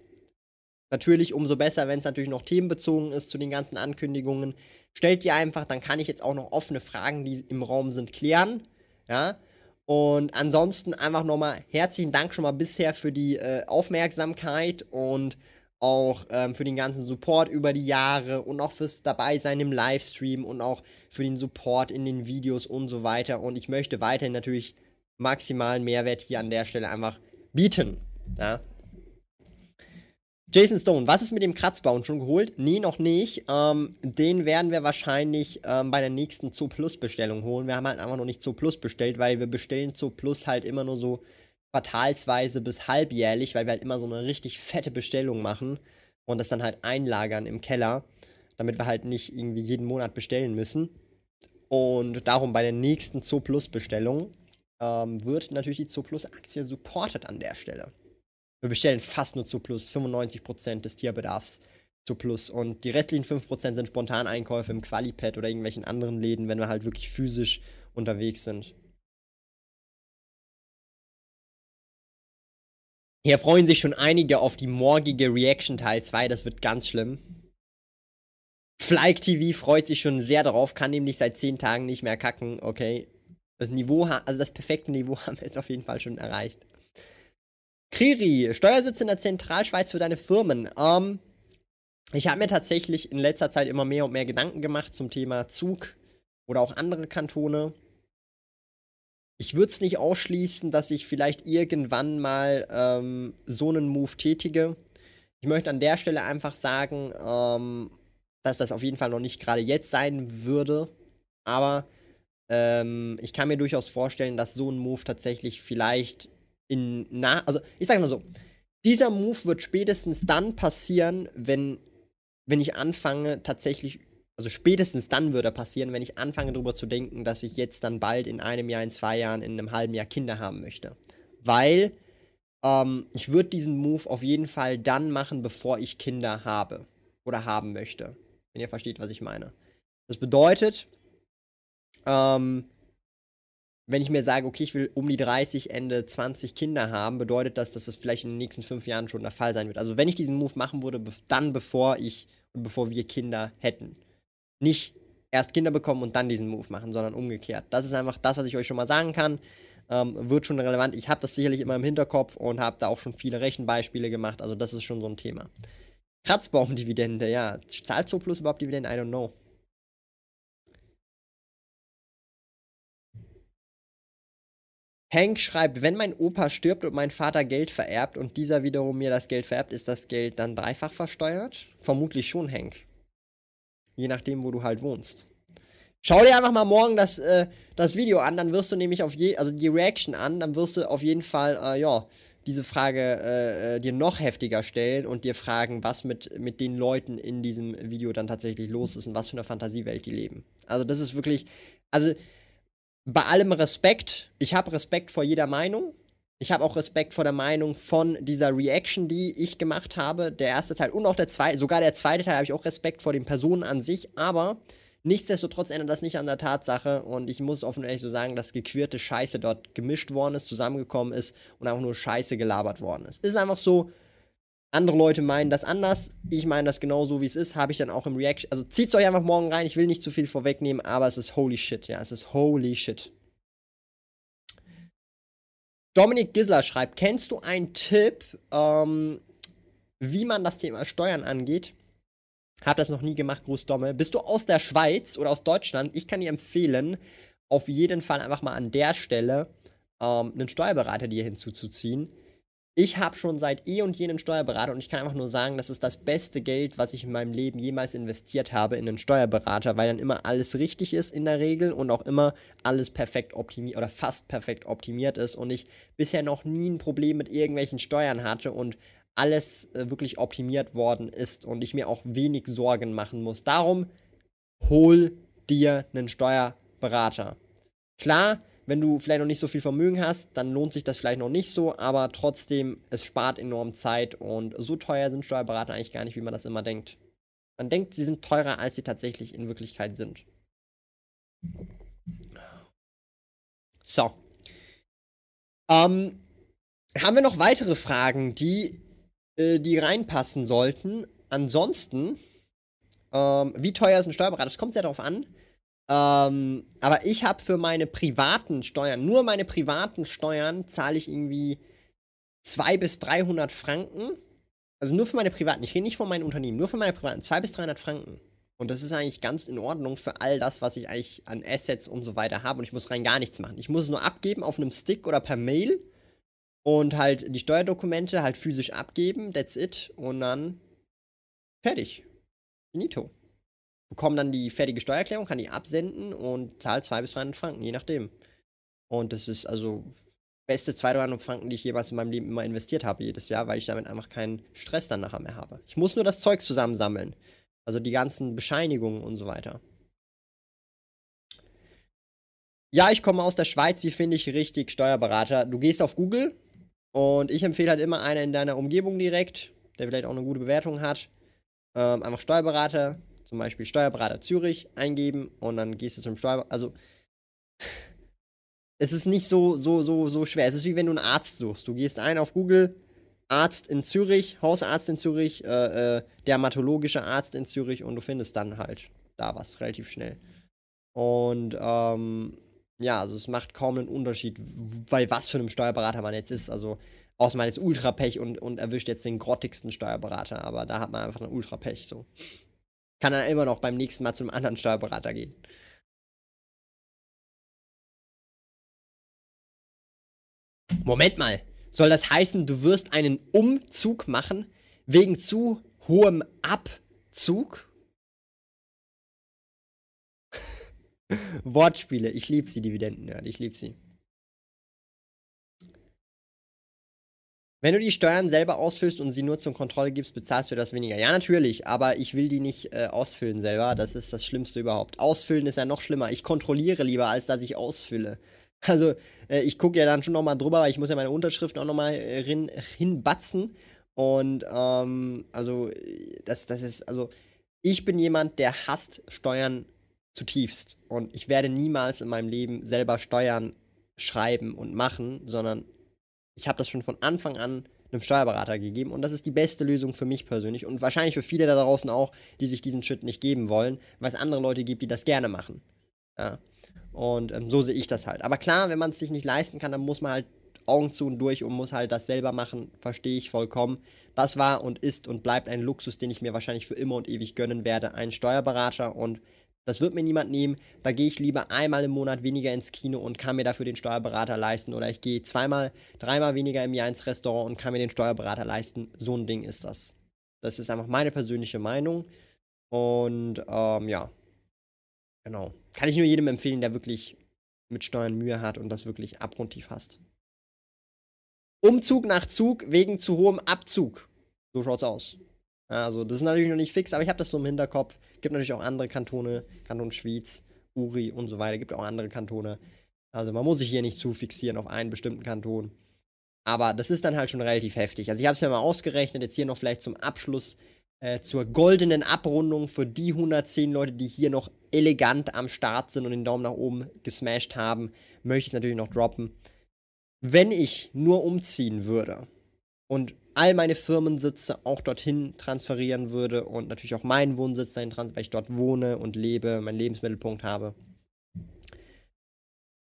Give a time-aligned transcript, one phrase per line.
[0.91, 4.55] Natürlich umso besser, wenn es natürlich noch themenbezogen ist zu den ganzen Ankündigungen.
[4.93, 8.13] Stellt die einfach, dann kann ich jetzt auch noch offene Fragen, die im Raum sind,
[8.13, 8.63] klären.
[9.09, 9.38] Ja.
[9.86, 15.38] Und ansonsten einfach nochmal herzlichen Dank schon mal bisher für die äh, Aufmerksamkeit und
[15.80, 20.45] auch ähm, für den ganzen Support über die Jahre und auch fürs Dabeisein im Livestream
[20.45, 23.41] und auch für den Support in den Videos und so weiter.
[23.41, 24.76] Und ich möchte weiterhin natürlich
[25.17, 27.19] maximalen Mehrwert hier an der Stelle einfach
[27.53, 27.97] bieten.
[28.38, 28.61] Ja.
[30.53, 32.53] Jason Stone, was ist mit dem Kratzbauen schon geholt?
[32.57, 33.43] Nee, noch nicht.
[33.49, 37.67] Ähm, den werden wir wahrscheinlich ähm, bei der nächsten Zoo Plus Bestellung holen.
[37.67, 40.63] Wir haben halt einfach noch nicht Zoo Plus bestellt, weil wir bestellen Zoo Plus halt
[40.63, 41.23] immer nur so
[41.76, 45.78] quartalsweise bis halbjährlich, weil wir halt immer so eine richtig fette Bestellung machen
[46.23, 48.05] und das dann halt einlagern im Keller,
[48.55, 50.89] damit wir halt nicht irgendwie jeden Monat bestellen müssen.
[51.67, 54.34] Und darum bei der nächsten Zoo Plus Bestellung
[54.80, 57.91] ähm, wird natürlich die Zoo Plus Aktie supported an der Stelle.
[58.61, 61.59] Wir bestellen fast nur Zoo Plus, 95% des Tierbedarfs
[62.07, 66.59] Zoo Plus und die restlichen 5% sind Spontaneinkäufe im Qualipad oder irgendwelchen anderen Läden, wenn
[66.59, 67.59] wir halt wirklich physisch
[67.93, 68.76] unterwegs sind.
[73.26, 77.17] Hier freuen sich schon einige auf die morgige Reaction Teil 2, das wird ganz schlimm.
[78.80, 82.59] Flyke TV freut sich schon sehr darauf, kann nämlich seit 10 Tagen nicht mehr kacken,
[82.61, 83.07] okay.
[83.57, 86.67] Das Niveau, also das perfekte Niveau haben wir jetzt auf jeden Fall schon erreicht.
[87.91, 90.69] Kriri, Steuersitz in der Zentralschweiz für deine Firmen.
[90.78, 91.17] Ähm,
[92.13, 95.47] ich habe mir tatsächlich in letzter Zeit immer mehr und mehr Gedanken gemacht zum Thema
[95.47, 95.95] Zug
[96.47, 97.73] oder auch andere Kantone
[99.38, 104.75] ich würde es nicht ausschließen, dass ich vielleicht irgendwann mal ähm, so einen Move tätige.
[105.41, 107.91] Ich möchte an der Stelle einfach sagen, ähm,
[108.43, 110.89] dass das auf jeden Fall noch nicht gerade jetzt sein würde.
[111.45, 111.88] Aber
[112.49, 116.29] ähm, ich kann mir durchaus vorstellen, dass so ein Move tatsächlich vielleicht
[116.67, 117.43] in nah.
[117.45, 118.23] Also, ich sage mal so:
[118.86, 121.79] Dieser Move wird spätestens dann passieren, wenn,
[122.45, 123.99] wenn ich anfange, tatsächlich
[124.38, 127.99] also spätestens dann würde passieren, wenn ich anfange darüber zu denken, dass ich jetzt dann
[127.99, 130.97] bald in einem Jahr, in zwei Jahren, in einem halben Jahr Kinder haben möchte.
[131.41, 131.93] Weil
[132.63, 136.86] ähm, ich würde diesen Move auf jeden Fall dann machen, bevor ich Kinder habe
[137.23, 138.17] oder haben möchte.
[138.53, 139.53] Wenn ihr versteht, was ich meine.
[140.07, 140.88] Das bedeutet,
[142.05, 142.65] ähm,
[143.88, 147.57] wenn ich mir sage, okay, ich will um die 30, Ende 20 Kinder haben, bedeutet
[147.57, 149.77] das, dass das vielleicht in den nächsten fünf Jahren schon der Fall sein wird.
[149.77, 153.95] Also wenn ich diesen Move machen würde, dann bevor ich und bevor wir Kinder hätten
[154.60, 154.95] nicht
[155.32, 157.66] erst Kinder bekommen und dann diesen Move machen, sondern umgekehrt.
[157.70, 159.39] Das ist einfach das, was ich euch schon mal sagen kann.
[159.89, 160.95] Ähm, wird schon relevant.
[160.95, 164.41] Ich habe das sicherlich immer im Hinterkopf und habe da auch schon viele Rechenbeispiele gemacht.
[164.41, 165.49] Also das ist schon so ein Thema.
[166.26, 167.60] Kratzbaumdividende, ja.
[167.84, 168.89] Zahlt so plus überhaupt Dividende?
[168.89, 169.34] I don't know.
[175.14, 179.10] Hank schreibt, wenn mein Opa stirbt und mein Vater Geld vererbt und dieser wiederum mir
[179.10, 181.68] das Geld vererbt, ist das Geld dann dreifach versteuert?
[181.80, 182.84] Vermutlich schon, Hank.
[183.95, 185.27] Je nachdem, wo du halt wohnst.
[186.01, 189.15] Schau dir einfach mal morgen das, äh, das Video an, dann wirst du nämlich auf
[189.15, 192.05] je, also die Reaction an, dann wirst du auf jeden Fall, äh, ja,
[192.45, 196.77] diese Frage äh, äh, dir noch heftiger stellen und dir fragen, was mit, mit den
[196.77, 200.45] Leuten in diesem Video dann tatsächlich los ist und was für eine Fantasiewelt die leben.
[200.67, 201.45] Also das ist wirklich,
[201.89, 202.13] also
[203.05, 205.93] bei allem Respekt, ich habe Respekt vor jeder Meinung.
[206.38, 210.33] Ich habe auch Respekt vor der Meinung von dieser Reaction, die ich gemacht habe.
[210.33, 213.01] Der erste Teil und auch der zweite, sogar der zweite Teil habe ich auch Respekt
[213.01, 214.57] vor den Personen an sich, aber
[215.03, 218.36] nichtsdestotrotz ändert das nicht an der Tatsache und ich muss offen und ehrlich so sagen,
[218.36, 223.05] dass gequirlte Scheiße dort gemischt worden ist, zusammengekommen ist und einfach nur Scheiße gelabert worden
[223.05, 223.25] ist.
[223.25, 223.91] Ist einfach so,
[224.71, 226.11] andere Leute meinen das anders.
[226.29, 227.55] Ich meine das genauso, wie es ist.
[227.55, 228.51] Habe ich dann auch im Reaction.
[228.51, 229.65] Also zieht es euch einfach morgen rein.
[229.65, 231.88] Ich will nicht zu viel vorwegnehmen, aber es ist holy shit.
[231.88, 233.13] Ja, es ist holy shit.
[235.95, 239.21] Dominik Gisler schreibt: Kennst du einen Tipp, ähm,
[239.99, 241.73] wie man das Thema Steuern angeht?
[242.63, 243.93] Hab das noch nie gemacht, Gruß Domme.
[243.93, 245.95] Bist du aus der Schweiz oder aus Deutschland?
[245.95, 246.97] Ich kann dir empfehlen,
[247.49, 249.47] auf jeden Fall einfach mal an der Stelle
[250.01, 252.11] ähm, einen Steuerberater dir hinzuzuziehen
[252.78, 255.55] ich habe schon seit eh und je einen Steuerberater und ich kann einfach nur sagen,
[255.55, 258.97] das ist das beste Geld, was ich in meinem Leben jemals investiert habe in einen
[258.97, 263.34] Steuerberater, weil dann immer alles richtig ist in der Regel und auch immer alles perfekt
[263.34, 267.80] optimiert oder fast perfekt optimiert ist und ich bisher noch nie ein Problem mit irgendwelchen
[267.80, 268.78] Steuern hatte und
[269.15, 273.45] alles äh, wirklich optimiert worden ist und ich mir auch wenig Sorgen machen muss.
[273.45, 273.88] Darum
[274.69, 275.13] hol
[275.49, 277.38] dir einen Steuerberater.
[277.97, 281.20] Klar, wenn du vielleicht noch nicht so viel Vermögen hast, dann lohnt sich das vielleicht
[281.20, 285.91] noch nicht so, aber trotzdem, es spart enorm Zeit und so teuer sind Steuerberater eigentlich
[285.91, 286.97] gar nicht, wie man das immer denkt.
[287.57, 290.26] Man denkt, sie sind teurer, als sie tatsächlich in Wirklichkeit sind.
[293.84, 294.13] So.
[295.70, 296.20] Ähm,
[296.97, 298.82] haben wir noch weitere Fragen, die,
[299.38, 301.07] äh, die reinpassen sollten?
[301.30, 302.20] Ansonsten,
[303.11, 304.45] ähm, wie teuer ist ein Steuerberater?
[304.45, 305.26] Das kommt sehr darauf an.
[305.88, 311.59] Ähm, aber ich habe für meine privaten Steuern, nur meine privaten Steuern, zahle ich irgendwie
[312.43, 314.11] 200 bis 300 Franken.
[314.79, 317.21] Also nur für meine privaten, ich rede nicht von meinen Unternehmen, nur für meine privaten,
[317.21, 318.19] 200 bis 300 Franken.
[318.57, 321.88] Und das ist eigentlich ganz in Ordnung für all das, was ich eigentlich an Assets
[321.88, 322.59] und so weiter habe.
[322.59, 323.57] Und ich muss rein gar nichts machen.
[323.57, 325.83] Ich muss es nur abgeben auf einem Stick oder per Mail
[326.63, 329.33] und halt die Steuerdokumente halt physisch abgeben.
[329.33, 329.91] That's it.
[329.97, 330.61] Und dann
[331.63, 332.05] fertig.
[332.71, 333.09] Finito
[333.95, 337.71] bekomme dann die fertige Steuererklärung, kann die absenden und zahle 200 bis 300 Franken, je
[337.71, 338.09] nachdem.
[338.89, 339.85] Und das ist also
[340.47, 343.47] beste 200 300 Franken, die ich jeweils in meinem Leben immer investiert habe, jedes Jahr,
[343.47, 345.61] weil ich damit einfach keinen Stress dann nachher mehr habe.
[345.65, 347.15] Ich muss nur das Zeug zusammensammeln.
[347.65, 349.59] Also die ganzen Bescheinigungen und so weiter.
[352.71, 353.83] Ja, ich komme aus der Schweiz.
[353.83, 355.45] Wie finde ich richtig Steuerberater?
[355.45, 356.35] Du gehst auf Google
[356.91, 360.41] und ich empfehle halt immer einen in deiner Umgebung direkt, der vielleicht auch eine gute
[360.41, 361.09] Bewertung hat.
[361.75, 366.51] Ähm, einfach Steuerberater, zum Beispiel Steuerberater Zürich eingeben und dann gehst du zum Steuerberater.
[366.51, 366.73] Also
[368.78, 370.47] es ist nicht so, so, so, so schwer.
[370.47, 371.67] Es ist wie wenn du einen Arzt suchst.
[371.67, 372.76] Du gehst ein auf Google,
[373.28, 378.36] Arzt in Zürich, Hausarzt in Zürich, äh, äh, dermatologischer Arzt in Zürich und du findest
[378.36, 380.17] dann halt da was relativ schnell.
[380.93, 382.38] Und ähm,
[382.80, 384.38] ja, also es macht kaum einen Unterschied,
[384.89, 386.49] bei was für einem Steuerberater man jetzt ist.
[386.49, 386.78] Also
[387.17, 391.03] außer man ist Ultrapech und, und erwischt jetzt den grottigsten Steuerberater, aber da hat man
[391.03, 392.05] einfach ein Ultrapech so
[393.06, 395.36] kann dann immer noch beim nächsten Mal zum anderen Steuerberater gehen.
[400.84, 401.39] Moment mal.
[401.70, 404.51] Soll das heißen, du wirst einen Umzug machen
[404.88, 407.72] wegen zu hohem Abzug?
[411.43, 412.10] Wortspiele.
[412.10, 413.28] Ich liebe sie, Dividenden-Nerd.
[413.28, 413.76] Ich liebe sie.
[417.66, 420.72] Wenn du die Steuern selber ausfüllst und sie nur zur Kontrolle gibst, bezahlst du das
[420.72, 420.99] weniger.
[420.99, 423.74] Ja, natürlich, aber ich will die nicht äh, ausfüllen selber.
[423.74, 424.99] Das ist das Schlimmste überhaupt.
[424.99, 426.11] Ausfüllen ist ja noch schlimmer.
[426.11, 428.20] Ich kontrolliere lieber, als dass ich ausfülle.
[428.68, 428.93] Also,
[429.30, 431.66] äh, ich gucke ja dann schon nochmal drüber, weil ich muss ja meine Unterschrift auch
[431.66, 432.24] nochmal äh,
[432.78, 433.55] hinbatzen.
[433.95, 435.72] Und, ähm, also,
[436.24, 437.09] das, das ist, also,
[437.63, 439.66] ich bin jemand, der hasst Steuern
[440.13, 440.78] zutiefst.
[440.88, 443.53] Und ich werde niemals in meinem Leben selber Steuern
[443.97, 445.66] schreiben und machen, sondern
[446.36, 449.63] ich habe das schon von Anfang an einem Steuerberater gegeben und das ist die beste
[449.63, 453.03] Lösung für mich persönlich und wahrscheinlich für viele da draußen auch, die sich diesen Schritt
[453.03, 455.61] nicht geben wollen, weil es andere Leute gibt, die das gerne machen.
[456.17, 456.39] Ja.
[456.91, 458.23] Und ähm, so sehe ich das halt.
[458.23, 460.25] Aber klar, wenn man es sich nicht leisten kann, dann muss man halt
[460.65, 463.79] Augen zu und durch und muss halt das selber machen, verstehe ich vollkommen.
[464.15, 467.09] Das war und ist und bleibt ein Luxus, den ich mir wahrscheinlich für immer und
[467.09, 469.21] ewig gönnen werde, ein Steuerberater und
[469.66, 470.57] Das wird mir niemand nehmen.
[470.84, 473.76] Da gehe ich lieber einmal im Monat weniger ins Kino und kann mir dafür den
[473.76, 474.74] Steuerberater leisten.
[474.74, 478.45] Oder ich gehe zweimal, dreimal weniger im Jahr ins Restaurant und kann mir den Steuerberater
[478.45, 478.91] leisten.
[478.97, 479.95] So ein Ding ist das.
[480.41, 482.05] Das ist einfach meine persönliche Meinung.
[482.70, 484.11] Und ähm, ja,
[485.24, 485.53] genau.
[485.74, 487.18] Kann ich nur jedem empfehlen, der wirklich
[487.70, 489.99] mit Steuern Mühe hat und das wirklich abgrundtief hasst.
[491.61, 494.07] Umzug nach Zug wegen zu hohem Abzug.
[494.53, 495.18] So schaut's aus.
[495.68, 497.97] Also, das ist natürlich noch nicht fix, aber ich habe das so im Hinterkopf.
[498.22, 500.43] Gibt natürlich auch andere Kantone, Kanton Schwyz,
[500.76, 501.57] Uri und so weiter.
[501.57, 502.59] Gibt auch andere Kantone.
[503.11, 505.72] Also, man muss sich hier nicht zu fixieren auf einen bestimmten Kanton.
[506.43, 508.09] Aber das ist dann halt schon relativ heftig.
[508.09, 510.57] Also, ich habe es mir mal ausgerechnet, jetzt hier noch vielleicht zum Abschluss
[511.01, 516.05] äh, zur goldenen Abrundung für die 110 Leute, die hier noch elegant am Start sind
[516.05, 517.91] und den Daumen nach oben gesmashed haben,
[518.24, 519.34] möchte ich es natürlich noch droppen.
[520.22, 522.28] Wenn ich nur umziehen würde
[522.88, 528.15] und all meine Firmensitze auch dorthin transferieren würde und natürlich auch meinen Wohnsitz dahin transferieren,
[528.15, 530.73] weil ich dort wohne und lebe, meinen Lebensmittelpunkt habe.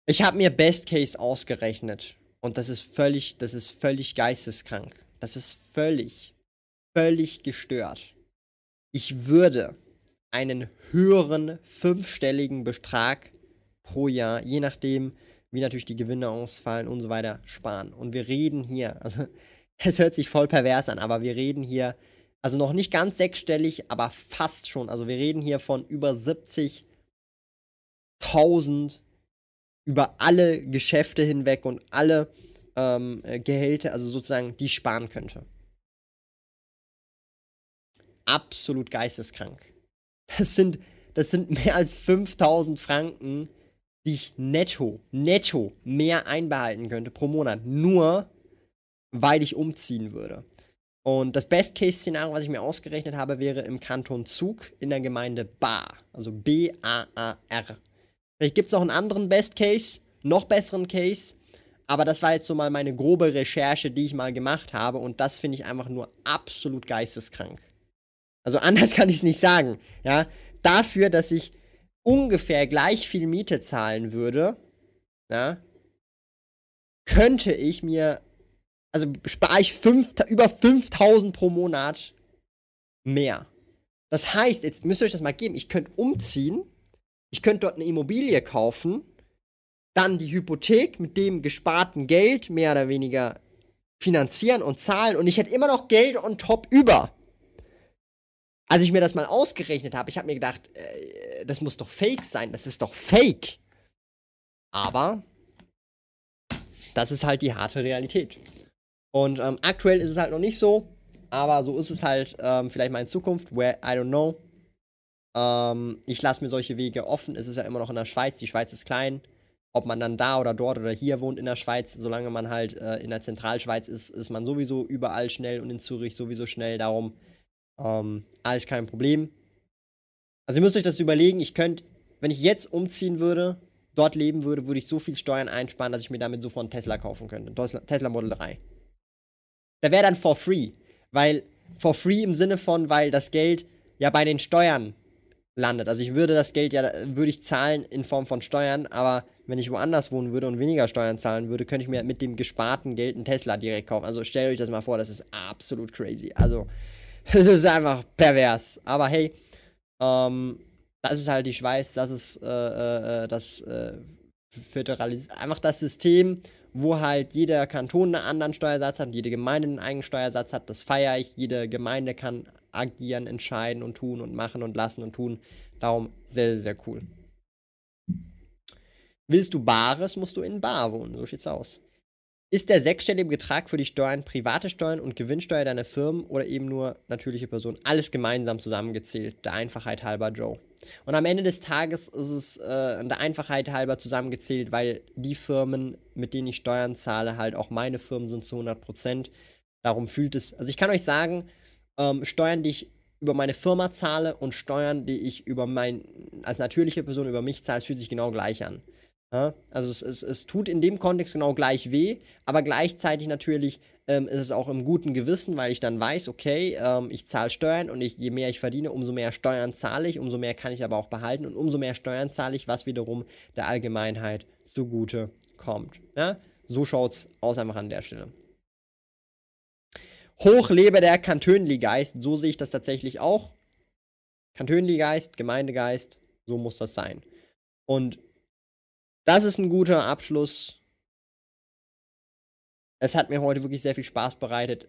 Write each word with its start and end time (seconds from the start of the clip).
Ich 0.07 0.23
habe 0.23 0.37
mir 0.37 0.49
Best 0.49 0.87
Case 0.87 1.19
ausgerechnet 1.19 2.15
und 2.41 2.57
das 2.57 2.69
ist 2.69 2.81
völlig, 2.81 3.37
das 3.37 3.53
ist 3.53 3.69
völlig 3.69 4.15
geisteskrank. 4.15 4.95
Das 5.19 5.35
ist 5.35 5.51
völlig, 5.73 6.33
völlig 6.95 7.43
gestört. 7.43 8.15
Ich 8.91 9.27
würde 9.27 9.75
einen 10.31 10.69
höheren 10.91 11.59
fünfstelligen 11.63 12.63
Betrag 12.63 13.31
pro 13.83 14.07
Jahr, 14.07 14.43
je 14.43 14.59
nachdem, 14.59 15.13
wie 15.51 15.61
natürlich 15.61 15.85
die 15.85 15.95
Gewinne 15.95 16.29
ausfallen 16.29 16.87
und 16.87 17.01
so 17.01 17.09
weiter, 17.09 17.41
sparen. 17.45 17.93
Und 17.93 18.13
wir 18.13 18.27
reden 18.27 18.63
hier, 18.63 19.03
also 19.03 19.27
es 19.83 19.99
hört 19.99 20.13
sich 20.13 20.29
voll 20.29 20.47
pervers 20.47 20.89
an, 20.89 20.99
aber 20.99 21.21
wir 21.21 21.35
reden 21.35 21.63
hier, 21.63 21.95
also 22.41 22.57
noch 22.57 22.73
nicht 22.73 22.91
ganz 22.91 23.17
sechsstellig, 23.17 23.89
aber 23.89 24.09
fast 24.09 24.69
schon. 24.69 24.89
Also 24.89 25.07
wir 25.07 25.15
reden 25.15 25.41
hier 25.41 25.59
von 25.59 25.85
über 25.87 26.11
70.000 26.11 28.99
über 29.85 30.15
alle 30.19 30.67
Geschäfte 30.67 31.23
hinweg 31.23 31.65
und 31.65 31.81
alle 31.89 32.31
ähm, 32.75 33.21
äh, 33.23 33.39
Gehälter, 33.39 33.91
also 33.91 34.07
sozusagen, 34.09 34.55
die 34.57 34.65
ich 34.65 34.75
sparen 34.75 35.09
könnte. 35.09 35.45
Absolut 38.25 38.91
geisteskrank. 38.91 39.73
Das 40.37 40.55
sind, 40.55 40.77
das 41.15 41.31
sind 41.31 41.49
mehr 41.49 41.75
als 41.75 41.97
5000 41.97 42.79
Franken, 42.79 43.49
die 44.05 44.13
ich 44.13 44.33
netto, 44.37 44.99
netto 45.11 45.71
mehr 45.83 46.27
einbehalten 46.27 46.87
könnte 46.87 47.09
pro 47.09 47.27
Monat. 47.27 47.65
Nur 47.65 48.29
weil 49.11 49.41
ich 49.41 49.55
umziehen 49.55 50.13
würde. 50.13 50.43
Und 51.03 51.35
das 51.35 51.47
Best-Case-Szenario, 51.47 52.33
was 52.33 52.43
ich 52.43 52.49
mir 52.49 52.61
ausgerechnet 52.61 53.15
habe, 53.15 53.39
wäre 53.39 53.61
im 53.61 53.79
Kanton 53.79 54.25
Zug 54.25 54.71
in 54.79 54.89
der 54.89 55.01
Gemeinde 55.01 55.45
Baar. 55.45 55.97
Also 56.13 56.31
B-A-A-R. 56.31 57.77
Vielleicht 58.37 58.55
gibt 58.55 58.67
es 58.67 58.71
noch 58.71 58.81
einen 58.81 58.89
anderen 58.89 59.29
Best-Case, 59.29 60.01
noch 60.23 60.45
besseren 60.45 60.87
Case. 60.87 61.35
Aber 61.87 62.05
das 62.05 62.21
war 62.21 62.33
jetzt 62.33 62.45
so 62.45 62.53
mal 62.53 62.69
meine 62.69 62.95
grobe 62.95 63.33
Recherche, 63.33 63.89
die 63.89 64.05
ich 64.05 64.13
mal 64.13 64.31
gemacht 64.31 64.73
habe. 64.73 64.99
Und 64.99 65.19
das 65.19 65.39
finde 65.39 65.55
ich 65.55 65.65
einfach 65.65 65.89
nur 65.89 66.11
absolut 66.23 66.85
geisteskrank. 66.85 67.61
Also 68.43 68.57
anders 68.59 68.91
kann 68.91 69.09
ich 69.09 69.17
es 69.17 69.23
nicht 69.23 69.39
sagen. 69.39 69.79
Ja, 70.03 70.27
dafür, 70.61 71.09
dass 71.09 71.31
ich 71.31 71.53
ungefähr 72.03 72.67
gleich 72.67 73.07
viel 73.07 73.25
Miete 73.25 73.61
zahlen 73.61 74.11
würde, 74.13 74.57
ja, 75.31 75.57
könnte 77.05 77.51
ich 77.51 77.81
mir 77.81 78.21
also 78.91 79.11
spare 79.25 79.61
ich 79.61 79.73
fünf, 79.73 80.13
über 80.27 80.49
5000 80.49 81.35
pro 81.35 81.49
Monat 81.49 82.13
mehr. 83.03 83.45
Das 84.11 84.33
heißt, 84.33 84.63
jetzt 84.63 84.85
müsst 84.85 85.01
ihr 85.01 85.05
euch 85.05 85.11
das 85.11 85.21
mal 85.21 85.33
geben, 85.33 85.55
ich 85.55 85.69
könnte 85.69 85.91
umziehen, 85.95 86.63
ich 87.31 87.41
könnte 87.41 87.61
dort 87.61 87.75
eine 87.75 87.85
Immobilie 87.85 88.41
kaufen, 88.41 89.03
dann 89.95 90.17
die 90.17 90.31
Hypothek 90.31 90.99
mit 90.99 91.17
dem 91.17 91.41
gesparten 91.41 92.07
Geld 92.07 92.49
mehr 92.49 92.71
oder 92.71 92.87
weniger 92.87 93.39
finanzieren 94.01 94.63
und 94.63 94.79
zahlen 94.79 95.17
und 95.17 95.27
ich 95.27 95.37
hätte 95.37 95.51
immer 95.51 95.67
noch 95.67 95.87
Geld 95.87 96.17
on 96.17 96.37
top 96.37 96.67
über. 96.69 97.13
Als 98.67 98.83
ich 98.83 98.91
mir 98.91 99.01
das 99.01 99.15
mal 99.15 99.25
ausgerechnet 99.25 99.95
habe, 99.95 100.09
ich 100.09 100.17
habe 100.17 100.27
mir 100.27 100.35
gedacht, 100.35 100.69
äh, 100.75 101.45
das 101.45 101.61
muss 101.61 101.77
doch 101.77 101.89
fake 101.89 102.23
sein, 102.23 102.51
das 102.51 102.67
ist 102.67 102.81
doch 102.81 102.93
fake. 102.93 103.57
Aber 104.71 105.23
das 106.93 107.11
ist 107.11 107.23
halt 107.23 107.41
die 107.41 107.53
harte 107.53 107.83
Realität. 107.83 108.37
Und 109.11 109.39
ähm, 109.39 109.57
aktuell 109.61 110.01
ist 110.01 110.09
es 110.09 110.17
halt 110.17 110.31
noch 110.31 110.39
nicht 110.39 110.59
so, 110.59 110.87
aber 111.29 111.63
so 111.63 111.77
ist 111.77 111.89
es 111.89 112.03
halt 112.03 112.35
ähm, 112.39 112.69
vielleicht 112.69 112.91
mal 112.91 113.01
in 113.01 113.07
Zukunft, 113.07 113.55
where 113.55 113.77
I 113.83 113.97
don't 113.97 114.09
know. 114.09 114.35
Ähm, 115.35 116.01
ich 116.05 116.21
lasse 116.21 116.43
mir 116.43 116.49
solche 116.49 116.77
Wege 116.77 117.07
offen. 117.07 117.35
Es 117.35 117.47
ist 117.47 117.55
ja 117.55 117.63
immer 117.63 117.79
noch 117.79 117.89
in 117.89 117.95
der 117.95 118.05
Schweiz. 118.05 118.37
Die 118.37 118.47
Schweiz 118.47 118.73
ist 118.73 118.85
klein. 118.85 119.21
Ob 119.71 119.85
man 119.85 119.99
dann 119.99 120.17
da 120.17 120.39
oder 120.39 120.55
dort 120.55 120.79
oder 120.79 120.91
hier 120.91 121.21
wohnt 121.21 121.37
in 121.37 121.45
der 121.45 121.55
Schweiz, 121.55 121.93
solange 121.93 122.31
man 122.31 122.49
halt 122.49 122.75
äh, 122.75 122.97
in 122.97 123.11
der 123.11 123.21
Zentralschweiz 123.21 123.87
ist, 123.87 124.09
ist 124.09 124.31
man 124.31 124.45
sowieso 124.45 124.85
überall 124.85 125.29
schnell 125.29 125.61
und 125.61 125.69
in 125.69 125.79
Zürich 125.79 126.15
sowieso 126.15 126.47
schnell. 126.47 126.79
Darum 126.79 127.13
ähm, 127.77 128.25
alles 128.41 128.65
kein 128.65 128.87
Problem. 128.87 129.29
Also 130.47 130.59
ihr 130.59 130.63
müsst 130.63 130.75
euch 130.75 130.83
das 130.83 130.99
überlegen. 130.99 131.39
Ich 131.39 131.53
könnte, 131.53 131.83
wenn 132.19 132.31
ich 132.31 132.41
jetzt 132.41 132.73
umziehen 132.73 133.19
würde, 133.19 133.61
dort 133.93 134.15
leben 134.15 134.43
würde, 134.43 134.65
würde 134.65 134.79
ich 134.79 134.87
so 134.87 134.97
viel 134.97 135.15
Steuern 135.15 135.47
einsparen, 135.47 135.91
dass 135.91 136.01
ich 136.01 136.09
mir 136.09 136.17
damit 136.17 136.41
sofort 136.41 136.63
einen 136.63 136.71
Tesla 136.71 136.97
kaufen 136.97 137.27
könnte. 137.27 137.53
Tesla, 137.53 137.81
Tesla 137.81 138.09
Model 138.09 138.31
3. 138.31 138.57
Der 139.83 139.91
wäre 139.91 140.03
dann 140.03 140.15
for 140.15 140.35
free. 140.35 140.71
Weil, 141.11 141.43
for 141.77 141.93
free 141.93 142.23
im 142.23 142.33
Sinne 142.33 142.57
von, 142.57 142.89
weil 142.89 143.11
das 143.11 143.31
Geld 143.31 143.65
ja 143.97 144.09
bei 144.09 144.25
den 144.25 144.39
Steuern 144.39 144.93
landet. 145.55 145.87
Also 145.87 146.01
ich 146.01 146.15
würde 146.15 146.33
das 146.33 146.53
Geld 146.53 146.73
ja, 146.73 146.91
würde 147.05 147.29
ich 147.29 147.43
zahlen 147.43 147.83
in 147.83 148.03
Form 148.03 148.25
von 148.25 148.41
Steuern, 148.41 148.87
aber 148.87 149.25
wenn 149.45 149.59
ich 149.59 149.71
woanders 149.71 150.11
wohnen 150.11 150.31
würde 150.31 150.47
und 150.47 150.59
weniger 150.59 150.87
Steuern 150.87 151.17
zahlen 151.17 151.49
würde, 151.49 151.65
könnte 151.65 151.83
ich 151.83 151.89
mir 151.89 152.03
mit 152.03 152.21
dem 152.21 152.35
gesparten 152.35 152.95
Geld 152.95 153.15
einen 153.15 153.25
Tesla 153.25 153.57
direkt 153.57 153.89
kaufen. 153.89 154.05
Also 154.05 154.23
stellt 154.23 154.51
euch 154.51 154.57
das 154.57 154.69
mal 154.69 154.81
vor, 154.81 154.97
das 154.97 155.09
ist 155.09 155.23
absolut 155.31 155.91
crazy. 155.91 156.31
Also, 156.35 156.67
das 157.33 157.47
ist 157.47 157.65
einfach 157.65 158.03
pervers. 158.15 158.79
Aber 158.85 159.07
hey, 159.07 159.33
ähm, 160.01 160.59
das 161.01 161.19
ist 161.19 161.27
halt 161.27 161.45
die 161.45 161.53
Schweiz, 161.53 161.93
das 161.93 162.09
ist 162.09 162.37
äh, 162.41 162.47
äh, 162.47 163.23
äh 163.23 163.27
das 163.27 163.61
äh, 163.61 163.93
Föderalis 164.49 165.29
einfach 165.29 165.59
das 165.59 165.79
System, 165.79 166.41
wo 166.73 166.99
halt 166.99 167.33
jeder 167.33 167.65
Kanton 167.67 168.15
einen 168.15 168.25
anderen 168.25 168.53
Steuersatz 168.53 168.99
hat, 168.99 169.13
jede 169.13 169.29
Gemeinde 169.29 169.67
einen 169.67 169.79
eigenen 169.79 170.03
Steuersatz 170.03 170.53
hat. 170.53 170.69
Das 170.69 170.81
feiere 170.81 171.17
ich. 171.17 171.35
Jede 171.35 171.67
Gemeinde 171.67 172.13
kann 172.13 172.47
agieren, 172.71 173.27
entscheiden 173.27 173.83
und 173.83 173.95
tun 173.95 174.21
und 174.21 174.33
machen 174.33 174.63
und 174.63 174.75
lassen 174.75 175.01
und 175.01 175.13
tun. 175.13 175.39
Darum 175.79 176.13
sehr, 176.25 176.59
sehr 176.59 176.77
cool. 176.87 177.03
Willst 179.27 179.53
du 179.53 179.63
Bares, 179.63 180.15
musst 180.17 180.37
du 180.37 180.41
in 180.41 180.59
Bar 180.61 180.91
wohnen. 180.91 181.15
So 181.15 181.25
sieht's 181.25 181.47
aus. 181.47 181.79
Ist 182.51 182.69
der 182.69 182.81
sechsstellige 182.81 183.29
Betrag 183.29 183.69
für 183.69 183.77
die 183.77 183.85
Steuern 183.85 184.25
private 184.25 184.71
Steuern 184.71 184.99
und 184.99 185.15
Gewinnsteuer 185.15 185.65
deiner 185.65 185.85
Firmen 185.85 186.23
oder 186.23 186.47
eben 186.47 186.65
nur 186.65 186.97
natürliche 187.07 187.47
Personen? 187.47 187.77
Alles 187.83 188.09
gemeinsam 188.09 188.59
zusammengezählt, 188.59 189.45
der 189.45 189.53
Einfachheit 189.53 190.03
halber 190.03 190.29
Joe. 190.29 190.57
Und 191.05 191.13
am 191.13 191.25
Ende 191.25 191.43
des 191.43 191.59
Tages 191.59 192.07
ist 192.07 192.29
es 192.29 192.57
äh, 192.57 193.05
der 193.05 193.19
Einfachheit 193.19 193.69
halber 193.69 193.99
zusammengezählt, 193.99 194.71
weil 194.71 195.01
die 195.15 195.35
Firmen, 195.35 195.99
mit 196.15 196.33
denen 196.33 196.47
ich 196.47 196.55
Steuern 196.55 196.95
zahle, 196.95 197.37
halt 197.37 197.53
auch 197.53 197.69
meine 197.69 197.99
Firmen 197.99 198.29
sind 198.29 198.43
zu 198.43 198.55
100 198.55 198.81
Prozent. 198.81 199.29
Darum 199.83 200.07
fühlt 200.07 200.33
es, 200.33 200.55
also 200.55 200.71
ich 200.71 200.77
kann 200.77 200.89
euch 200.89 201.03
sagen, 201.03 201.45
ähm, 201.99 202.25
Steuern, 202.25 202.63
die 202.63 202.71
ich 202.71 202.91
über 203.19 203.35
meine 203.35 203.53
Firma 203.53 203.91
zahle 203.91 204.35
und 204.35 204.55
Steuern, 204.55 205.05
die 205.05 205.19
ich 205.19 205.45
über 205.45 205.67
mein, 205.67 206.03
als 206.41 206.57
natürliche 206.57 207.03
Person 207.03 207.29
über 207.29 207.43
mich 207.43 207.63
zahle, 207.63 207.81
fühlt 207.81 207.99
sich 207.99 208.09
genau 208.09 208.31
gleich 208.31 208.65
an. 208.65 208.81
Ja, 209.31 209.53
also 209.69 209.91
es, 209.91 210.01
es, 210.01 210.23
es 210.23 210.45
tut 210.47 210.67
in 210.67 210.81
dem 210.81 210.97
Kontext 210.97 211.33
genau 211.33 211.53
gleich 211.53 211.91
weh, 211.91 212.17
aber 212.45 212.63
gleichzeitig 212.63 213.27
natürlich 213.27 213.79
ähm, 214.07 214.27
ist 214.27 214.39
es 214.39 214.51
auch 214.51 214.67
im 214.67 214.85
guten 214.85 215.13
Gewissen, 215.13 215.55
weil 215.55 215.71
ich 215.71 215.79
dann 215.79 215.99
weiß, 215.99 216.29
okay, 216.29 216.75
ähm, 216.81 217.11
ich 217.11 217.27
zahle 217.27 217.51
Steuern 217.51 217.91
und 217.91 218.01
ich, 218.01 218.17
je 218.17 218.31
mehr 218.31 218.49
ich 218.49 218.59
verdiene, 218.59 218.91
umso 218.91 219.11
mehr 219.11 219.31
Steuern 219.31 219.71
zahle 219.73 220.09
ich, 220.09 220.17
umso 220.17 220.39
mehr 220.39 220.55
kann 220.55 220.73
ich 220.73 220.83
aber 220.83 220.97
auch 220.97 221.07
behalten 221.07 221.45
und 221.45 221.55
umso 221.55 221.77
mehr 221.77 221.93
Steuern 221.93 222.31
zahle 222.31 222.55
ich, 222.55 222.67
was 222.67 222.87
wiederum 222.87 223.23
der 223.55 223.67
Allgemeinheit 223.67 224.47
zugute 224.65 225.29
kommt. 225.57 226.01
Ja? 226.15 226.39
So 226.67 226.83
es 226.83 227.29
aus 227.39 227.57
einfach 227.59 227.75
an 227.75 227.89
der 227.89 228.01
Stelle. 228.01 228.33
Hochlebe 230.39 231.01
der 231.01 231.19
Kantönli-Geist, 231.19 232.15
so 232.19 232.35
sehe 232.35 232.49
ich 232.49 232.57
das 232.57 232.71
tatsächlich 232.71 233.19
auch. 233.19 233.53
Kantönli-Geist, 234.55 235.37
Gemeindegeist, 235.37 236.19
So 236.47 236.57
muss 236.57 236.77
das 236.77 236.95
sein. 236.95 237.21
Und 237.85 238.17
das 239.29 239.43
ist 239.43 239.59
ein 239.59 239.69
guter 239.69 240.05
Abschluss. 240.05 240.81
Es 242.99 243.13
hat 243.13 243.29
mir 243.29 243.41
heute 243.41 243.61
wirklich 243.61 243.83
sehr 243.83 243.93
viel 243.93 244.03
Spaß 244.03 244.37
bereitet. 244.37 244.87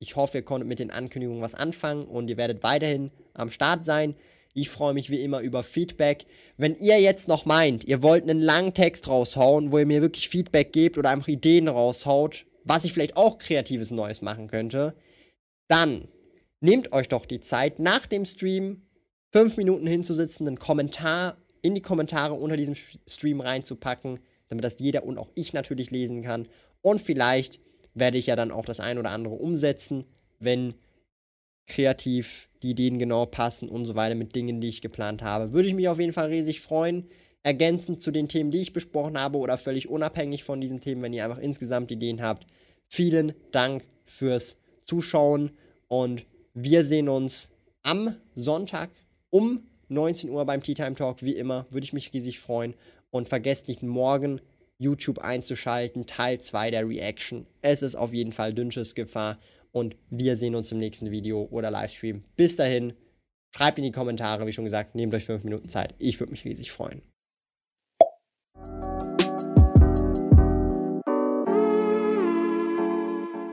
Ich 0.00 0.16
hoffe, 0.16 0.38
ihr 0.38 0.44
konntet 0.44 0.68
mit 0.68 0.80
den 0.80 0.90
Ankündigungen 0.90 1.40
was 1.40 1.54
anfangen 1.54 2.04
und 2.04 2.28
ihr 2.28 2.36
werdet 2.36 2.64
weiterhin 2.64 3.12
am 3.32 3.48
Start 3.48 3.84
sein. 3.84 4.16
Ich 4.54 4.70
freue 4.70 4.92
mich 4.92 5.08
wie 5.08 5.22
immer 5.22 5.38
über 5.38 5.62
Feedback. 5.62 6.26
Wenn 6.56 6.74
ihr 6.74 7.00
jetzt 7.00 7.28
noch 7.28 7.44
meint, 7.44 7.84
ihr 7.84 8.02
wollt 8.02 8.24
einen 8.24 8.40
langen 8.40 8.74
Text 8.74 9.06
raushauen, 9.06 9.70
wo 9.70 9.78
ihr 9.78 9.86
mir 9.86 10.02
wirklich 10.02 10.28
Feedback 10.28 10.72
gebt 10.72 10.98
oder 10.98 11.10
einfach 11.10 11.28
Ideen 11.28 11.68
raushaut, 11.68 12.46
was 12.64 12.84
ich 12.84 12.92
vielleicht 12.92 13.16
auch 13.16 13.38
kreatives 13.38 13.92
Neues 13.92 14.20
machen 14.20 14.48
könnte, 14.48 14.96
dann 15.68 16.08
nehmt 16.58 16.92
euch 16.92 17.08
doch 17.08 17.24
die 17.24 17.40
Zeit, 17.40 17.78
nach 17.78 18.06
dem 18.06 18.24
Stream 18.24 18.82
fünf 19.32 19.56
Minuten 19.56 19.86
hinzusitzen, 19.86 20.48
einen 20.48 20.58
Kommentar 20.58 21.36
in 21.62 21.74
die 21.74 21.82
Kommentare 21.82 22.34
unter 22.34 22.56
diesem 22.56 22.74
Stream 23.06 23.40
reinzupacken, 23.40 24.20
damit 24.48 24.64
das 24.64 24.78
jeder 24.78 25.04
und 25.04 25.18
auch 25.18 25.30
ich 25.34 25.52
natürlich 25.52 25.90
lesen 25.90 26.22
kann. 26.22 26.48
Und 26.82 27.00
vielleicht 27.00 27.60
werde 27.94 28.18
ich 28.18 28.26
ja 28.26 28.36
dann 28.36 28.50
auch 28.50 28.64
das 28.64 28.80
ein 28.80 28.98
oder 28.98 29.10
andere 29.10 29.34
umsetzen, 29.34 30.04
wenn 30.38 30.74
kreativ 31.66 32.48
die 32.62 32.70
Ideen 32.70 32.98
genau 32.98 33.26
passen 33.26 33.68
und 33.68 33.84
so 33.84 33.94
weiter 33.94 34.14
mit 34.14 34.34
Dingen, 34.34 34.60
die 34.60 34.68
ich 34.68 34.82
geplant 34.82 35.22
habe. 35.22 35.52
Würde 35.52 35.68
ich 35.68 35.74
mich 35.74 35.88
auf 35.88 36.00
jeden 36.00 36.12
Fall 36.12 36.28
riesig 36.28 36.60
freuen. 36.60 37.06
Ergänzend 37.42 38.02
zu 38.02 38.10
den 38.10 38.28
Themen, 38.28 38.50
die 38.50 38.60
ich 38.60 38.72
besprochen 38.72 39.18
habe 39.18 39.38
oder 39.38 39.56
völlig 39.56 39.88
unabhängig 39.88 40.44
von 40.44 40.60
diesen 40.60 40.80
Themen, 40.80 41.00
wenn 41.00 41.14
ihr 41.14 41.24
einfach 41.24 41.38
insgesamt 41.38 41.90
Ideen 41.90 42.20
habt. 42.20 42.46
Vielen 42.86 43.34
Dank 43.50 43.84
fürs 44.04 44.58
Zuschauen 44.82 45.52
und 45.88 46.26
wir 46.52 46.84
sehen 46.84 47.08
uns 47.08 47.50
am 47.82 48.16
Sonntag 48.34 48.90
um 49.30 49.69
19 49.90 50.30
Uhr 50.30 50.44
beim 50.44 50.62
Tea 50.62 50.74
Time 50.74 50.94
Talk. 50.94 51.22
Wie 51.22 51.34
immer, 51.34 51.66
würde 51.70 51.84
ich 51.84 51.92
mich 51.92 52.12
riesig 52.12 52.38
freuen. 52.38 52.74
Und 53.10 53.28
vergesst 53.28 53.68
nicht 53.68 53.82
morgen 53.82 54.40
YouTube 54.78 55.18
einzuschalten, 55.18 56.06
Teil 56.06 56.40
2 56.40 56.70
der 56.70 56.88
Reaction. 56.88 57.46
Es 57.60 57.82
ist 57.82 57.96
auf 57.96 58.14
jeden 58.14 58.32
Fall 58.32 58.54
Dünnsches 58.54 58.94
Gefahr 58.94 59.38
und 59.72 59.96
wir 60.08 60.36
sehen 60.36 60.54
uns 60.54 60.72
im 60.72 60.78
nächsten 60.78 61.10
Video 61.10 61.46
oder 61.50 61.70
Livestream. 61.70 62.24
Bis 62.36 62.56
dahin, 62.56 62.94
schreibt 63.54 63.78
in 63.78 63.84
die 63.84 63.92
Kommentare, 63.92 64.46
wie 64.46 64.52
schon 64.52 64.64
gesagt, 64.64 64.94
nehmt 64.94 65.12
euch 65.12 65.24
5 65.24 65.44
Minuten 65.44 65.68
Zeit. 65.68 65.94
Ich 65.98 66.18
würde 66.18 66.30
mich 66.30 66.44
riesig 66.44 66.70
freuen. 66.70 67.02